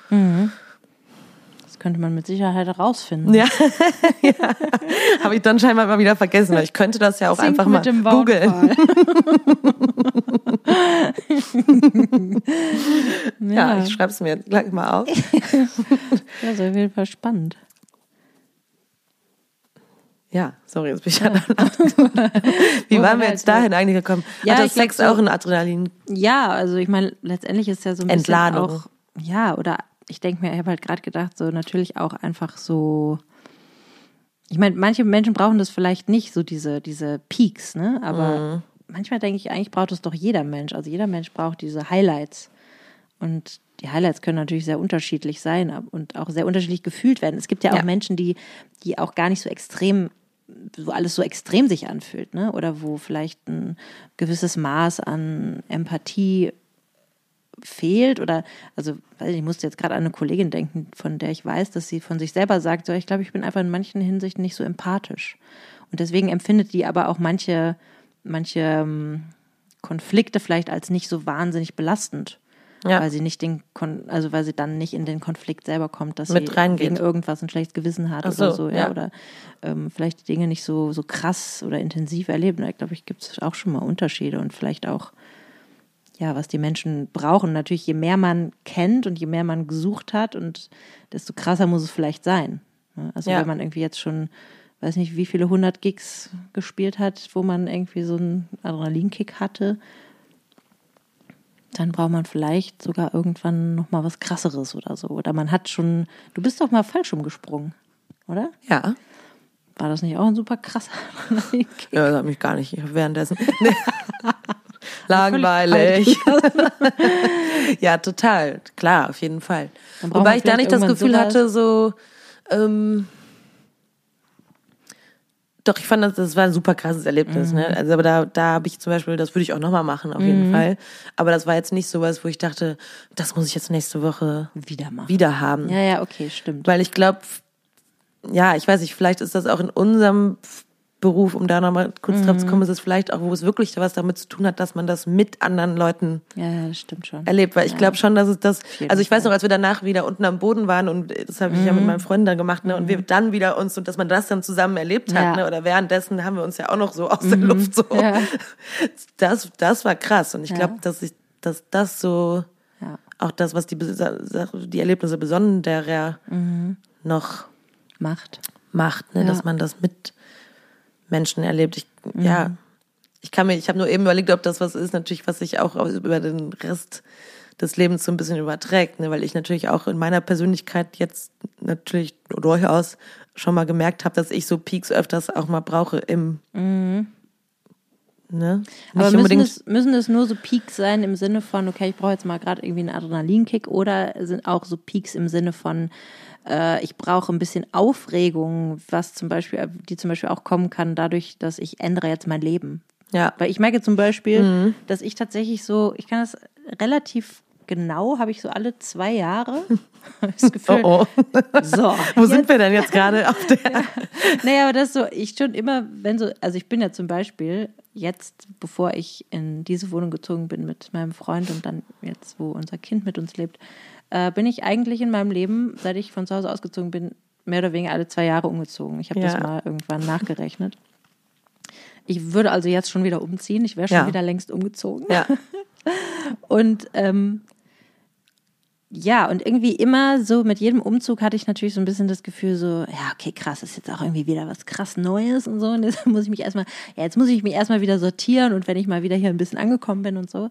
Das 0.10 1.80
könnte 1.80 2.00
man 2.00 2.16
mit 2.16 2.26
Sicherheit 2.26 2.68
herausfinden. 2.68 3.34
Ja, 3.34 3.46
ja. 4.22 4.34
habe 5.24 5.36
ich 5.36 5.42
dann 5.42 5.60
scheinbar 5.60 5.86
mal 5.88 6.00
wieder 6.00 6.16
vergessen, 6.16 6.56
weil 6.56 6.64
ich 6.64 6.74
könnte 6.74 6.98
das 7.00 7.20
ja 7.20 7.30
auch 7.32 7.36
Sing 7.38 7.48
einfach 7.48 7.66
mit 7.66 7.74
mal 7.74 7.82
dem 7.82 8.04
googeln. 8.04 8.52
Wortwahl. 8.54 8.76
Ja, 13.40 13.84
ich 13.84 13.92
schreibe 13.94 14.12
es 14.12 14.20
mir 14.20 14.38
gleich 14.38 14.72
mal 14.72 15.02
auf. 15.02 15.08
Ja, 16.42 16.52
ist 16.52 16.62
auf 16.62 16.76
jeden 16.76 16.92
Fall 16.94 17.06
spannend. 17.06 17.58
Ja, 20.38 20.54
sorry, 20.68 20.90
jetzt 20.90 21.04
bin 21.04 21.12
ich 21.14 21.20
ja. 21.20 21.34
Wie 22.90 23.02
waren 23.02 23.20
wir 23.20 23.28
jetzt 23.28 23.48
dahin 23.48 23.74
eigentlich 23.74 23.96
gekommen? 23.98 24.24
Ja, 24.44 24.54
Hat 24.56 24.66
das 24.66 24.76
Sex 24.76 24.98
so- 24.98 25.04
auch 25.04 25.18
ein 25.18 25.28
Adrenalin? 25.28 25.90
Ja, 26.10 26.50
also 26.50 26.76
ich 26.78 26.88
meine, 26.88 27.16
letztendlich 27.24 27.68
ist 27.68 27.84
ja 27.86 27.96
so 27.96 28.04
ein 28.04 28.08
bisschen 28.08 28.20
Entladung. 28.20 28.70
auch, 28.70 28.88
ja, 29.20 29.58
oder 29.58 29.78
ich 30.10 30.20
denke 30.20 30.46
mir, 30.46 30.52
ich 30.54 30.60
habe 30.60 30.70
halt 30.70 30.82
gerade 30.84 31.02
gedacht, 31.02 31.38
so 31.38 31.46
natürlich 31.50 31.98
auch 31.98 32.14
einfach 32.14 32.58
so, 32.58 33.18
ich 34.50 34.58
meine, 34.60 34.76
manche 34.76 35.04
Menschen 35.04 35.34
brauchen 35.34 35.58
das 35.58 35.70
vielleicht 35.72 36.08
nicht, 36.08 36.34
so 36.34 36.44
diese, 36.44 36.82
diese 36.82 37.20
Peaks, 37.30 37.76
ne? 37.76 38.00
Aber 38.04 38.62
manchmal 38.88 39.20
denke 39.20 39.38
ich, 39.38 39.50
eigentlich 39.50 39.72
braucht 39.72 39.92
es 39.92 40.02
doch 40.02 40.14
jeder 40.14 40.44
Mensch. 40.44 40.74
Also 40.74 40.90
jeder 40.90 41.08
Mensch 41.08 41.32
braucht 41.34 41.62
diese 41.62 41.90
Highlights. 41.90 42.50
Und 43.20 43.60
die 43.82 43.90
Highlights 43.90 44.22
können 44.22 44.38
natürlich 44.38 44.66
sehr 44.66 44.80
unterschiedlich 44.80 45.42
sein 45.42 45.76
und 45.92 46.16
auch 46.16 46.30
sehr 46.30 46.46
unterschiedlich 46.46 46.84
gefühlt 46.84 47.22
werden. 47.24 47.38
Es 47.38 47.48
gibt 47.48 47.64
ja 47.64 47.72
auch 47.72 47.78
Ja. 47.78 47.84
Menschen, 47.84 48.16
die, 48.16 48.36
die 48.84 48.98
auch 49.00 49.16
gar 49.16 49.30
nicht 49.30 49.42
so 49.42 49.50
extrem, 49.50 50.10
so 50.76 50.92
alles 50.92 51.16
so 51.16 51.22
extrem 51.22 51.68
sich 51.68 51.88
anfühlt, 51.88 52.34
ne? 52.34 52.52
Oder 52.52 52.82
wo 52.82 52.98
vielleicht 52.98 53.48
ein 53.48 53.78
gewisses 54.16 54.58
Maß 54.58 55.00
an 55.00 55.64
Empathie 55.68 56.54
fehlt 57.64 58.20
oder 58.20 58.44
also 58.76 58.98
ich 59.26 59.42
musste 59.42 59.66
jetzt 59.66 59.80
gerade 59.80 59.96
an 59.96 60.02
eine 60.02 60.12
Kollegin 60.12 60.52
denken, 60.52 60.88
von 60.96 61.18
der 61.18 61.32
ich 61.32 61.44
weiß, 61.44 61.72
dass 61.72 61.88
sie 61.88 62.00
von 62.00 62.20
sich 62.20 62.32
selber 62.32 62.62
sagt, 62.62 62.86
so 62.86 62.94
ich 62.94 63.08
glaube, 63.08 63.24
ich 63.24 63.32
bin 63.32 63.44
einfach 63.44 63.62
in 63.62 63.72
manchen 63.72 64.00
Hinsichten 64.00 64.44
nicht 64.44 64.56
so 64.56 64.64
empathisch 64.64 65.38
und 65.92 66.00
deswegen 66.00 66.30
empfindet 66.30 66.74
die 66.74 66.86
aber 66.86 67.10
auch 67.10 67.18
manche 67.18 67.76
manche 68.24 68.60
ähm, 68.60 69.24
Konflikte 69.82 70.40
vielleicht 70.40 70.70
als 70.70 70.90
nicht 70.90 71.08
so 71.08 71.26
wahnsinnig 71.26 71.76
belastend, 71.76 72.40
Ja. 72.86 73.02
weil 73.02 73.10
sie 73.10 73.22
nicht 73.22 73.42
den 73.42 73.64
Kon 73.74 74.04
also 74.08 74.32
weil 74.32 74.44
sie 74.44 74.54
dann 74.54 74.78
nicht 74.78 74.94
in 74.94 75.06
den 75.06 75.20
Konflikt 75.20 75.66
selber 75.66 75.90
kommt, 75.90 76.20
dass 76.20 76.30
Mit 76.30 76.50
sie 76.50 76.56
reingeht. 76.56 76.86
wegen 76.86 76.96
irgendwas 76.98 77.42
ein 77.42 77.50
schlechtes 77.50 77.74
Gewissen 77.74 78.10
hat 78.12 78.26
Ach 78.26 78.38
oder 78.38 78.52
so, 78.52 78.66
so, 78.66 78.70
ja, 78.70 78.78
ja. 78.78 78.92
oder 78.92 79.12
ähm, 79.64 79.90
vielleicht 79.90 80.22
die 80.22 80.32
Dinge 80.34 80.48
nicht 80.48 80.64
so 80.64 80.92
so 80.94 81.02
krass 81.04 81.64
oder 81.64 81.80
intensiv 81.80 82.28
erleben. 82.30 82.64
Da 82.64 82.72
glaube 82.72 82.94
ich 82.94 83.06
gibt 83.06 83.24
es 83.24 83.40
auch 83.42 83.56
schon 83.56 83.74
mal 83.74 83.80
Unterschiede 83.80 84.40
und 84.40 84.54
vielleicht 84.54 84.88
auch 84.88 85.12
ja, 86.20 86.36
was 86.36 86.48
die 86.48 86.58
Menschen 86.58 87.08
brauchen. 87.14 87.54
Natürlich, 87.54 87.86
je 87.86 87.94
mehr 87.94 88.18
man 88.18 88.52
kennt 88.66 89.06
und 89.06 89.20
je 89.20 89.28
mehr 89.28 89.44
man 89.44 89.68
gesucht 89.68 90.14
hat 90.14 90.36
und 90.36 90.70
desto 91.12 91.34
krasser 91.34 91.68
muss 91.68 91.84
es 91.84 91.92
vielleicht 91.92 92.24
sein. 92.24 92.62
ne? 92.96 93.12
Also 93.14 93.30
Ja. 93.32 93.40
wenn 93.40 93.48
man 93.48 93.60
irgendwie 93.60 93.82
jetzt 93.82 94.00
schon, 94.00 94.30
weiß 94.82 94.96
nicht, 94.96 95.16
wie 95.16 95.28
viele 95.28 95.48
hundert 95.50 95.82
Gigs 95.82 96.32
gespielt 96.54 96.98
hat, 96.98 97.30
wo 97.34 97.44
man 97.44 97.68
irgendwie 97.68 98.02
so 98.02 98.18
einen 98.18 98.50
Adrenalinkick 98.64 99.34
hatte, 99.40 99.78
dann 101.80 101.92
braucht 101.92 102.12
man 102.12 102.26
vielleicht 102.26 102.82
sogar 102.82 103.14
irgendwann 103.14 103.76
noch 103.76 103.92
mal 103.92 104.04
was 104.04 104.20
krasseres 104.20 104.76
oder 104.76 104.96
so. 104.98 105.08
Oder 105.08 105.34
man 105.34 105.52
hat 105.52 105.70
schon, 105.70 106.08
du 106.34 106.42
bist 106.42 106.60
doch 106.62 106.72
mal 106.72 106.84
falsch 106.84 107.14
umgesprungen, 107.14 107.74
oder? 108.28 108.50
Ja. 108.68 108.96
War 109.78 109.90
das 109.90 110.02
nicht 110.02 110.18
auch 110.18 110.28
ein 110.28 110.36
super 110.36 110.58
krasser? 110.58 110.92
Ja, 111.92 112.08
das 112.08 112.16
hat 112.18 112.26
mich 112.26 112.40
gar 112.40 112.56
nicht 112.56 112.76
währenddessen. 112.94 113.38
Nee. 113.62 113.76
Langweilig. 115.10 116.18
ja, 117.80 117.98
total. 117.98 118.62
Klar, 118.76 119.10
auf 119.10 119.22
jeden 119.22 119.42
Fall. 119.42 119.70
Wobei 120.02 120.38
ich 120.38 120.44
da 120.44 120.58
nicht 120.58 120.72
das 120.72 120.86
Gefühl 120.86 121.18
hatte, 121.18 121.48
so, 121.50 121.94
ähm, 122.50 123.08
doch, 125.68 125.78
ich 125.78 125.86
fand, 125.88 126.04
das, 126.04 126.14
das 126.14 126.36
war 126.36 126.44
ein 126.46 126.54
super 126.54 126.76
krasses 126.76 127.06
Erlebnis, 127.06 127.50
Mhm. 127.52 127.58
ne? 127.60 127.78
Also, 127.78 127.94
aber 127.94 128.04
da, 128.04 128.26
da 128.26 128.54
habe 128.54 128.68
ich 128.68 128.80
zum 128.80 128.92
Beispiel, 128.92 129.16
das 129.18 129.34
würde 129.36 129.44
ich 129.44 129.54
auch 129.54 129.60
nochmal 129.60 129.84
machen, 129.84 130.14
auf 130.14 130.22
Mhm. 130.22 130.28
jeden 130.28 130.52
Fall. 130.52 130.78
Aber 131.16 131.32
das 131.32 131.46
war 131.46 131.56
jetzt 131.56 131.74
nicht 131.74 131.88
sowas, 131.88 132.24
wo 132.24 132.28
ich 132.28 132.38
dachte, 132.38 132.78
das 133.16 133.36
muss 133.36 133.46
ich 133.48 133.56
jetzt 133.56 133.70
nächste 133.72 134.02
Woche 134.02 134.50
Wieder 134.54 134.92
machen. 134.92 135.10
wieder 135.10 135.40
haben. 135.40 135.70
Ja, 135.70 135.80
ja, 135.82 136.02
okay, 136.02 136.30
stimmt. 136.30 136.68
Weil 136.68 136.82
ich 136.82 136.92
glaube, 136.92 137.20
ja, 138.32 138.56
ich 138.56 138.68
weiß 138.68 138.82
nicht, 138.82 138.96
vielleicht 138.96 139.22
ist 139.22 139.36
das 139.36 139.46
auch 139.48 139.60
in 139.60 139.70
unserem 139.70 140.38
Beruf, 141.00 141.36
um 141.36 141.46
da 141.46 141.62
nochmal 141.62 141.94
kurz 142.02 142.24
drauf 142.24 142.38
zu 142.38 142.48
kommen, 142.48 142.64
ist 142.64 142.70
es 142.70 142.80
vielleicht 142.80 143.14
auch, 143.14 143.22
wo 143.22 143.32
es 143.32 143.44
wirklich 143.44 143.78
was 143.78 143.94
damit 143.94 144.18
zu 144.18 144.28
tun 144.28 144.48
hat, 144.48 144.60
dass 144.60 144.74
man 144.74 144.88
das 144.88 145.06
mit 145.06 145.44
anderen 145.44 145.78
Leuten 145.78 146.22
Ja, 146.36 146.46
ja, 146.50 146.72
erlebt, 147.26 147.56
weil 147.56 147.68
ich 147.68 147.78
glaube 147.78 147.96
schon, 147.98 148.16
dass 148.16 148.28
es 148.28 148.40
das, 148.40 148.62
also 148.90 149.00
ich 149.02 149.12
weiß 149.12 149.24
noch, 149.24 149.32
als 149.32 149.44
wir 149.44 149.50
danach 149.50 149.84
wieder 149.84 150.06
unten 150.06 150.26
am 150.26 150.40
Boden 150.40 150.66
waren 150.68 150.88
und 150.90 151.14
das 151.30 151.40
habe 151.40 151.54
ich 151.54 151.64
ja 151.64 151.74
mit 151.74 151.86
meinem 151.86 152.00
Freund 152.00 152.28
dann 152.28 152.38
gemacht, 152.38 152.66
ne, 152.66 152.76
und 152.76 152.88
wir 152.88 153.00
dann 153.04 153.32
wieder 153.32 153.58
uns 153.60 153.78
und 153.78 153.88
dass 153.88 153.98
man 153.98 154.10
das 154.10 154.28
dann 154.28 154.42
zusammen 154.42 154.76
erlebt 154.76 155.14
hat, 155.14 155.22
Ja. 155.24 155.36
ne, 155.36 155.46
oder 155.48 155.64
währenddessen 155.64 156.24
haben 156.24 156.36
wir 156.36 156.44
uns 156.44 156.58
ja 156.58 156.70
auch 156.70 156.78
noch 156.78 156.94
so 156.94 157.10
aus 157.10 157.20
der 157.30 157.38
Luft 157.38 157.76
so. 157.76 157.86
Ja. 157.94 158.20
Das, 159.18 159.50
das 159.58 159.86
war 159.86 159.96
krass 159.96 160.34
und 160.36 160.44
ich 160.44 160.50
Ja. 160.52 160.56
glaube, 160.58 160.76
dass 160.82 161.02
ich, 161.04 161.14
dass 161.42 161.64
das 161.70 162.02
so 162.02 162.44
Ja. 162.82 162.98
auch 163.20 163.32
das, 163.32 163.54
was 163.54 163.68
die, 163.68 163.76
die 163.78 164.80
Erlebnisse 164.80 165.18
besonderer 165.18 166.20
noch 167.04 167.46
Macht. 168.00 168.40
macht, 168.72 169.14
ne? 169.16 169.22
Ja. 169.22 169.28
dass 169.28 169.44
man 169.44 169.58
das 169.58 169.80
mit 169.82 170.14
Menschen 171.10 171.44
erlebt. 171.44 171.78
Ich, 171.78 171.88
Ja, 172.14 172.52
ich 173.22 173.32
kann 173.32 173.48
mir, 173.48 173.58
ich 173.58 173.68
habe 173.70 173.78
nur 173.78 173.90
eben 173.90 174.04
überlegt, 174.04 174.30
ob 174.32 174.44
das 174.44 174.62
was 174.62 174.76
ist, 174.76 174.94
natürlich, 174.94 175.28
was 175.28 175.40
sich 175.40 175.60
auch 175.60 175.76
über 175.76 176.20
den 176.20 176.54
Rest 176.54 177.04
des 177.60 177.76
Lebens 177.76 178.06
so 178.06 178.12
ein 178.12 178.18
bisschen 178.18 178.38
überträgt, 178.38 179.00
ne? 179.00 179.10
weil 179.10 179.24
ich 179.24 179.34
natürlich 179.34 179.70
auch 179.70 179.88
in 179.88 179.98
meiner 179.98 180.22
Persönlichkeit 180.22 180.98
jetzt 180.98 181.32
natürlich 181.60 182.16
durchaus 182.30 182.98
schon 183.36 183.56
mal 183.56 183.66
gemerkt 183.66 184.06
habe, 184.06 184.16
dass 184.16 184.32
ich 184.32 184.46
so 184.46 184.58
Peaks 184.58 184.92
öfters 184.92 185.30
auch 185.30 185.48
mal 185.48 185.62
brauche 185.62 185.98
im 185.98 186.40
ne? 188.30 188.64
Aber 188.94 189.12
müssen 189.12 189.40
es, 189.40 189.66
müssen 189.66 189.94
es 189.94 190.08
nur 190.08 190.28
so 190.28 190.36
Peaks 190.36 190.76
sein 190.76 191.04
im 191.04 191.16
Sinne 191.16 191.42
von, 191.42 191.68
okay, 191.68 191.90
ich 191.90 191.96
brauche 191.96 192.12
jetzt 192.12 192.26
mal 192.26 192.40
gerade 192.40 192.64
irgendwie 192.64 192.82
einen 192.82 192.90
Adrenalinkick 192.90 193.68
oder 193.68 194.14
sind 194.20 194.46
auch 194.46 194.66
so 194.66 194.78
Peaks 194.78 195.16
im 195.16 195.28
Sinne 195.28 195.54
von, 195.54 195.90
äh, 196.48 196.84
ich 196.84 196.96
brauche 196.96 197.32
ein 197.34 197.40
bisschen 197.40 197.66
Aufregung, 197.74 198.80
was 198.90 199.14
zum 199.14 199.30
Beispiel, 199.30 199.70
die 199.90 199.98
zum 199.98 200.10
Beispiel 200.10 200.30
auch 200.30 200.44
kommen 200.44 200.70
kann 200.70 200.96
dadurch, 200.96 201.38
dass 201.38 201.60
ich 201.60 201.80
ändere 201.80 202.08
jetzt 202.08 202.28
mein 202.28 202.42
Leben. 202.42 202.82
ja. 203.14 203.34
Weil 203.38 203.50
ich 203.50 203.60
merke 203.60 203.82
zum 203.82 203.96
Beispiel, 203.96 204.42
Mhm. 204.44 204.76
dass 204.88 205.02
ich 205.02 205.16
tatsächlich 205.16 205.64
so, 205.64 205.94
ich 205.98 206.08
kann 206.08 206.20
das 206.22 206.38
relativ 206.82 207.42
genau, 207.68 208.18
habe 208.18 208.32
ich 208.32 208.42
so 208.42 208.50
alle 208.50 208.80
zwei 208.80 209.12
Jahre 209.12 209.64
das 210.22 210.52
Gefühl, 210.52 210.80
Oh, 210.84 211.06
oh. 211.22 211.42
so, 211.64 211.94
Wo 212.16 212.26
sind 212.26 212.48
wir 212.48 212.58
denn 212.58 212.72
jetzt 212.74 212.92
gerade 212.94 213.28
auf 213.30 213.46
der? 213.48 213.60
naja, 214.44 214.64
aber 214.64 214.74
das 214.74 214.90
ist 214.90 214.94
so, 214.94 215.06
ich 215.12 215.36
schon 215.38 215.54
immer, 215.54 215.86
wenn 216.02 216.18
so, 216.18 216.30
also 216.40 216.56
ich 216.58 216.68
bin 216.70 216.80
ja 216.82 216.92
zum 216.94 217.08
Beispiel 217.08 217.70
jetzt, 217.94 218.48
bevor 218.60 218.94
ich 218.94 219.26
in 219.32 219.64
diese 219.66 219.92
Wohnung 219.92 220.12
gezogen 220.12 220.48
bin 220.48 220.66
mit 220.66 220.94
meinem 220.94 221.12
Freund 221.12 221.50
und 221.50 221.66
dann 221.66 221.82
jetzt, 222.02 222.40
wo 222.40 222.52
unser 222.52 222.78
Kind 222.78 223.06
mit 223.06 223.18
uns 223.18 223.36
lebt, 223.38 223.58
äh, 224.10 224.32
bin 224.32 224.46
ich 224.46 224.64
eigentlich 224.64 225.02
in 225.02 225.12
meinem 225.12 225.32
Leben, 225.32 225.76
seit 225.82 225.96
ich 225.98 226.12
von 226.12 226.28
zu 226.28 226.36
Hause 226.36 226.52
ausgezogen 226.52 226.92
bin, 226.92 227.12
mehr 227.46 227.60
oder 227.60 227.74
weniger 227.74 227.94
alle 227.94 228.08
zwei 228.08 228.26
Jahre 228.26 228.48
umgezogen. 228.48 229.00
Ich 229.00 229.10
habe 229.10 229.20
Ja. 229.20 229.28
das 229.34 229.40
mal 229.42 229.62
irgendwann 229.66 230.06
nachgerechnet. 230.06 230.78
Ich 232.06 232.34
würde 232.34 232.52
also 232.52 232.70
jetzt 232.70 232.90
schon 232.90 233.04
wieder 233.04 233.22
umziehen. 233.22 233.66
Ich 233.66 233.76
wäre 233.78 233.88
schon 233.88 233.98
Ja. 233.98 234.08
wieder 234.08 234.22
längst 234.22 234.52
umgezogen. 234.52 235.06
Ja, 235.10 235.26
Und 236.48 236.88
ähm, 236.94 237.42
ja, 238.90 239.30
und 239.30 239.46
irgendwie 239.46 239.76
immer 239.76 240.24
so 240.24 240.44
mit 240.46 240.60
jedem 240.60 240.82
Umzug 240.82 241.22
hatte 241.22 241.36
ich 241.36 241.46
natürlich 241.48 241.74
so 241.74 241.82
ein 241.82 241.86
bisschen 241.86 242.08
das 242.08 242.24
Gefühl, 242.24 242.56
so, 242.56 242.86
ja, 242.88 243.12
okay, 243.14 243.34
krass, 243.34 243.62
ist 243.64 243.76
jetzt 243.76 243.90
auch 243.90 244.02
irgendwie 244.02 244.28
wieder 244.28 244.48
was 244.48 244.66
krass 244.66 244.96
Neues 244.96 245.46
und 245.48 245.60
so. 245.60 245.68
Und 245.68 245.84
jetzt 245.84 246.06
muss 246.06 246.24
ich 246.24 246.30
mich 246.30 246.40
erstmal, 246.42 246.66
ja, 246.96 247.04
jetzt 247.04 247.18
muss 247.18 247.28
ich 247.30 247.44
mich 247.44 247.54
erstmal 247.54 247.82
wieder 247.82 248.00
sortieren 248.00 248.54
und 248.54 248.68
wenn 248.68 248.78
ich 248.78 248.88
mal 248.88 249.04
wieder 249.04 249.16
hier 249.18 249.30
ein 249.30 249.38
bisschen 249.38 249.58
angekommen 249.60 250.04
bin 250.04 250.16
und 250.18 250.30
so. 250.30 250.50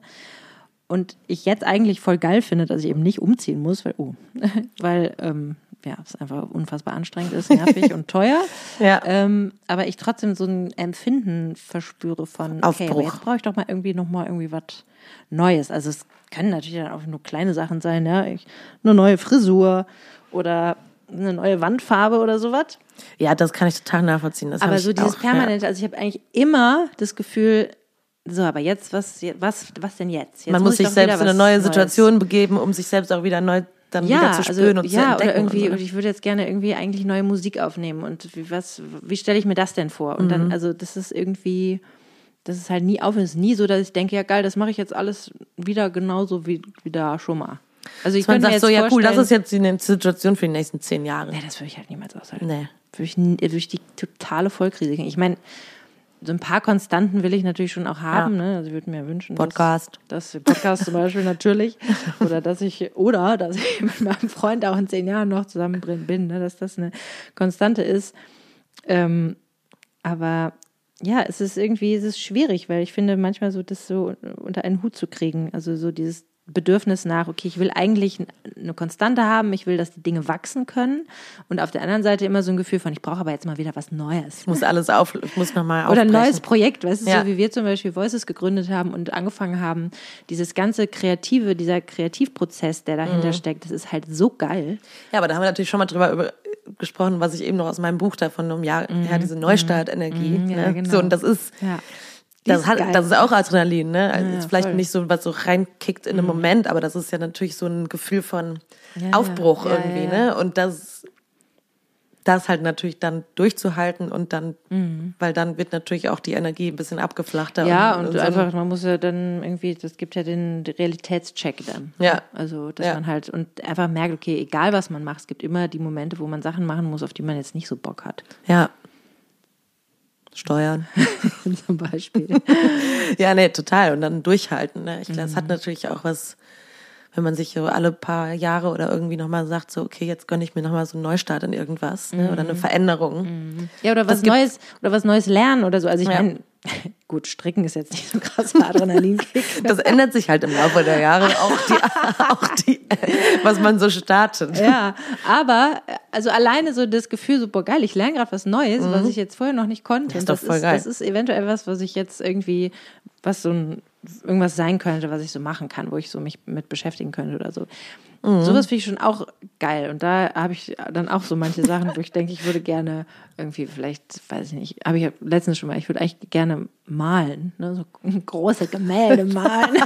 Und 0.88 1.16
ich 1.26 1.44
jetzt 1.44 1.64
eigentlich 1.64 2.00
voll 2.00 2.18
geil 2.18 2.42
finde, 2.42 2.66
dass 2.66 2.84
ich 2.84 2.90
eben 2.90 3.02
nicht 3.02 3.20
umziehen 3.20 3.60
muss, 3.60 3.84
weil, 3.84 3.94
oh, 3.98 4.14
weil, 4.78 5.14
ähm, 5.18 5.56
ja, 5.84 5.96
es 6.04 6.16
einfach 6.16 6.50
unfassbar 6.50 6.94
anstrengend 6.94 7.32
ist, 7.32 7.50
nervig 7.50 7.92
und 7.92 8.08
teuer. 8.08 8.40
Ja. 8.78 9.00
Ähm, 9.04 9.52
aber 9.68 9.86
ich 9.86 9.96
trotzdem 9.96 10.34
so 10.34 10.44
ein 10.44 10.70
Empfinden 10.72 11.56
verspüre 11.56 12.26
von, 12.26 12.62
okay, 12.62 12.90
jetzt 13.02 13.20
brauche 13.22 13.36
ich 13.36 13.42
doch 13.42 13.56
mal 13.56 13.64
irgendwie 13.66 13.94
noch 13.94 14.08
mal 14.08 14.26
irgendwie 14.26 14.52
was 14.52 14.84
Neues. 15.30 15.70
Also 15.70 15.90
es 15.90 16.04
können 16.30 16.50
natürlich 16.50 16.76
dann 16.76 16.92
auch 16.92 17.06
nur 17.06 17.22
kleine 17.22 17.54
Sachen 17.54 17.80
sein, 17.80 18.04
ja, 18.04 18.26
ich, 18.26 18.46
eine 18.84 18.94
neue 18.94 19.16
Frisur 19.16 19.86
oder 20.30 20.76
eine 21.10 21.32
neue 21.32 21.60
Wandfarbe 21.60 22.18
oder 22.18 22.38
sowas. 22.38 22.78
ja, 23.18 23.34
das 23.34 23.52
kann 23.52 23.68
ich 23.68 23.82
total 23.82 24.02
nachvollziehen. 24.02 24.50
Das 24.50 24.62
Aber 24.62 24.78
so 24.78 24.92
dieses 24.92 25.16
auch, 25.16 25.20
permanente, 25.20 25.66
also 25.66 25.78
ich 25.78 25.84
habe 25.84 25.96
eigentlich 25.96 26.20
immer 26.32 26.88
das 26.98 27.14
Gefühl, 27.14 27.70
so, 28.28 28.42
aber 28.42 28.60
jetzt, 28.60 28.92
was, 28.92 29.20
was, 29.38 29.66
was 29.80 29.96
denn 29.96 30.10
jetzt? 30.10 30.46
jetzt 30.46 30.52
Man 30.52 30.62
muss 30.62 30.74
ich 30.80 30.86
sich 30.86 30.88
selbst 30.90 31.14
in 31.16 31.20
eine 31.22 31.34
neue 31.34 31.54
Neues. 31.54 31.64
Situation 31.64 32.18
begeben, 32.18 32.56
um 32.58 32.72
sich 32.72 32.86
selbst 32.86 33.12
auch 33.12 33.22
wieder 33.22 33.40
neu 33.40 33.62
dann 33.90 34.08
wieder 34.08 34.32
zu 34.32 34.42
spüren 34.42 34.78
und 34.78 34.88
zu 34.90 34.96
ja, 34.96 35.12
entdecken. 35.12 35.30
oder 35.30 35.36
irgendwie, 35.36 35.66
und 35.66 35.72
und 35.72 35.78
so. 35.78 35.84
ich 35.84 35.94
würde 35.94 36.08
jetzt 36.08 36.20
gerne 36.22 36.48
irgendwie 36.48 36.74
eigentlich 36.74 37.04
neue 37.04 37.22
Musik 37.22 37.60
aufnehmen 37.60 38.02
und 38.02 38.34
wie, 38.36 38.50
was, 38.50 38.82
wie 39.02 39.16
stelle 39.16 39.38
ich 39.38 39.44
mir 39.44 39.54
das 39.54 39.74
denn 39.74 39.90
vor? 39.90 40.18
Und 40.18 40.26
Mhm. 40.26 40.30
dann, 40.30 40.52
also 40.52 40.72
das 40.72 40.96
ist 40.96 41.12
irgendwie, 41.12 41.80
das 42.44 42.56
ist 42.56 42.68
halt 42.68 42.82
nie 42.82 43.00
auf, 43.00 43.16
es 43.16 43.30
ist 43.30 43.36
nie 43.36 43.54
so, 43.54 43.66
dass 43.68 43.80
ich 43.80 43.92
denke, 43.92 44.16
ja 44.16 44.24
geil, 44.24 44.42
das 44.42 44.56
mache 44.56 44.70
ich 44.70 44.76
jetzt 44.76 44.94
alles 44.94 45.30
wieder 45.56 45.88
genauso 45.90 46.46
wie, 46.46 46.62
wie 46.82 46.90
da 46.90 47.18
schon 47.18 47.38
mal. 47.38 47.60
Also 48.02 48.18
ich 48.18 48.26
man 48.26 48.40
sagt 48.40 48.52
jetzt 48.54 48.62
so, 48.62 48.68
ja 48.68 48.88
cool, 48.90 49.02
das 49.02 49.16
ist 49.16 49.30
jetzt 49.30 49.52
die 49.52 49.76
Situation 49.78 50.34
für 50.34 50.46
die 50.46 50.52
nächsten 50.52 50.80
zehn 50.80 51.06
Jahre. 51.06 51.30
Nee, 51.30 51.42
das 51.44 51.60
würde 51.60 51.68
ich 51.68 51.76
halt 51.76 51.88
niemals 51.88 52.16
aushalten. 52.16 52.46
Nee. 52.46 52.68
Würde 52.92 53.04
ich, 53.04 53.16
würde 53.16 53.56
ich 53.56 53.68
die 53.68 53.80
totale 53.94 54.50
Vollkrise 54.50 54.94
kriegen. 54.94 55.06
Ich 55.06 55.16
meine, 55.16 55.36
so 56.26 56.32
ein 56.32 56.38
paar 56.38 56.60
Konstanten 56.60 57.22
will 57.22 57.32
ich 57.34 57.44
natürlich 57.44 57.72
schon 57.72 57.86
auch 57.86 58.00
haben. 58.00 58.36
Ja. 58.36 58.42
Ne? 58.42 58.56
Also 58.56 58.68
ich 58.68 58.74
würde 58.74 58.90
mir 58.90 59.06
wünschen, 59.06 59.36
Podcast. 59.36 59.98
Dass, 60.08 60.32
dass 60.32 60.42
Podcast 60.42 60.84
zum 60.84 60.94
Beispiel 60.94 61.24
natürlich. 61.24 61.78
Oder 62.20 62.40
dass 62.40 62.60
ich, 62.60 62.94
oder 62.96 63.36
dass 63.36 63.56
ich 63.56 63.80
mit 63.80 64.00
meinem 64.00 64.28
Freund 64.28 64.64
auch 64.64 64.76
in 64.76 64.88
zehn 64.88 65.06
Jahren 65.06 65.28
noch 65.28 65.46
zusammen 65.46 65.80
bin, 65.80 66.26
ne? 66.26 66.40
dass 66.40 66.56
das 66.56 66.78
eine 66.78 66.90
Konstante 67.34 67.82
ist. 67.82 68.14
Ähm, 68.86 69.36
aber 70.02 70.52
ja, 71.02 71.22
es 71.22 71.40
ist 71.40 71.56
irgendwie, 71.58 71.94
es 71.94 72.04
ist 72.04 72.20
schwierig, 72.20 72.68
weil 72.68 72.82
ich 72.82 72.92
finde, 72.92 73.16
manchmal 73.16 73.52
so 73.52 73.62
das 73.62 73.86
so 73.86 74.14
unter 74.36 74.64
einen 74.64 74.82
Hut 74.82 74.96
zu 74.96 75.06
kriegen. 75.06 75.50
Also 75.52 75.76
so 75.76 75.92
dieses 75.92 76.24
Bedürfnis 76.48 77.04
nach, 77.04 77.26
okay, 77.26 77.48
ich 77.48 77.58
will 77.58 77.72
eigentlich 77.74 78.20
eine 78.56 78.72
Konstante 78.72 79.24
haben, 79.24 79.52
ich 79.52 79.66
will, 79.66 79.76
dass 79.76 79.92
die 79.92 80.02
Dinge 80.02 80.28
wachsen 80.28 80.64
können. 80.64 81.08
Und 81.48 81.60
auf 81.60 81.72
der 81.72 81.82
anderen 81.82 82.04
Seite 82.04 82.24
immer 82.24 82.44
so 82.44 82.52
ein 82.52 82.56
Gefühl 82.56 82.78
von, 82.78 82.92
ich 82.92 83.02
brauche 83.02 83.18
aber 83.18 83.32
jetzt 83.32 83.46
mal 83.46 83.58
wieder 83.58 83.74
was 83.74 83.90
Neues. 83.90 84.42
Ich 84.42 84.46
muss 84.46 84.62
alles 84.62 84.88
auf, 84.88 85.16
ich 85.16 85.36
muss 85.36 85.54
nochmal 85.54 85.86
Oder 85.90 86.02
ein 86.02 86.10
neues 86.10 86.40
Projekt, 86.40 86.84
weißt 86.84 87.04
du, 87.04 87.10
ja. 87.10 87.20
so 87.20 87.26
wie 87.26 87.36
wir 87.36 87.50
zum 87.50 87.64
Beispiel 87.64 87.96
Voices 87.96 88.26
gegründet 88.26 88.68
haben 88.68 88.94
und 88.94 89.12
angefangen 89.12 89.60
haben, 89.60 89.90
dieses 90.30 90.54
ganze 90.54 90.86
Kreative, 90.86 91.56
dieser 91.56 91.80
Kreativprozess, 91.80 92.84
der 92.84 92.96
dahinter 92.96 93.28
mhm. 93.28 93.32
steckt, 93.32 93.64
das 93.64 93.72
ist 93.72 93.90
halt 93.90 94.04
so 94.08 94.30
geil. 94.30 94.78
Ja, 95.12 95.18
aber 95.18 95.26
da 95.26 95.34
haben 95.34 95.42
wir 95.42 95.46
natürlich 95.46 95.68
schon 95.70 95.78
mal 95.78 95.86
drüber 95.86 96.12
über, 96.12 96.32
gesprochen, 96.78 97.18
was 97.18 97.34
ich 97.34 97.44
eben 97.44 97.56
noch 97.56 97.66
aus 97.66 97.78
meinem 97.78 97.98
Buch 97.98 98.16
da 98.16 98.30
von 98.30 98.50
einem 98.50 98.62
Jahr 98.62 98.90
mhm. 98.90 99.02
her, 99.02 99.18
diese 99.18 99.36
Neustartenergie. 99.36 100.38
Mhm. 100.38 100.50
Ja, 100.50 100.56
ne? 100.68 100.74
genau. 100.74 100.90
So, 100.90 100.98
und 100.98 101.10
das 101.10 101.22
ist, 101.22 101.52
ja. 101.60 101.78
Das, 102.46 102.66
hat, 102.66 102.78
das 102.94 103.06
ist 103.06 103.16
auch 103.16 103.32
Adrenalin, 103.32 103.90
ne? 103.90 104.12
Also 104.12 104.30
ja, 104.30 104.40
vielleicht 104.40 104.68
voll. 104.68 104.74
nicht 104.74 104.90
so, 104.90 105.08
was 105.08 105.22
so 105.22 105.30
reinkickt 105.30 106.06
in 106.06 106.12
einem 106.12 106.26
mhm. 106.26 106.32
Moment, 106.32 106.66
aber 106.66 106.80
das 106.80 106.96
ist 106.96 107.10
ja 107.12 107.18
natürlich 107.18 107.56
so 107.56 107.66
ein 107.66 107.88
Gefühl 107.88 108.22
von 108.22 108.58
ja, 108.94 109.10
Aufbruch 109.12 109.66
ja. 109.66 109.72
irgendwie, 109.72 110.06
ne? 110.06 110.36
Und 110.36 110.58
das, 110.58 111.04
das 112.26 112.48
halt 112.48 112.62
natürlich 112.62 112.98
dann 112.98 113.24
durchzuhalten 113.36 114.10
und 114.10 114.32
dann, 114.32 114.56
mhm. 114.68 115.14
weil 115.18 115.32
dann 115.32 115.58
wird 115.58 115.72
natürlich 115.72 116.08
auch 116.08 116.18
die 116.18 116.32
Energie 116.32 116.68
ein 116.68 116.76
bisschen 116.76 116.98
abgeflachter. 116.98 117.64
Ja, 117.66 117.94
und, 117.94 118.06
und, 118.06 118.14
und 118.14 118.20
einfach, 118.20 118.52
man 118.52 118.68
muss 118.68 118.82
ja 118.82 118.98
dann 118.98 119.42
irgendwie, 119.42 119.74
das 119.74 119.96
gibt 119.96 120.16
ja 120.16 120.22
den 120.22 120.64
Realitätscheck 120.66 121.64
dann. 121.66 121.92
Ja. 121.98 122.22
Also, 122.32 122.72
dass 122.72 122.94
man 122.94 123.06
halt 123.06 123.28
und 123.28 123.64
einfach 123.64 123.88
merkt, 123.88 124.14
okay, 124.14 124.38
egal 124.40 124.72
was 124.72 124.90
man 124.90 125.04
macht, 125.04 125.20
es 125.20 125.26
gibt 125.26 125.42
immer 125.42 125.68
die 125.68 125.78
Momente, 125.78 126.18
wo 126.18 126.26
man 126.26 126.42
Sachen 126.42 126.66
machen 126.66 126.86
muss, 126.86 127.02
auf 127.02 127.14
die 127.14 127.22
man 127.22 127.36
jetzt 127.36 127.54
nicht 127.54 127.68
so 127.68 127.76
Bock 127.76 128.04
hat. 128.04 128.24
Ja, 128.46 128.70
Steuern. 130.36 130.86
Zum 131.66 131.76
Beispiel. 131.76 132.28
ja, 133.18 133.34
nee, 133.34 133.48
total. 133.48 133.92
Und 133.92 134.02
dann 134.02 134.22
durchhalten. 134.22 134.84
Ne? 134.84 135.00
Ich 135.00 135.06
glaube, 135.06 135.22
mhm. 135.22 135.28
es 135.28 135.36
hat 135.36 135.44
mhm. 135.44 135.50
natürlich 135.50 135.88
auch 135.88 136.04
was, 136.04 136.36
wenn 137.14 137.24
man 137.24 137.34
sich 137.34 137.54
so 137.54 137.66
alle 137.66 137.90
paar 137.90 138.32
Jahre 138.32 138.68
oder 138.68 138.90
irgendwie 138.90 139.16
nochmal 139.16 139.46
sagt, 139.46 139.70
so, 139.70 139.82
okay, 139.82 140.04
jetzt 140.04 140.28
gönne 140.28 140.44
ich 140.44 140.54
mir 140.54 140.62
nochmal 140.62 140.84
so 140.84 140.98
einen 140.98 141.02
Neustart 141.02 141.42
in 141.42 141.52
irgendwas 141.52 142.12
ne? 142.12 142.30
oder 142.30 142.42
eine 142.42 142.52
mhm. 142.52 142.58
Veränderung. 142.58 143.22
Mhm. 143.22 143.68
Ja, 143.82 143.92
oder 143.92 144.06
was 144.06 144.22
Neues, 144.22 144.58
oder 144.82 144.92
was 144.92 145.04
Neues 145.04 145.26
lernen 145.26 145.64
oder 145.64 145.80
so. 145.80 145.88
Also 145.88 146.02
ich 146.02 146.10
ja. 146.10 146.22
meine, 146.22 146.38
Gut, 147.08 147.26
Stricken 147.26 147.64
ist 147.64 147.76
jetzt 147.76 147.92
nicht 147.92 148.08
so 148.08 148.18
ein 148.18 148.20
krasser 148.20 148.68
Adrenalinkick. 148.68 149.44
Das 149.62 149.78
ändert 149.78 150.12
sich 150.12 150.28
halt 150.28 150.44
im 150.44 150.52
Laufe 150.52 150.82
der 150.82 151.00
Jahre, 151.00 151.26
auch 151.40 151.58
die, 151.68 151.74
auch 152.22 152.54
die, 152.56 152.80
was 153.42 153.60
man 153.60 153.78
so 153.78 153.90
startet. 153.90 154.58
Ja, 154.58 154.94
aber 155.28 155.82
also 156.10 156.30
alleine 156.30 156.74
so 156.74 156.86
das 156.86 157.08
Gefühl, 157.08 157.40
so 157.40 157.48
boah 157.48 157.64
geil, 157.64 157.84
ich 157.84 157.94
lerne 157.94 158.14
gerade 158.14 158.32
was 158.32 158.46
Neues, 158.46 158.82
mhm. 158.82 158.92
was 158.92 159.08
ich 159.08 159.16
jetzt 159.16 159.36
vorher 159.36 159.54
noch 159.54 159.66
nicht 159.66 159.84
konnte. 159.84 160.14
Das 160.14 160.22
ist 160.22 160.28
doch 160.28 160.38
voll 160.38 160.56
ist, 160.56 160.62
geil. 160.62 160.76
Das 160.76 160.86
ist 160.86 161.02
eventuell 161.02 161.46
was, 161.46 161.66
was 161.66 161.80
ich 161.80 161.94
jetzt 161.94 162.20
irgendwie, 162.20 162.72
was 163.22 163.42
so 163.42 163.50
ein 163.50 163.82
irgendwas 164.24 164.56
sein 164.56 164.78
könnte, 164.78 165.10
was 165.10 165.22
ich 165.22 165.32
so 165.32 165.40
machen 165.40 165.68
kann, 165.68 165.90
wo 165.90 165.96
ich 165.96 166.10
so 166.10 166.20
mich 166.20 166.38
mit 166.46 166.68
beschäftigen 166.68 167.12
könnte 167.12 167.36
oder 167.36 167.52
so. 167.52 167.66
Mhm. 168.26 168.42
Sowas 168.42 168.66
finde 168.66 168.78
ich 168.80 168.84
schon 168.84 168.98
auch 168.98 169.26
geil. 169.60 169.88
Und 169.88 170.02
da 170.02 170.34
habe 170.34 170.52
ich 170.52 170.76
dann 170.92 171.08
auch 171.08 171.22
so 171.22 171.36
manche 171.36 171.64
Sachen, 171.64 171.92
wo 171.94 172.00
ich 172.00 172.10
denke, 172.10 172.32
ich 172.32 172.44
würde 172.44 172.60
gerne 172.60 173.06
irgendwie, 173.38 173.66
vielleicht, 173.66 174.20
weiß 174.28 174.48
ich 174.48 174.52
nicht, 174.54 174.78
habe 174.84 174.98
ich 174.98 175.12
letztens 175.20 175.58
schon 175.58 175.68
mal, 175.68 175.78
ich 175.78 175.88
würde 175.88 176.00
eigentlich 176.00 176.18
gerne 176.30 176.68
malen, 176.86 177.52
ne? 177.58 177.76
so 177.76 177.84
große 178.26 178.66
Gemälde 178.66 179.24
malen. 179.26 179.76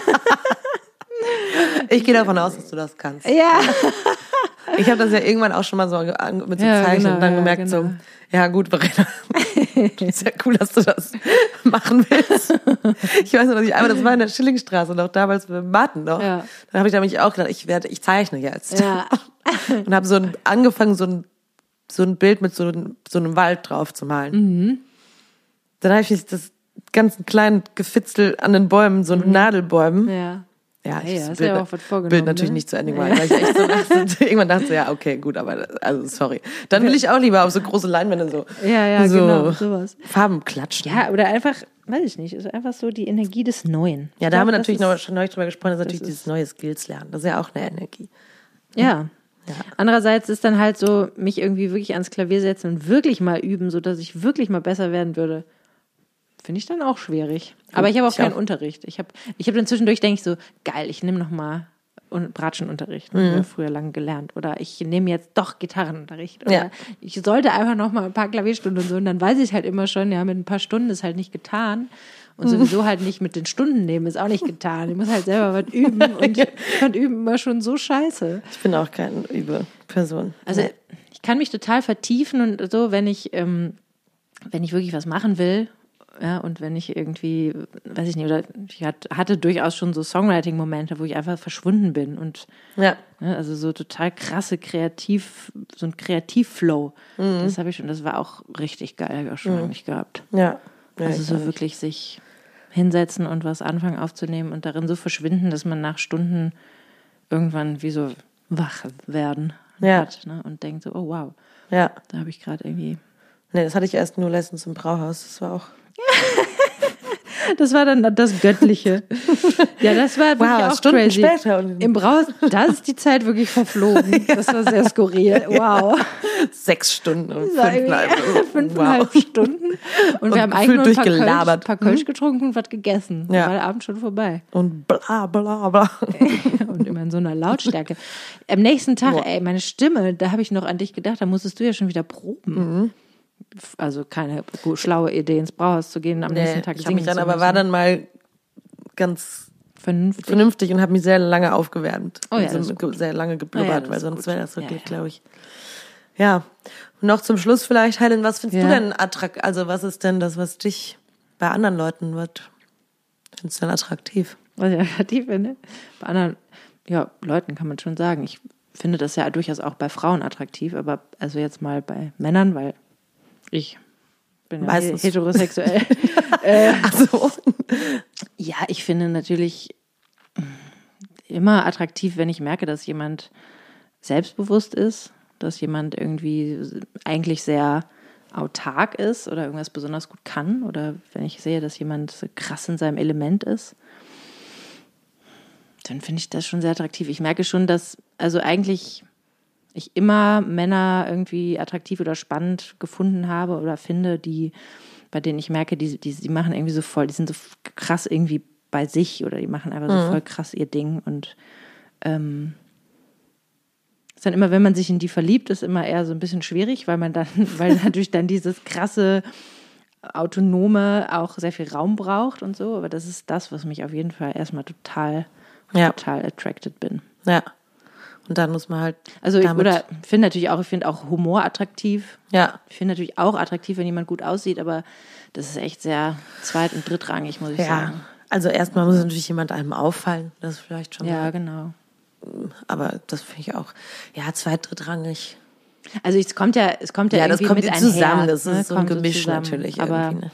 ich 1.91 2.03
gehe 2.03 2.14
davon 2.14 2.38
aus, 2.38 2.57
dass 2.57 2.70
du 2.70 2.76
das 2.76 2.97
kannst. 2.97 3.26
Ja. 3.26 3.61
Ich 4.76 4.88
habe 4.88 4.99
das 4.99 5.12
ja 5.12 5.20
irgendwann 5.20 5.53
auch 5.53 5.64
schon 5.64 5.76
mal 5.76 5.88
so 5.88 5.99
mit 6.47 6.61
so 6.61 6.66
ja, 6.66 6.84
Zeichen 6.84 7.05
genau, 7.05 7.14
und 7.14 7.20
dann 7.20 7.34
gemerkt, 7.34 7.68
ja, 7.70 7.80
genau. 7.80 7.91
so, 7.91 7.95
ja 8.30 8.47
gut, 8.47 8.68
Verena, 8.68 9.07
ist 10.01 10.22
ja 10.22 10.30
cool, 10.45 10.57
dass 10.57 10.72
du 10.72 10.82
das 10.82 11.12
machen 11.64 12.07
willst. 12.09 12.55
Ich 13.24 13.32
weiß 13.32 13.47
noch, 13.49 13.55
dass 13.55 13.64
ich 13.64 13.74
einmal, 13.74 13.88
das 13.88 14.05
war 14.05 14.12
in 14.12 14.20
der 14.20 14.28
Schillingstraße 14.28 14.95
noch 14.95 15.09
damals 15.09 15.49
mit 15.49 15.64
Martin 15.64 16.05
noch. 16.05 16.22
Ja. 16.22 16.45
Dann 16.70 16.78
habe 16.78 16.88
ich 16.88 16.93
da 16.93 17.01
mich 17.01 17.18
auch 17.20 17.32
gedacht, 17.34 17.51
ich 17.51 17.66
werde, 17.66 17.88
ich 17.88 18.03
zeichne 18.03 18.38
jetzt. 18.38 18.78
Ja. 18.78 19.07
Und 19.68 19.95
habe 19.95 20.07
so 20.07 20.16
ein, 20.16 20.36
angefangen, 20.45 20.95
so 20.95 21.05
ein, 21.05 21.24
so 21.91 22.03
ein 22.05 22.16
Bild 22.16 22.41
mit 22.41 22.55
so, 22.55 22.70
so 23.09 23.18
einem 23.18 23.34
Wald 23.34 23.68
drauf 23.68 23.93
zu 23.93 24.07
malen. 24.07 24.34
Mhm. 24.34 24.78
Dann 25.80 25.93
habe 25.93 26.03
ich 26.03 26.24
das 26.24 26.53
ganzen 26.93 27.26
kleinen 27.26 27.64
Gefitzel 27.74 28.36
an 28.41 28.53
den 28.53 28.68
Bäumen, 28.68 29.03
so 29.03 29.16
mhm. 29.16 29.32
Nadelbäumen. 29.32 30.09
Ja 30.09 30.45
ja, 30.85 30.99
hey, 31.01 31.16
ich 31.16 31.28
hast 31.28 31.39
Bild, 31.39 31.51
ja 31.51 31.61
auch 31.61 31.70
was 31.70 31.83
vorgenommen, 31.83 32.09
Bild 32.09 32.24
natürlich 32.24 32.51
ne? 32.51 32.55
nicht 32.55 32.70
zu 32.70 32.78
Ende 32.78 32.93
gemacht, 32.93 33.11
weil 33.11 33.26
ich 33.26 33.33
echt 33.33 33.57
so 33.57 33.66
dachte, 33.99 34.24
irgendwann 34.24 34.49
dachte 34.49 34.74
ja, 34.74 34.91
okay, 34.91 35.18
gut, 35.18 35.37
aber 35.37 35.68
also 35.83 36.07
sorry. 36.07 36.41
Dann 36.70 36.83
will 36.85 36.95
ich 36.95 37.09
auch 37.11 37.18
lieber 37.18 37.45
auf 37.45 37.51
so 37.51 37.61
große 37.61 37.87
Leinwände 37.87 38.31
so, 38.31 38.47
ja, 38.66 38.87
ja, 38.87 39.07
so 39.07 39.20
genau, 39.20 39.51
sowas. 39.53 39.97
Farben 40.05 40.43
klatschen. 40.43 40.91
Ja, 40.91 41.11
oder 41.11 41.26
einfach, 41.26 41.55
weiß 41.87 42.03
ich 42.05 42.16
nicht, 42.16 42.33
ist 42.33 42.53
einfach 42.55 42.72
so 42.72 42.91
die 42.91 43.07
Energie 43.09 43.45
des 43.45 43.64
Neuen. 43.64 44.11
Ja, 44.18 44.31
da 44.31 44.39
glaub, 44.39 44.41
haben 44.41 44.49
wir 44.49 44.59
natürlich 44.59 44.81
noch 44.81 44.97
schon 44.97 45.14
neulich 45.16 45.33
drüber 45.33 45.45
gesprochen, 45.45 45.72
das 45.72 45.81
ist 45.81 45.85
natürlich 45.85 46.03
dieses 46.03 46.26
neue 46.26 46.47
Skills 46.47 46.89
lernen. 46.89 47.11
Das 47.11 47.22
ist 47.24 47.28
ja 47.28 47.41
auch 47.41 47.51
eine 47.55 47.70
Energie. 47.70 48.09
Ja. 48.74 49.11
ja. 49.47 49.55
Andererseits 49.76 50.31
ist 50.31 50.45
dann 50.45 50.59
halt 50.59 50.78
so, 50.78 51.09
mich 51.14 51.43
irgendwie 51.43 51.70
wirklich 51.70 51.93
ans 51.93 52.09
Klavier 52.09 52.41
setzen 52.41 52.68
und 52.68 52.89
wirklich 52.89 53.20
mal 53.20 53.39
üben, 53.39 53.70
so 53.70 53.81
dass 53.81 53.99
ich 53.99 54.22
wirklich 54.22 54.49
mal 54.49 54.62
besser 54.62 54.93
werden 54.93 55.16
würde. 55.16 55.45
Finde 56.51 56.59
ich 56.59 56.66
dann 56.66 56.82
auch 56.82 56.98
schwierig. 56.98 57.55
Aber 57.70 57.90
ich 57.90 57.96
habe 57.96 58.09
auch 58.09 58.11
ich 58.11 58.16
keinen 58.16 58.32
auch. 58.32 58.38
Unterricht. 58.38 58.82
Ich 58.84 58.98
habe 58.98 59.07
ich 59.38 59.46
hab 59.46 59.55
dann 59.55 59.68
zwischendurch, 59.68 60.01
denke 60.01 60.14
ich 60.14 60.24
so, 60.24 60.34
geil, 60.64 60.90
ich 60.90 61.05
nehme 61.05 61.16
nochmal 61.16 61.68
Bratschenunterricht. 62.11 63.14
Mhm. 63.14 63.44
Früher 63.44 63.70
lange 63.70 63.92
gelernt. 63.92 64.34
Oder 64.34 64.61
ich 64.61 64.80
nehme 64.80 65.11
jetzt 65.11 65.30
doch 65.34 65.61
Gitarrenunterricht. 65.61 66.42
Oder 66.42 66.53
ja. 66.53 66.70
ich 67.01 67.14
sollte 67.24 67.53
einfach 67.53 67.76
nochmal 67.76 68.07
ein 68.07 68.12
paar 68.12 68.28
Klavierstunden 68.28 68.82
und 68.82 68.88
so. 68.88 68.96
Und 68.96 69.05
dann 69.05 69.20
weiß 69.20 69.38
ich 69.38 69.53
halt 69.53 69.64
immer 69.64 69.86
schon, 69.86 70.11
ja, 70.11 70.24
mit 70.24 70.38
ein 70.38 70.44
paar 70.44 70.59
Stunden 70.59 70.90
ist 70.90 71.05
halt 71.05 71.14
nicht 71.14 71.30
getan. 71.30 71.88
Und 72.36 72.46
mhm. 72.46 72.51
sowieso 72.51 72.84
halt 72.84 73.01
nicht 73.01 73.20
mit 73.20 73.36
den 73.36 73.46
Stunden 73.46 73.84
nehmen 73.84 74.09
ist 74.09 74.18
auch 74.18 74.26
nicht 74.26 74.44
getan. 74.44 74.90
Ich 74.90 74.96
muss 74.96 75.09
halt 75.09 75.26
selber 75.26 75.55
was 75.55 75.72
üben. 75.72 76.03
Und 76.20 76.36
ich 76.36 76.48
fand 76.80 76.96
Üben 76.96 77.14
immer 77.14 77.38
schon 77.38 77.61
so 77.61 77.76
scheiße. 77.76 78.42
Ich 78.51 78.59
bin 78.59 78.74
auch 78.74 78.90
keine 78.90 79.20
übe 79.28 79.66
Person. 79.86 80.34
Also 80.46 80.68
ich 81.12 81.22
kann 81.22 81.38
mich 81.38 81.51
total 81.51 81.80
vertiefen 81.80 82.40
und 82.40 82.72
so, 82.72 82.90
wenn 82.90 83.07
ich, 83.07 83.32
ähm, 83.34 83.74
wenn 84.51 84.64
ich 84.64 84.72
wirklich 84.72 84.92
was 84.92 85.07
machen 85.07 85.38
will 85.38 85.68
ja, 86.21 86.39
und 86.39 86.61
wenn 86.61 86.77
ich 86.77 86.95
irgendwie, 86.97 87.55
weiß 87.85 88.09
ich 88.09 88.16
nicht, 88.16 88.27
oder 88.27 88.43
ich 88.68 88.85
hatte 88.85 89.39
durchaus 89.39 89.75
schon 89.75 89.95
so 89.95 90.03
Songwriting-Momente, 90.03 90.99
wo 90.99 91.05
ich 91.05 91.16
einfach 91.16 91.39
verschwunden 91.39 91.93
bin 91.93 92.18
und 92.18 92.47
ja. 92.77 92.97
Ne, 93.21 93.37
also 93.37 93.55
so 93.55 93.73
total 93.73 94.11
krasse 94.11 94.59
Kreativ, 94.59 95.53
so 95.77 95.87
ein 95.87 95.97
Kreativflow. 95.97 96.93
Mhm. 97.18 97.41
Das 97.43 97.59
habe 97.59 97.71
ich 97.71 97.77
schon, 97.77 97.89
das 97.89 98.05
war 98.05 98.18
auch 98.18 98.43
richtig 98.59 98.97
geil, 98.97 99.11
habe 99.11 99.27
ich 99.27 99.33
auch 99.33 99.39
schon 99.39 99.61
mhm. 99.61 99.68
nicht 99.68 99.87
gehabt. 99.87 100.23
Ja. 100.33 100.61
ja 100.99 101.07
also 101.07 101.23
so 101.23 101.45
wirklich 101.45 101.77
sich 101.77 102.21
hinsetzen 102.71 103.27
und 103.27 103.45
was 103.45 103.62
anfangen 103.62 103.99
aufzunehmen 103.99 104.53
und 104.53 104.64
darin 104.64 104.87
so 104.89 104.97
verschwinden, 104.97 105.51
dass 105.51 105.64
man 105.64 105.81
nach 105.81 105.99
Stunden 105.99 106.53
irgendwann 107.31 107.83
wie 107.83 107.91
so 107.91 108.11
wach 108.49 108.85
werden 109.07 109.53
ja. 109.81 110.01
hat 110.01 110.27
ne? 110.27 110.43
und 110.45 110.62
denkt 110.62 110.85
so, 110.85 110.95
oh 110.95 111.09
wow. 111.09 111.33
Ja. 111.71 111.93
Da 112.09 112.18
habe 112.18 112.31
ich 112.31 112.41
gerade 112.41 112.64
irgendwie. 112.64 112.99
Nee, 113.53 113.64
das 113.64 113.75
hatte 113.75 113.85
ich 113.85 113.95
erst 113.95 114.18
nur 114.18 114.31
letztens 114.31 114.66
im 114.66 114.75
Brauhaus. 114.75 115.23
Das 115.23 115.41
war 115.41 115.53
auch 115.53 115.66
Das 117.57 117.72
war 117.72 117.84
dann 117.84 118.14
das 118.14 118.41
Göttliche. 118.41 119.03
Ja, 119.80 119.95
das 119.95 120.18
war 120.18 120.38
wirklich 120.38 120.51
wow, 120.51 120.72
auch 120.72 120.76
Stunden 120.76 120.99
crazy. 120.99 121.22
Später. 121.22 121.64
Im 121.78 121.93
Braus, 121.93 122.26
da 122.49 122.64
ist 122.64 122.86
die 122.86 122.97
Zeit 122.97 123.24
wirklich 123.24 123.49
verflogen. 123.49 124.26
Das 124.41 124.49
war 124.49 124.62
sehr 124.64 124.88
skurril. 124.88 125.47
Wow. 125.51 125.99
Sechs 126.53 126.95
Stunden 126.95 127.32
und 127.32 127.51
fünfeinhalb, 127.51 128.18
fünfeinhalb 128.53 129.14
wow. 129.14 129.22
Stunden. 129.22 129.64
Und, 129.64 130.22
und 130.22 130.34
wir 130.34 130.43
haben 130.43 130.53
eigentlich 130.53 130.76
nur 130.76 130.86
ein 130.86 130.95
paar 130.95 131.05
Kölsch, 131.05 131.64
paar 131.64 131.76
Kölsch 131.76 132.01
hm? 132.01 132.07
getrunken 132.07 132.47
und 132.49 132.55
was 132.55 132.68
gegessen. 132.68 133.28
Ja. 133.30 133.47
War 133.47 133.53
der 133.53 133.62
Abend 133.64 133.84
schon 133.84 133.97
vorbei. 133.97 134.43
Und 134.51 134.86
bla 134.86 135.26
bla 135.26 135.68
bla. 135.68 135.91
und 136.68 136.86
immer 136.86 137.03
in 137.03 137.11
so 137.11 137.18
einer 137.18 137.34
Lautstärke. 137.34 137.97
Am 138.49 138.61
nächsten 138.61 138.97
Tag, 138.97 139.14
wow. 139.14 139.26
ey, 139.26 139.41
meine 139.41 139.61
Stimme, 139.61 140.14
da 140.14 140.30
habe 140.30 140.43
ich 140.43 140.51
noch 140.51 140.64
an 140.64 140.78
dich 140.78 140.93
gedacht, 140.93 141.20
da 141.20 141.26
musstest 141.26 141.61
du 141.61 141.64
ja 141.64 141.72
schon 141.72 141.88
wieder 141.88 142.03
proben. 142.03 142.55
Mhm 142.55 142.91
also 143.78 144.05
keine 144.05 144.44
schlaue 144.74 145.12
Idee, 145.12 145.38
ins 145.38 145.53
Brauhaus 145.53 145.90
zu 145.90 146.01
gehen, 146.01 146.22
am 146.24 146.32
nee, 146.32 146.42
nächsten 146.42 146.62
Tag 146.62 146.76
ich 146.76 146.82
singen 146.82 146.96
mich 146.96 147.05
dann 147.05 147.18
aber 147.18 147.40
war 147.40 147.53
dann 147.53 147.70
mal 147.70 148.07
ganz 148.96 149.51
vernünftig, 149.74 150.26
vernünftig 150.26 150.72
und 150.72 150.80
habe 150.80 150.92
mich 150.92 151.03
sehr 151.03 151.18
lange 151.18 151.55
aufgewärmt. 151.55 152.20
Oh 152.30 152.36
ja, 152.36 152.48
also 152.48 152.92
sehr 152.92 153.12
lange 153.12 153.36
geblubbert, 153.36 153.86
ja, 153.86 153.90
weil 153.90 154.01
sonst 154.01 154.26
wäre 154.26 154.38
das 154.38 154.57
wirklich, 154.57 154.80
ja, 154.80 154.86
glaube 154.86 155.09
ich. 155.09 155.22
Ja. 156.16 156.44
Und 157.01 157.09
noch 157.09 157.22
zum 157.22 157.38
Schluss 157.38 157.64
vielleicht, 157.64 157.98
Helen, 157.98 158.22
was 158.22 158.40
findest 158.40 158.62
du 158.62 158.68
denn 158.68 158.92
attraktiv? 158.92 159.42
Also 159.42 159.66
was 159.66 159.84
ist 159.84 160.05
denn 160.05 160.20
das, 160.20 160.36
was 160.36 160.59
dich 160.59 160.98
bei 161.38 161.48
anderen 161.51 161.76
Leuten 161.76 162.14
wird? 162.14 162.51
Findest 163.38 163.61
du 163.61 163.66
denn 163.66 163.74
attraktiv? 163.74 164.36
Was 164.57 164.72
ich 164.72 164.80
attraktiv 164.80 165.26
finde? 165.26 165.57
Bei 165.98 166.09
anderen 166.09 166.36
ja, 166.86 167.11
Leuten 167.22 167.55
kann 167.55 167.68
man 167.68 167.78
schon 167.78 167.96
sagen. 167.96 168.24
Ich 168.24 168.38
finde 168.74 168.98
das 168.98 169.16
ja 169.16 169.30
durchaus 169.30 169.61
auch 169.61 169.74
bei 169.74 169.88
Frauen 169.88 170.22
attraktiv, 170.22 170.74
aber 170.74 171.01
also 171.18 171.38
jetzt 171.38 171.62
mal 171.62 171.80
bei 171.80 172.12
Männern, 172.18 172.55
weil 172.55 172.74
ich 173.51 173.78
bin 174.48 174.64
Meistens. 174.64 175.03
heterosexuell. 175.03 175.86
äh, 176.42 176.72
Ach 176.82 176.92
so. 176.92 177.30
Ja, 178.36 178.57
ich 178.68 178.84
finde 178.84 179.09
natürlich 179.09 179.74
immer 181.28 181.66
attraktiv, 181.66 182.16
wenn 182.16 182.28
ich 182.28 182.40
merke, 182.40 182.66
dass 182.66 182.86
jemand 182.86 183.30
selbstbewusst 184.01 184.74
ist, 184.74 185.12
dass 185.38 185.61
jemand 185.61 185.96
irgendwie 185.96 186.59
eigentlich 187.05 187.42
sehr 187.42 187.84
autark 188.32 188.94
ist 188.96 189.28
oder 189.28 189.44
irgendwas 189.44 189.70
besonders 189.70 190.09
gut 190.09 190.24
kann 190.24 190.62
oder 190.62 190.94
wenn 191.12 191.24
ich 191.24 191.40
sehe, 191.40 191.61
dass 191.61 191.78
jemand 191.78 192.28
krass 192.34 192.68
in 192.68 192.78
seinem 192.78 192.98
Element 192.98 193.44
ist. 193.44 193.74
dann 195.84 196.01
finde 196.01 196.20
ich 196.20 196.30
das 196.30 196.46
schon 196.46 196.61
sehr 196.61 196.70
attraktiv. 196.70 197.09
Ich 197.09 197.20
merke 197.20 197.42
schon, 197.42 197.66
dass, 197.66 197.96
also 198.18 198.38
eigentlich 198.38 199.05
ich 199.75 199.91
immer 199.95 200.41
Männer 200.41 201.07
irgendwie 201.09 201.59
attraktiv 201.59 202.01
oder 202.01 202.14
spannend 202.14 202.75
gefunden 202.79 203.29
habe 203.29 203.59
oder 203.59 203.77
finde, 203.77 204.18
die, 204.18 204.53
bei 205.11 205.21
denen 205.21 205.39
ich 205.39 205.51
merke, 205.51 205.77
die, 205.77 205.99
die, 205.99 206.14
die 206.14 206.29
machen 206.29 206.53
irgendwie 206.53 206.73
so 206.73 206.83
voll, 206.83 207.07
die 207.07 207.14
sind 207.14 207.29
so 207.29 207.35
krass 207.77 208.07
irgendwie 208.07 208.43
bei 208.71 208.87
sich 208.87 209.25
oder 209.25 209.39
die 209.39 209.47
machen 209.47 209.73
einfach 209.73 209.91
so 209.91 209.97
Mhm. 209.99 210.11
voll 210.11 210.21
krass 210.21 210.55
ihr 210.55 210.66
Ding 210.66 211.03
und 211.05 211.37
ähm, 212.05 212.55
ist 214.14 214.27
dann 214.27 214.35
immer, 214.35 214.51
wenn 214.51 214.62
man 214.62 214.75
sich 214.75 214.91
in 214.91 214.99
die 214.99 215.09
verliebt, 215.09 215.51
ist 215.51 215.62
immer 215.62 215.87
eher 215.87 216.05
so 216.05 216.12
ein 216.12 216.18
bisschen 216.18 216.43
schwierig, 216.43 216.87
weil 216.87 216.99
man 216.99 217.12
dann, 217.12 217.27
weil 217.59 217.77
natürlich 217.77 218.11
dann 218.11 218.27
dieses 218.27 218.64
krasse 218.64 219.23
Autonome 220.03 221.09
auch 221.11 221.39
sehr 221.39 221.53
viel 221.53 221.68
Raum 221.68 221.97
braucht 221.97 222.43
und 222.43 222.57
so. 222.57 222.77
Aber 222.77 222.89
das 222.89 223.07
ist 223.07 223.29
das, 223.31 223.53
was 223.53 223.64
mich 223.64 223.85
auf 223.85 223.93
jeden 223.93 224.11
Fall 224.11 224.33
erstmal 224.37 224.64
total, 224.64 225.27
Ja. 225.73 225.91
total 225.93 226.25
attracted 226.25 226.79
bin. 226.81 227.03
Ja. 227.25 227.43
Und 228.31 228.39
dann 228.39 228.53
muss 228.53 228.68
man 228.68 228.81
halt. 228.81 228.95
Also 229.22 229.41
ich, 229.41 229.51
oder 229.51 229.83
finde 230.07 230.28
natürlich 230.28 230.51
auch, 230.51 230.61
ich 230.61 230.66
finde 230.68 230.87
auch 230.87 231.11
Humor 231.11 231.45
attraktiv. 231.45 232.16
Ja. 232.31 232.61
Ich 232.68 232.76
finde 232.76 232.93
natürlich 232.93 233.18
auch 233.18 233.35
attraktiv, 233.35 233.76
wenn 233.76 233.87
jemand 233.87 234.07
gut 234.07 234.22
aussieht, 234.22 234.61
aber 234.61 234.85
das 235.33 235.51
ist 235.51 235.57
echt 235.57 235.83
sehr 235.83 236.14
zweit- 236.41 236.72
und 236.72 236.89
drittrangig, 236.89 237.41
muss 237.41 237.51
ich 237.51 237.59
Ja. 237.59 237.64
sagen. 237.66 238.01
Also 238.28 238.49
erstmal 238.49 238.87
muss 238.87 238.95
natürlich 238.95 239.26
jemand 239.26 239.51
einem 239.51 239.72
auffallen. 239.72 240.31
Das 240.41 240.53
ist 240.55 240.61
vielleicht 240.61 240.95
schon. 240.95 241.09
Ja, 241.09 241.14
mal, 241.22 241.33
genau. 241.33 241.72
aber 242.68 243.01
das 243.09 243.20
finde 243.22 243.41
ich 243.41 243.55
auch. 243.57 243.72
Ja, 244.14 244.33
zweit, 244.33 244.70
drittrangig. 244.70 245.37
Also 246.05 246.16
es 246.16 246.37
kommt 246.37 246.55
ja, 246.55 246.70
es 246.81 246.93
kommt 246.93 247.12
ja, 247.12 247.18
Ja, 247.18 247.26
das 247.26 247.41
irgendwie 247.41 247.62
kommt 247.66 247.72
mit 247.72 247.81
zusammen, 247.81 248.12
einher. 248.20 248.26
das 248.28 248.47
ist 248.47 248.68
so 248.68 248.76
ein 248.76 248.87
Gemisch 248.87 249.22
zusammen. 249.24 249.43
natürlich 249.43 249.81
Aber 249.83 250.12
ne? 250.12 250.31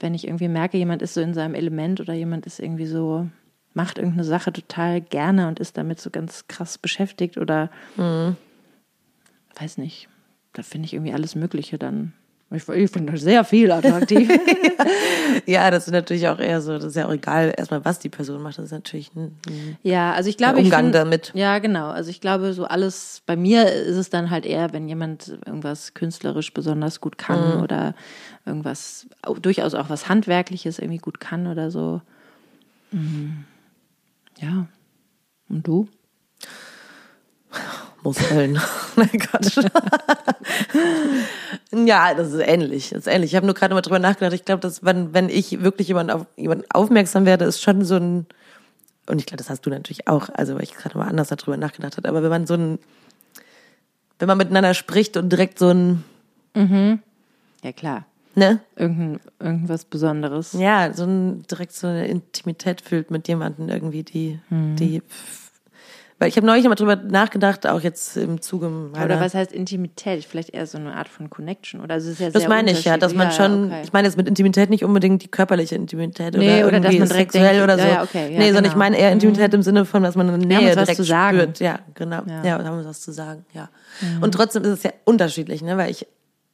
wenn 0.00 0.12
ich 0.12 0.26
irgendwie 0.26 0.48
merke, 0.48 0.76
jemand 0.76 1.00
ist 1.00 1.14
so 1.14 1.22
in 1.22 1.32
seinem 1.32 1.54
Element 1.54 1.98
oder 2.00 2.12
jemand 2.12 2.44
ist 2.44 2.60
irgendwie 2.60 2.86
so, 2.86 3.26
macht 3.78 3.96
irgendeine 3.96 4.24
Sache 4.24 4.52
total 4.52 5.00
gerne 5.00 5.46
und 5.48 5.60
ist 5.60 5.78
damit 5.78 6.00
so 6.00 6.10
ganz 6.10 6.46
krass 6.48 6.76
beschäftigt 6.78 7.38
oder 7.38 7.70
Mhm. 7.96 8.36
weiß 9.60 9.78
nicht, 9.78 10.08
da 10.52 10.62
finde 10.62 10.86
ich 10.86 10.94
irgendwie 10.94 11.12
alles 11.14 11.34
Mögliche 11.34 11.78
dann. 11.78 12.12
Ich, 12.50 12.66
ich 12.68 12.90
finde 12.90 13.12
das 13.12 13.20
sehr 13.22 13.44
viel 13.44 13.70
attraktiv. 13.70 14.28
Ja, 15.46 15.70
das 15.70 15.86
ist 15.86 15.92
natürlich 15.92 16.28
auch 16.28 16.38
eher 16.38 16.60
so, 16.60 16.74
das 16.74 16.84
ist 16.86 16.96
ja 16.96 17.06
auch 17.06 17.12
egal, 17.12 17.54
erstmal 17.56 17.84
was 17.84 17.98
die 17.98 18.08
Person 18.08 18.42
macht, 18.42 18.58
das 18.58 18.66
ist 18.66 18.70
natürlich 18.72 19.14
ein, 19.14 19.36
ein 19.46 19.78
Ja, 19.82 20.12
also 20.12 20.28
ich 20.30 20.36
glaube, 20.36 20.54
Der 20.54 20.60
ich 20.62 20.66
Umgang 20.66 20.84
find, 20.86 20.94
damit. 20.94 21.30
Ja, 21.34 21.58
genau. 21.58 21.88
Also 21.90 22.10
ich 22.10 22.20
glaube, 22.20 22.52
so 22.54 22.64
alles, 22.64 23.22
bei 23.26 23.36
mir 23.36 23.70
ist 23.70 23.96
es 23.96 24.10
dann 24.10 24.30
halt 24.30 24.44
eher, 24.46 24.72
wenn 24.72 24.88
jemand 24.88 25.28
irgendwas 25.46 25.94
künstlerisch 25.94 26.52
besonders 26.52 27.00
gut 27.00 27.18
kann 27.18 27.56
Mhm. 27.56 27.62
oder 27.62 27.94
irgendwas, 28.46 29.06
au- 29.22 29.34
durchaus 29.34 29.74
auch 29.74 29.90
was 29.90 30.08
Handwerkliches 30.08 30.78
irgendwie 30.78 30.98
gut 30.98 31.20
kann 31.20 31.46
oder 31.46 31.70
so. 31.70 32.00
Mhm. 32.92 33.44
Ja. 34.40 34.66
Und 35.48 35.66
du? 35.66 35.88
Muskeln. 38.02 38.60
Nein, 38.96 39.18
Quatsch. 39.18 39.58
ja, 41.72 42.14
das 42.14 42.32
ist 42.32 42.40
ähnlich. 42.46 42.90
Das 42.90 43.00
ist 43.00 43.06
ähnlich. 43.06 43.32
Ich 43.32 43.36
habe 43.36 43.46
nur 43.46 43.54
gerade 43.54 43.74
mal 43.74 43.80
drüber 43.80 43.98
nachgedacht. 43.98 44.34
Ich 44.34 44.44
glaube, 44.44 44.60
dass 44.60 44.84
wenn, 44.84 45.12
wenn 45.14 45.28
ich 45.28 45.62
wirklich 45.62 45.88
jemand 45.88 46.10
auf 46.10 46.26
jemanden 46.36 46.64
aufmerksam 46.70 47.26
werde, 47.26 47.44
ist 47.44 47.60
schon 47.60 47.84
so 47.84 47.96
ein, 47.96 48.26
und 49.06 49.18
ich 49.18 49.26
glaube, 49.26 49.38
das 49.38 49.50
hast 49.50 49.62
du 49.66 49.70
natürlich 49.70 50.06
auch, 50.06 50.28
also 50.32 50.54
weil 50.54 50.62
ich 50.62 50.74
gerade 50.74 50.96
mal 50.96 51.08
anders 51.08 51.28
darüber 51.28 51.56
nachgedacht 51.56 51.96
habe, 51.96 52.08
aber 52.08 52.22
wenn 52.22 52.30
man 52.30 52.46
so 52.46 52.54
ein, 52.54 52.78
wenn 54.18 54.28
man 54.28 54.38
miteinander 54.38 54.74
spricht 54.74 55.16
und 55.16 55.30
direkt 55.30 55.58
so 55.58 55.70
ein, 55.70 56.04
Ja, 57.62 57.72
klar. 57.72 58.04
Ne? 58.38 58.60
Irgendein, 58.76 59.20
irgendwas 59.40 59.84
Besonderes. 59.84 60.52
Ja, 60.54 60.92
so 60.92 61.04
ein, 61.04 61.42
direkt 61.50 61.72
so 61.72 61.86
eine 61.86 62.06
Intimität 62.06 62.80
fühlt 62.80 63.10
mit 63.10 63.28
jemandem 63.28 63.68
irgendwie, 63.68 64.02
die, 64.02 64.38
die, 64.50 65.02
weil 66.20 66.28
ich 66.28 66.36
habe 66.36 66.46
neulich 66.46 66.64
immer 66.64 66.74
drüber 66.74 66.96
nachgedacht, 66.96 67.64
auch 67.66 67.80
jetzt 67.80 68.16
im 68.16 68.40
Zuge 68.42 68.68
meiner, 68.68 69.04
Oder 69.04 69.20
was 69.20 69.34
heißt 69.34 69.52
Intimität? 69.52 70.24
Vielleicht 70.24 70.50
eher 70.50 70.66
so 70.66 70.76
eine 70.76 70.96
Art 70.96 71.08
von 71.08 71.30
Connection. 71.30 71.80
Oder 71.80 71.94
also 71.94 72.08
es 72.08 72.14
ist 72.14 72.20
ja 72.20 72.30
Das 72.30 72.48
meine 72.48 72.72
ich 72.72 72.84
ja, 72.84 72.96
dass 72.96 73.14
man 73.14 73.30
schon, 73.30 73.70
Ja, 73.70 73.76
okay. 73.76 73.82
ich 73.84 73.92
meine 73.92 74.08
jetzt 74.08 74.16
mit 74.16 74.26
Intimität 74.26 74.68
nicht 74.68 74.82
unbedingt 74.84 75.22
die 75.22 75.28
körperliche 75.28 75.76
Intimität 75.76 76.34
oder, 76.34 76.38
Nee, 76.38 76.64
oder 76.64 76.78
irgendwie 76.78 76.98
man 76.98 77.08
direkt 77.08 77.32
sexuell 77.32 77.52
denkt, 77.58 77.62
oder 77.62 77.78
so. 77.78 77.86
ja, 77.86 78.02
okay, 78.02 78.32
ja, 78.32 78.38
nee, 78.38 78.46
sondern 78.46 78.64
genau. 78.64 78.72
ich 78.72 78.76
meine 78.78 78.98
eher 78.98 79.12
Intimität 79.12 79.54
im 79.54 79.62
Sinne 79.62 79.84
von, 79.84 80.02
dass 80.02 80.16
man 80.16 80.28
eine 80.28 80.44
Nähe 80.44 80.74
direkt 80.74 80.96
zu 80.96 81.04
sagen. 81.04 81.38
spürt. 81.38 81.60
Ja, 81.60 81.78
genau. 81.94 82.22
Ja. 82.26 82.42
Ja, 82.44 82.58
wir 82.58 82.64
haben 82.64 82.78
uns 82.78 82.86
was 82.88 83.00
zu 83.00 83.12
sagen, 83.12 83.44
ja. 83.52 83.68
Und 84.20 84.32
trotzdem 84.34 84.64
ist 84.64 84.70
es 84.70 84.82
ja 84.82 84.90
unterschiedlich, 85.04 85.62
ne, 85.62 85.76
weil 85.76 85.90
ich 85.90 86.04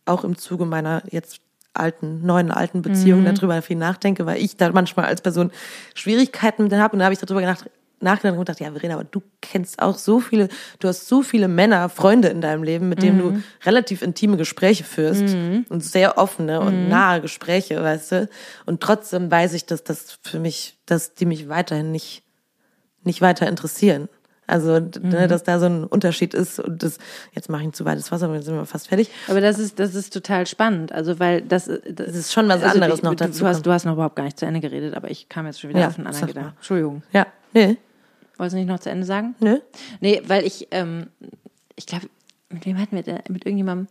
auch 0.05 0.24
im 0.24 0.37
Zuge 0.37 0.66
meiner 0.66 1.03
jetzt 1.11 1.41
alten, 1.75 2.25
neuen 2.25 2.51
alten 2.51 2.83
Beziehung 2.83 3.22
Mhm. 3.25 3.35
darüber 3.35 3.61
viel 3.62 3.77
nachdenke, 3.77 4.27
weil 4.27 4.41
ich 4.43 4.57
da 4.57 4.70
manchmal 4.72 5.07
als 5.07 5.20
Person 5.20 5.51
Schwierigkeiten 5.95 6.64
mit 6.64 6.72
habe 6.72 6.93
und 6.95 6.99
da 7.01 7.05
habe 7.07 7.14
ich 7.14 7.20
darüber 7.20 7.41
nach, 7.43 7.64
nachgedacht 8.01 8.35
und 8.39 8.45
gedacht, 8.45 8.61
ja, 8.61 8.70
Verena, 8.70 8.95
aber 8.95 9.05
du 9.05 9.22
kennst 9.41 9.81
auch 9.81 9.97
so 9.99 10.20
viele, 10.20 10.49
du 10.79 10.89
hast 10.89 11.09
so 11.09 11.22
viele 11.22 11.49
Männer, 11.49 11.89
Freunde 11.89 12.29
in 12.29 12.41
deinem 12.41 12.62
Leben, 12.62 12.89
mit 12.89 13.03
denen 13.03 13.16
Mhm. 13.16 13.33
du 13.33 13.33
relativ 13.64 14.03
intime 14.03 14.37
Gespräche 14.37 14.85
führst 14.85 15.37
und 15.68 15.83
sehr 15.83 16.18
offene 16.18 16.61
Mhm. 16.61 16.66
und 16.66 16.89
nahe 16.89 17.20
Gespräche, 17.20 17.83
weißt 17.83 18.12
du. 18.12 18.29
Und 18.66 18.81
trotzdem 18.83 19.31
weiß 19.31 19.53
ich, 19.55 19.66
dass 19.66 19.85
das 19.85 20.18
für 20.22 20.39
mich, 20.39 20.77
dass 20.87 21.14
die 21.14 21.27
mich 21.27 21.49
weiterhin 21.49 21.93
nicht, 21.93 22.22
nicht 23.05 23.20
weiter 23.20 23.49
interessieren. 23.49 24.09
Also, 24.47 24.78
d- 24.80 25.01
Mhm. 25.01 25.09
ne, 25.09 25.28
dass 25.28 25.42
da 25.42 25.59
so 25.59 25.66
ein 25.66 25.84
Unterschied 25.84 26.34
ist 26.34 26.59
und 26.61 26.82
das, 26.82 26.99
jetzt 27.32 27.49
mache 27.49 27.62
ich 27.62 27.68
ein 27.68 27.72
zu 27.72 27.84
weites 27.84 28.12
Wasser, 28.12 28.26
aber 28.26 28.34
jetzt 28.36 28.45
sind 28.45 28.55
wir 28.55 28.66
fast 28.66 28.88
fertig. 28.88 29.11
Aber 29.28 29.40
das 29.40 29.59
ist, 29.59 29.78
das 29.78 29.95
ist 29.95 30.12
total 30.12 30.47
spannend. 30.47 30.92
Also, 30.92 31.18
weil 31.18 31.40
das, 31.42 31.64
das 31.66 32.14
ist 32.14 32.32
schon 32.32 32.49
was 32.49 32.62
anderes 32.62 33.03
noch 33.03 33.11
du, 33.14 33.16
dazu 33.24 33.40
Du 33.40 33.47
hast, 33.47 33.64
du 33.66 33.70
hast 33.72 33.84
noch 33.84 33.95
überhaupt 33.95 34.16
gar 34.16 34.24
nicht 34.24 34.38
zu 34.38 34.45
Ende 34.47 34.61
geredet, 34.61 34.95
aber 34.95 35.11
ich 35.11 35.28
kam 35.28 35.47
jetzt 35.47 35.61
schon 35.61 35.70
wieder 35.70 35.80
Ja, 35.80 35.88
auf 35.88 35.97
einen 35.99 36.07
anderen 36.07 36.26
Gedanken. 36.26 36.53
Entschuldigung. 36.57 37.03
Ja, 37.12 37.26
nee, 37.53 37.76
Wolltest 38.36 38.55
du 38.55 38.59
nicht 38.59 38.68
noch 38.68 38.80
zu 38.80 38.90
Ende 38.90 39.07
sagen? 39.07 39.34
nö. 39.40 39.61
Nee, 40.01 40.20
weil 40.26 40.45
ich, 40.45 40.66
ähm, 40.72 41.07
ich 41.76 41.86
glaube, 41.86 42.09
mit 42.51 42.66
wem 42.66 42.78
hatten 42.80 42.97
wir 42.97 43.03
denn? 43.05 43.20
Mit 43.28 43.47
irgendjemandem, 43.47 43.86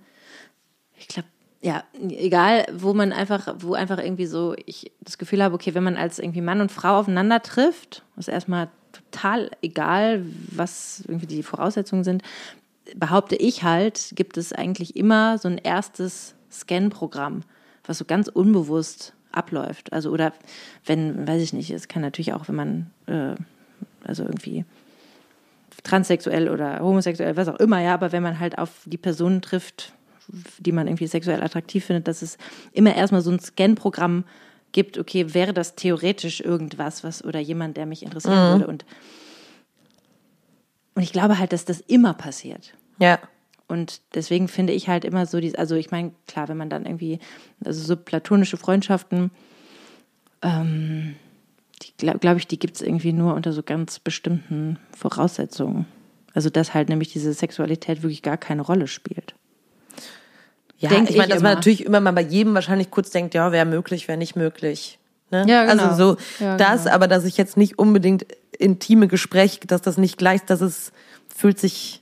ich 0.98 1.08
glaube, 1.08 1.28
ja, 1.62 1.84
egal, 2.10 2.66
wo 2.74 2.94
man 2.94 3.14
einfach, 3.14 3.56
wo 3.60 3.74
einfach 3.74 3.98
irgendwie 4.00 4.26
so, 4.26 4.54
ich 4.66 4.92
das 5.00 5.18
Gefühl 5.18 5.42
habe, 5.42 5.56
okay, 5.56 5.74
wenn 5.74 5.84
man 5.84 5.96
als 5.96 6.20
irgendwie 6.20 6.42
Mann 6.42 6.60
und 6.60 6.74
Frau 6.74 7.00
aufeinander 7.00 7.42
trifft, 7.42 8.04
ist 8.18 8.28
erstmal 8.28 8.68
total 9.14 9.52
egal, 9.62 10.26
was 10.52 11.04
irgendwie 11.08 11.28
die 11.28 11.44
Voraussetzungen 11.44 12.04
sind, 12.04 12.24
behaupte 12.96 13.36
ich 13.36 13.64
halt, 13.64 14.12
gibt 14.16 14.38
es 14.38 14.52
eigentlich 14.52 14.96
immer 14.96 15.38
so 15.38 15.48
ein 15.48 15.58
erstes 15.58 16.36
Scan-Programm, 16.52 17.44
was 17.86 17.98
so 17.98 18.06
ganz 18.06 18.28
unbewusst 18.28 19.14
abläuft. 19.32 19.94
Also, 19.94 20.12
oder 20.12 20.34
wenn, 20.86 21.28
weiß 21.28 21.42
ich 21.42 21.54
nicht, 21.54 21.72
es 21.72 21.88
kann 21.88 22.02
natürlich 22.02 22.34
auch, 22.34 22.48
wenn 22.48 22.56
man, 22.56 22.92
äh, 23.08 23.36
also 24.06 24.24
irgendwie 24.24 24.66
transsexuell 25.84 26.50
oder 26.50 26.80
homosexuell, 26.80 27.36
was 27.36 27.48
auch 27.48 27.60
immer, 27.60 27.82
ja, 27.82 27.94
aber 27.94 28.12
wenn 28.12 28.24
man 28.24 28.40
halt 28.40 28.58
auf 28.58 28.70
die 28.86 28.98
Personen 28.98 29.42
trifft, 29.42 29.94
die 30.60 30.72
man 30.72 30.88
irgendwie 30.88 31.08
sexuell 31.08 31.42
attraktiv 31.42 31.86
findet, 31.86 32.08
dass 32.08 32.22
es 32.22 32.38
immer 32.72 32.96
erstmal 32.96 33.22
so 33.22 33.32
ein 33.32 33.40
Scan-Programm 33.40 34.24
gibt, 34.74 34.98
okay, 34.98 35.34
wäre 35.34 35.54
das 35.54 35.76
theoretisch 35.76 36.42
irgendwas, 36.42 37.04
was 37.04 37.24
oder 37.24 37.40
jemand, 37.40 37.78
der 37.78 37.86
mich 37.86 38.04
interessieren 38.04 38.52
würde 38.52 38.68
und 38.68 38.86
und 40.96 41.02
ich 41.02 41.12
glaube 41.12 41.40
halt, 41.40 41.54
dass 41.54 41.66
das 41.66 41.80
immer 41.80 42.14
passiert. 42.14 42.76
Ja, 43.00 43.18
Und 43.68 44.02
deswegen 44.14 44.48
finde 44.48 44.74
ich 44.74 44.88
halt 44.88 45.06
immer 45.06 45.26
so, 45.26 45.40
dies, 45.40 45.56
also 45.56 45.76
ich 45.76 45.90
meine, 45.90 46.12
klar, 46.28 46.48
wenn 46.48 46.58
man 46.58 46.70
dann 46.70 46.86
irgendwie, 46.86 47.18
also 47.66 47.82
so 47.82 47.96
platonische 47.96 48.58
Freundschaften, 48.58 49.32
ähm, 50.44 51.16
die 51.82 51.94
glaube 51.98 52.20
glaub 52.20 52.38
ich, 52.38 52.48
die 52.48 52.60
gibt 52.60 52.76
es 52.76 52.82
irgendwie 52.82 53.14
nur 53.14 53.34
unter 53.34 53.52
so 53.54 53.64
ganz 53.64 54.00
bestimmten 54.00 54.78
Voraussetzungen. 54.96 55.88
Also 56.34 56.50
dass 56.50 56.74
halt 56.74 56.90
nämlich 56.90 57.12
diese 57.14 57.34
Sexualität 57.34 58.04
wirklich 58.04 58.22
gar 58.22 58.38
keine 58.38 58.62
Rolle 58.62 58.88
spielt. 58.88 59.34
Ja 60.80 60.90
Denk 60.90 61.10
ich 61.10 61.18
meine, 61.18 61.34
dass 61.34 61.42
man 61.42 61.56
natürlich 61.56 61.86
immer 61.86 62.00
mal 62.02 62.12
bei 62.12 62.22
jedem 62.22 62.54
wahrscheinlich 62.54 62.92
kurz 62.92 63.10
denkt, 63.12 63.34
ja, 63.34 63.52
wäre 63.52 63.66
möglich, 63.66 64.08
wäre 64.08 64.18
nicht 64.18 64.36
möglich. 64.36 65.00
Ne? 65.32 65.46
Ja, 65.48 65.66
genau. 65.66 65.84
Also 65.84 66.16
so 66.16 66.44
Ja, 66.44 66.58
das, 66.58 66.84
genau. 66.84 66.96
aber 66.96 67.08
dass 67.08 67.26
ich 67.26 67.38
jetzt 67.38 67.58
nicht 67.58 67.80
unbedingt 67.80 68.26
intime 68.58 69.08
Gespräche, 69.08 69.60
dass 69.66 69.82
das 69.82 69.98
nicht 69.98 70.18
gleich, 70.18 70.42
dass 70.46 70.62
es 70.62 70.92
fühlt 71.36 71.60
sich 71.60 72.00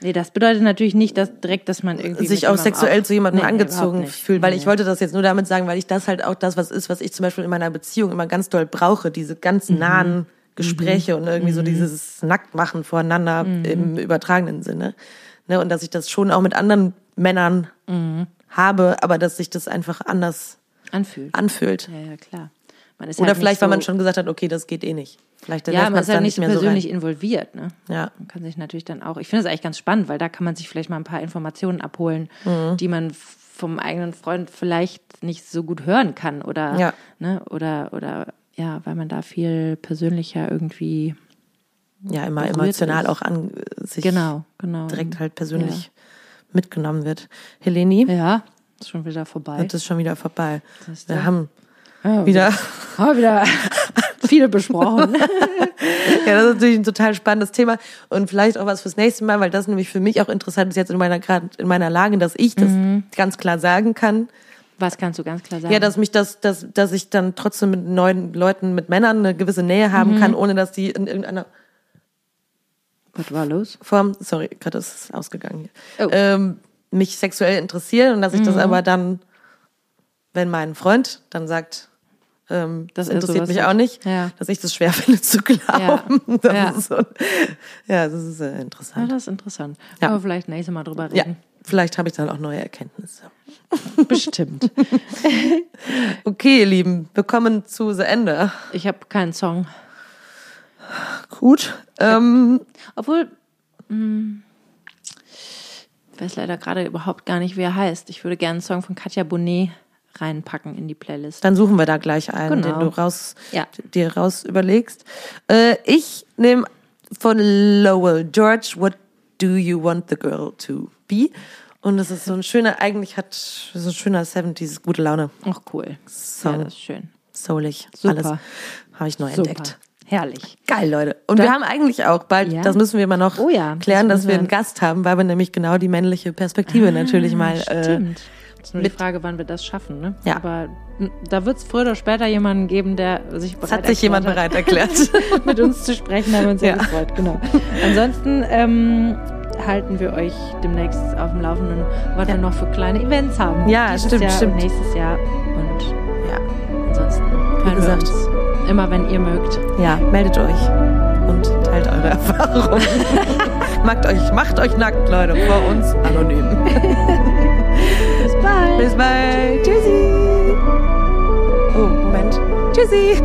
Nee, 0.00 0.12
das 0.12 0.30
bedeutet 0.30 0.62
natürlich 0.62 0.94
nicht, 0.94 1.18
dass 1.18 1.40
direkt, 1.40 1.68
dass 1.68 1.82
man 1.82 1.98
irgendwie 1.98 2.28
sich 2.28 2.46
auch 2.46 2.56
sexuell 2.56 3.04
zu 3.04 3.14
jemandem 3.14 3.42
Nee, 3.42 3.48
angezogen 3.48 4.06
fühlt. 4.06 4.42
Weil 4.42 4.52
Nee, 4.52 4.58
ich 4.58 4.66
wollte 4.66 4.84
das 4.84 5.00
jetzt 5.00 5.12
nur 5.12 5.22
damit 5.22 5.48
sagen, 5.48 5.66
weil 5.66 5.76
ich 5.76 5.88
das 5.88 6.06
halt 6.06 6.24
auch 6.24 6.36
das, 6.36 6.56
was 6.56 6.70
ist, 6.70 6.88
was 6.88 7.00
ich 7.00 7.12
zum 7.12 7.24
Beispiel 7.24 7.42
in 7.42 7.50
meiner 7.50 7.68
Beziehung 7.70 8.12
immer 8.12 8.28
ganz 8.28 8.48
doll 8.48 8.64
brauche, 8.64 9.10
diese 9.10 9.34
ganz 9.34 9.68
Mhm. 9.70 9.78
nahen 9.78 10.26
Gespräche 10.54 11.16
und 11.16 11.26
irgendwie 11.26 11.52
so 11.52 11.62
dieses 11.62 12.22
Nacktmachen 12.22 12.84
voreinander 12.84 13.42
Mhm. 13.42 13.64
im 13.64 13.98
übertragenen 13.98 14.62
Sinne. 14.62 14.94
Ne? 15.48 15.58
Und 15.60 15.68
dass 15.68 15.82
ich 15.82 15.90
das 15.90 16.08
schon 16.08 16.30
auch 16.30 16.42
mit 16.42 16.54
anderen 16.54 16.92
Männern 17.18 17.66
Mhm. 17.86 18.26
habe, 18.48 18.96
aber 19.02 19.18
dass 19.18 19.36
sich 19.36 19.50
das 19.50 19.68
einfach 19.68 20.00
anders 20.00 20.58
anfühlt. 20.92 21.34
anfühlt. 21.34 21.88
Ja, 21.92 22.10
ja, 22.10 22.16
klar. 22.16 22.50
Oder 23.00 23.28
halt 23.28 23.36
vielleicht, 23.36 23.60
so, 23.60 23.62
weil 23.64 23.68
man 23.70 23.82
schon 23.82 23.96
gesagt 23.96 24.16
hat, 24.16 24.26
okay, 24.26 24.48
das 24.48 24.66
geht 24.66 24.82
eh 24.82 24.92
nicht. 24.92 25.18
Vielleicht 25.40 25.68
ja, 25.68 25.88
man 25.88 26.02
ist 26.02 26.08
halt 26.08 26.22
nicht 26.22 26.34
so 26.34 26.40
mehr 26.42 26.48
so 26.50 26.54
persönlich 26.56 26.86
rein. 26.86 26.94
involviert, 26.94 27.54
ne? 27.54 27.68
Ja. 27.88 28.10
Man 28.18 28.26
kann 28.26 28.42
sich 28.42 28.56
natürlich 28.56 28.84
dann 28.84 29.04
auch, 29.04 29.18
ich 29.18 29.28
finde 29.28 29.40
es 29.42 29.46
eigentlich 29.46 29.62
ganz 29.62 29.78
spannend, 29.78 30.08
weil 30.08 30.18
da 30.18 30.28
kann 30.28 30.44
man 30.44 30.56
sich 30.56 30.68
vielleicht 30.68 30.90
mal 30.90 30.96
ein 30.96 31.04
paar 31.04 31.22
Informationen 31.22 31.80
abholen, 31.80 32.28
Mhm. 32.44 32.76
die 32.76 32.88
man 32.88 33.12
vom 33.12 33.78
eigenen 33.78 34.12
Freund 34.14 34.50
vielleicht 34.50 35.22
nicht 35.22 35.48
so 35.48 35.62
gut 35.62 35.86
hören 35.86 36.16
kann 36.16 36.42
oder, 36.42 36.76
Ja. 36.78 36.92
ne, 37.20 37.40
oder, 37.50 37.92
oder 37.92 38.34
ja, 38.56 38.80
weil 38.84 38.96
man 38.96 39.08
da 39.08 39.22
viel 39.22 39.76
persönlicher 39.76 40.50
irgendwie 40.50 41.14
Ja, 42.02 42.24
immer 42.24 42.48
emotional 42.48 43.04
ist. 43.04 43.10
auch 43.10 43.22
an 43.22 43.50
sich 43.76 44.02
genau, 44.02 44.44
genau 44.58 44.88
direkt 44.88 45.18
halt 45.20 45.36
persönlich 45.36 45.90
mitgenommen 46.52 47.04
wird. 47.04 47.28
Heleni, 47.60 48.06
Ja, 48.10 48.42
ist 48.80 48.90
schon 48.90 49.04
wieder 49.04 49.24
vorbei. 49.26 49.62
das 49.64 49.74
ist 49.74 49.84
schon 49.84 49.98
wieder 49.98 50.16
vorbei. 50.16 50.62
Wir 51.06 51.24
haben 51.24 51.48
Ja, 52.04 52.24
wieder, 52.26 52.52
haben 52.98 53.18
wieder 53.18 53.44
viele 54.26 54.48
besprochen. 54.48 55.14
ja, 56.26 56.34
das 56.34 56.44
ist 56.44 56.54
natürlich 56.54 56.76
ein 56.78 56.84
total 56.84 57.14
spannendes 57.14 57.50
Thema 57.52 57.76
und 58.08 58.28
vielleicht 58.30 58.56
auch 58.58 58.66
was 58.66 58.82
fürs 58.82 58.96
nächste 58.96 59.24
Mal, 59.24 59.40
weil 59.40 59.50
das 59.50 59.66
nämlich 59.68 59.88
für 59.88 60.00
mich 60.00 60.20
auch 60.20 60.28
interessant 60.28 60.70
ist 60.70 60.76
jetzt 60.76 60.90
in 60.90 60.98
meiner 60.98 61.18
gerade 61.18 61.48
in 61.58 61.66
meiner 61.68 61.90
Lage, 61.90 62.18
dass 62.18 62.34
ich 62.36 62.54
das 62.54 62.70
Mhm. 62.70 63.04
ganz 63.16 63.38
klar 63.38 63.58
sagen 63.58 63.94
kann. 63.94 64.28
Was 64.80 64.96
kannst 64.96 65.18
du 65.18 65.24
ganz 65.24 65.42
klar 65.42 65.60
sagen? 65.60 65.72
Ja, 65.74 65.80
dass 65.80 65.96
mich 65.96 66.12
das, 66.12 66.38
dass, 66.38 66.64
dass 66.72 66.92
ich 66.92 67.10
dann 67.10 67.34
trotzdem 67.34 67.70
mit 67.70 67.84
neuen 67.84 68.32
Leuten, 68.32 68.76
mit 68.76 68.88
Männern 68.88 69.18
eine 69.18 69.34
gewisse 69.34 69.64
Nähe 69.64 69.90
haben 69.90 70.14
Mhm. 70.14 70.20
kann, 70.20 70.34
ohne 70.36 70.54
dass 70.54 70.70
die 70.70 70.90
in 70.90 71.08
irgendeiner 71.08 71.46
Was 73.18 73.30
war 73.32 73.44
los? 73.44 73.78
Form, 73.82 74.16
sorry, 74.20 74.48
gerade 74.60 74.78
ist 74.78 75.04
es 75.04 75.10
ausgegangen, 75.12 75.68
Oh. 75.98 76.04
Mhm. 76.04 76.10
ähm, 76.12 76.58
mich 76.90 77.18
sexuell 77.18 77.58
interessieren 77.58 78.14
und 78.16 78.22
dass 78.22 78.32
ich 78.32 78.40
das 78.42 78.56
aber 78.56 78.80
dann, 78.80 79.20
wenn 80.32 80.48
mein 80.48 80.74
Freund 80.74 81.20
dann 81.28 81.46
sagt, 81.46 81.88
ähm, 82.48 82.86
das 82.94 83.08
er 83.08 83.16
interessiert 83.16 83.46
mich 83.46 83.62
auch 83.62 83.74
nicht, 83.74 84.06
Ja. 84.06 84.30
dass 84.38 84.48
ich 84.48 84.58
das 84.58 84.72
schwer 84.74 84.92
finde 84.94 85.20
zu 85.20 85.38
glauben. 85.42 86.22
Das 86.40 86.52
Ja. 86.54 86.68
ist 86.70 86.88
so, 86.88 86.96
ja, 87.86 88.08
das 88.08 88.22
ist 88.22 88.40
äh, 88.40 88.52
Ja, 88.54 88.58
interessant. 88.60 89.12
das 89.12 89.22
ist 89.24 89.28
interessant. 89.28 89.76
Ja. 90.00 90.08
Aber 90.08 90.20
vielleicht 90.20 90.48
nächstes 90.48 90.72
Mal 90.72 90.84
drüber 90.84 91.10
Ja, 91.12 91.24
reden. 91.24 91.36
vielleicht 91.62 91.98
habe 91.98 92.08
ich 92.08 92.14
dann 92.14 92.30
auch 92.30 92.38
neue 92.38 92.60
Erkenntnisse. 92.60 93.24
Bestimmt. 94.08 94.70
Okay, 96.24 96.60
ihr 96.60 96.66
Lieben, 96.66 97.08
wir 97.14 97.22
kommen 97.22 97.64
zu 97.66 97.92
The 97.92 98.02
Ende. 98.02 98.52
Ich 98.72 98.86
habe 98.86 98.98
keinen 99.08 99.32
Song. 99.32 99.66
Gut. 101.30 101.74
Ähm, 101.98 102.60
Obwohl, 102.96 103.30
mh, 103.88 104.40
ich 106.14 106.20
weiß 106.20 106.36
leider 106.36 106.56
gerade 106.56 106.84
überhaupt 106.84 107.26
gar 107.26 107.38
nicht, 107.38 107.56
wie 107.56 107.62
er 107.62 107.74
heißt. 107.74 108.10
Ich 108.10 108.24
würde 108.24 108.36
gerne 108.36 108.52
einen 108.54 108.60
Song 108.60 108.82
von 108.82 108.94
Katja 108.94 109.22
Bonet 109.24 109.70
reinpacken 110.16 110.76
in 110.76 110.88
die 110.88 110.94
Playlist. 110.94 111.44
Dann 111.44 111.54
suchen 111.54 111.76
wir 111.76 111.86
da 111.86 111.96
gleich 111.96 112.34
einen, 112.34 112.62
Genau. 112.62 112.78
den 112.78 112.80
du 112.80 112.96
raus, 112.96 113.34
Ja. 113.52 113.66
dir 113.94 114.16
raus 114.16 114.42
überlegst. 114.44 115.04
Äh, 115.48 115.76
ich 115.84 116.26
nehme 116.36 116.64
von 117.18 117.38
Lowell 117.38 118.24
George, 118.24 118.74
What 118.76 118.96
Do 119.40 119.54
You 119.54 119.82
Want 119.82 120.10
the 120.10 120.16
Girl 120.16 120.52
to 120.58 120.90
Be? 121.06 121.30
Und 121.82 121.96
das 121.98 122.10
ist 122.10 122.24
so 122.24 122.32
ein 122.32 122.42
schöner, 122.42 122.80
eigentlich 122.80 123.16
hat 123.16 123.32
so 123.34 123.88
ein 123.90 123.94
schöner 123.94 124.24
70s 124.24 124.82
gute 124.82 125.02
Laune, 125.02 125.30
Ach, 125.44 125.60
cool. 125.72 125.96
Song. 126.08 126.58
Ja, 126.58 126.64
das 126.64 126.72
ist 126.74 126.80
schön. 126.80 127.08
soulig, 127.32 127.88
Super. 127.96 128.16
alles 128.16 128.38
habe 128.94 129.08
ich 129.08 129.18
neu 129.20 129.30
Super. 129.32 129.50
entdeckt. 129.50 129.78
Herrlich. 130.08 130.56
Geil, 130.66 130.90
Leute. 130.90 131.16
Und 131.26 131.38
wir 131.38 131.52
haben 131.52 131.62
eigentlich 131.62 132.04
auch 132.06 132.24
bald, 132.24 132.52
Ja. 132.52 132.62
das 132.62 132.76
müssen 132.76 132.98
wir 132.98 133.06
mal 133.06 133.16
noch 133.18 133.38
Oh 133.38 133.50
ja, 133.50 133.74
das 133.74 133.84
klären, 133.84 134.08
dass 134.08 134.20
müssen 134.20 134.28
wir 134.28 134.34
wir- 134.34 134.38
einen 134.40 134.48
Gast 134.48 134.80
haben, 134.82 135.04
weil 135.04 135.16
wir 135.18 135.24
nämlich 135.24 135.52
genau 135.52 135.76
die 135.78 135.88
männliche 135.88 136.32
Perspektive 136.32 136.90
natürlich 136.92 137.34
mal 137.34 137.54
äh, 137.66 137.84
Stimmt. 137.84 138.20
Das 138.58 138.68
ist 138.70 138.74
nur 138.74 138.82
die 138.82 138.88
mit- 138.88 138.98
Frage, 138.98 139.22
wann 139.22 139.38
wir 139.38 139.44
das 139.44 139.64
schaffen. 139.64 140.00
Ne? 140.00 140.14
Ja. 140.24 140.36
Aber 140.36 140.68
da 141.30 141.44
wird 141.44 141.58
es 141.58 141.64
früher 141.64 141.82
oder 141.82 141.94
später 141.94 142.26
jemanden 142.26 142.66
geben, 142.68 142.96
der 142.96 143.20
sich 143.38 143.54
bereit 143.56 143.70
Es 143.70 143.72
hat 143.72 143.86
sich 143.86 144.02
jemand 144.02 144.26
erklärt 144.26 144.52
bereit 144.52 144.88
erklärt. 144.88 145.12
hat, 145.32 145.46
mit 145.46 145.60
uns 145.60 145.84
zu 145.84 145.94
sprechen. 145.94 146.32
Da 146.32 146.38
haben 146.38 146.44
wir 146.46 146.50
uns 146.52 146.60
sehr 146.60 146.70
Ja. 146.70 146.76
gefreut. 146.78 147.14
Genau. 147.14 147.38
Ansonsten 147.84 148.44
ähm, 148.48 149.16
halten 149.66 150.00
wir 150.00 150.12
euch 150.14 150.32
demnächst 150.64 150.98
auf 151.18 151.30
dem 151.32 151.40
Laufenden, 151.42 151.84
was 152.16 152.26
wir 152.28 152.36
noch 152.38 152.52
für 152.54 152.66
kleine 152.72 153.00
Events 153.02 153.38
haben. 153.38 153.68
Ja, 153.68 153.92
Dieses 153.92 154.06
stimmt, 154.06 154.22
Jahr 154.22 154.30
stimmt. 154.32 154.52
Und 154.54 154.58
nächstes 154.62 154.94
Jahr. 154.94 155.18
Und 155.18 155.82
ja. 156.28 156.38
ansonsten 156.88 157.22
hören 157.30 157.74
gesagt. 157.76 158.02
wir 158.08 158.14
uns 158.14 158.37
immer, 158.68 158.90
wenn 158.90 159.08
ihr 159.10 159.18
mögt. 159.18 159.58
Ja, 159.78 159.96
meldet 159.96 160.38
euch 160.38 160.68
und 161.26 161.44
teilt 161.64 161.86
eure 161.86 162.08
Erfahrungen. 162.10 162.82
macht 163.84 164.06
euch, 164.06 164.32
macht 164.32 164.58
euch 164.60 164.76
nackt, 164.76 165.08
Leute, 165.08 165.34
vor 165.36 165.68
uns 165.68 165.94
anonym. 166.04 166.46
Bis 168.22 168.34
bald. 168.42 168.78
Bis 168.78 168.94
bald. 168.94 169.62
Tschüssi. 169.64 170.54
Oh, 171.74 171.88
Moment. 172.04 172.40
Tschüssi. 172.72 173.22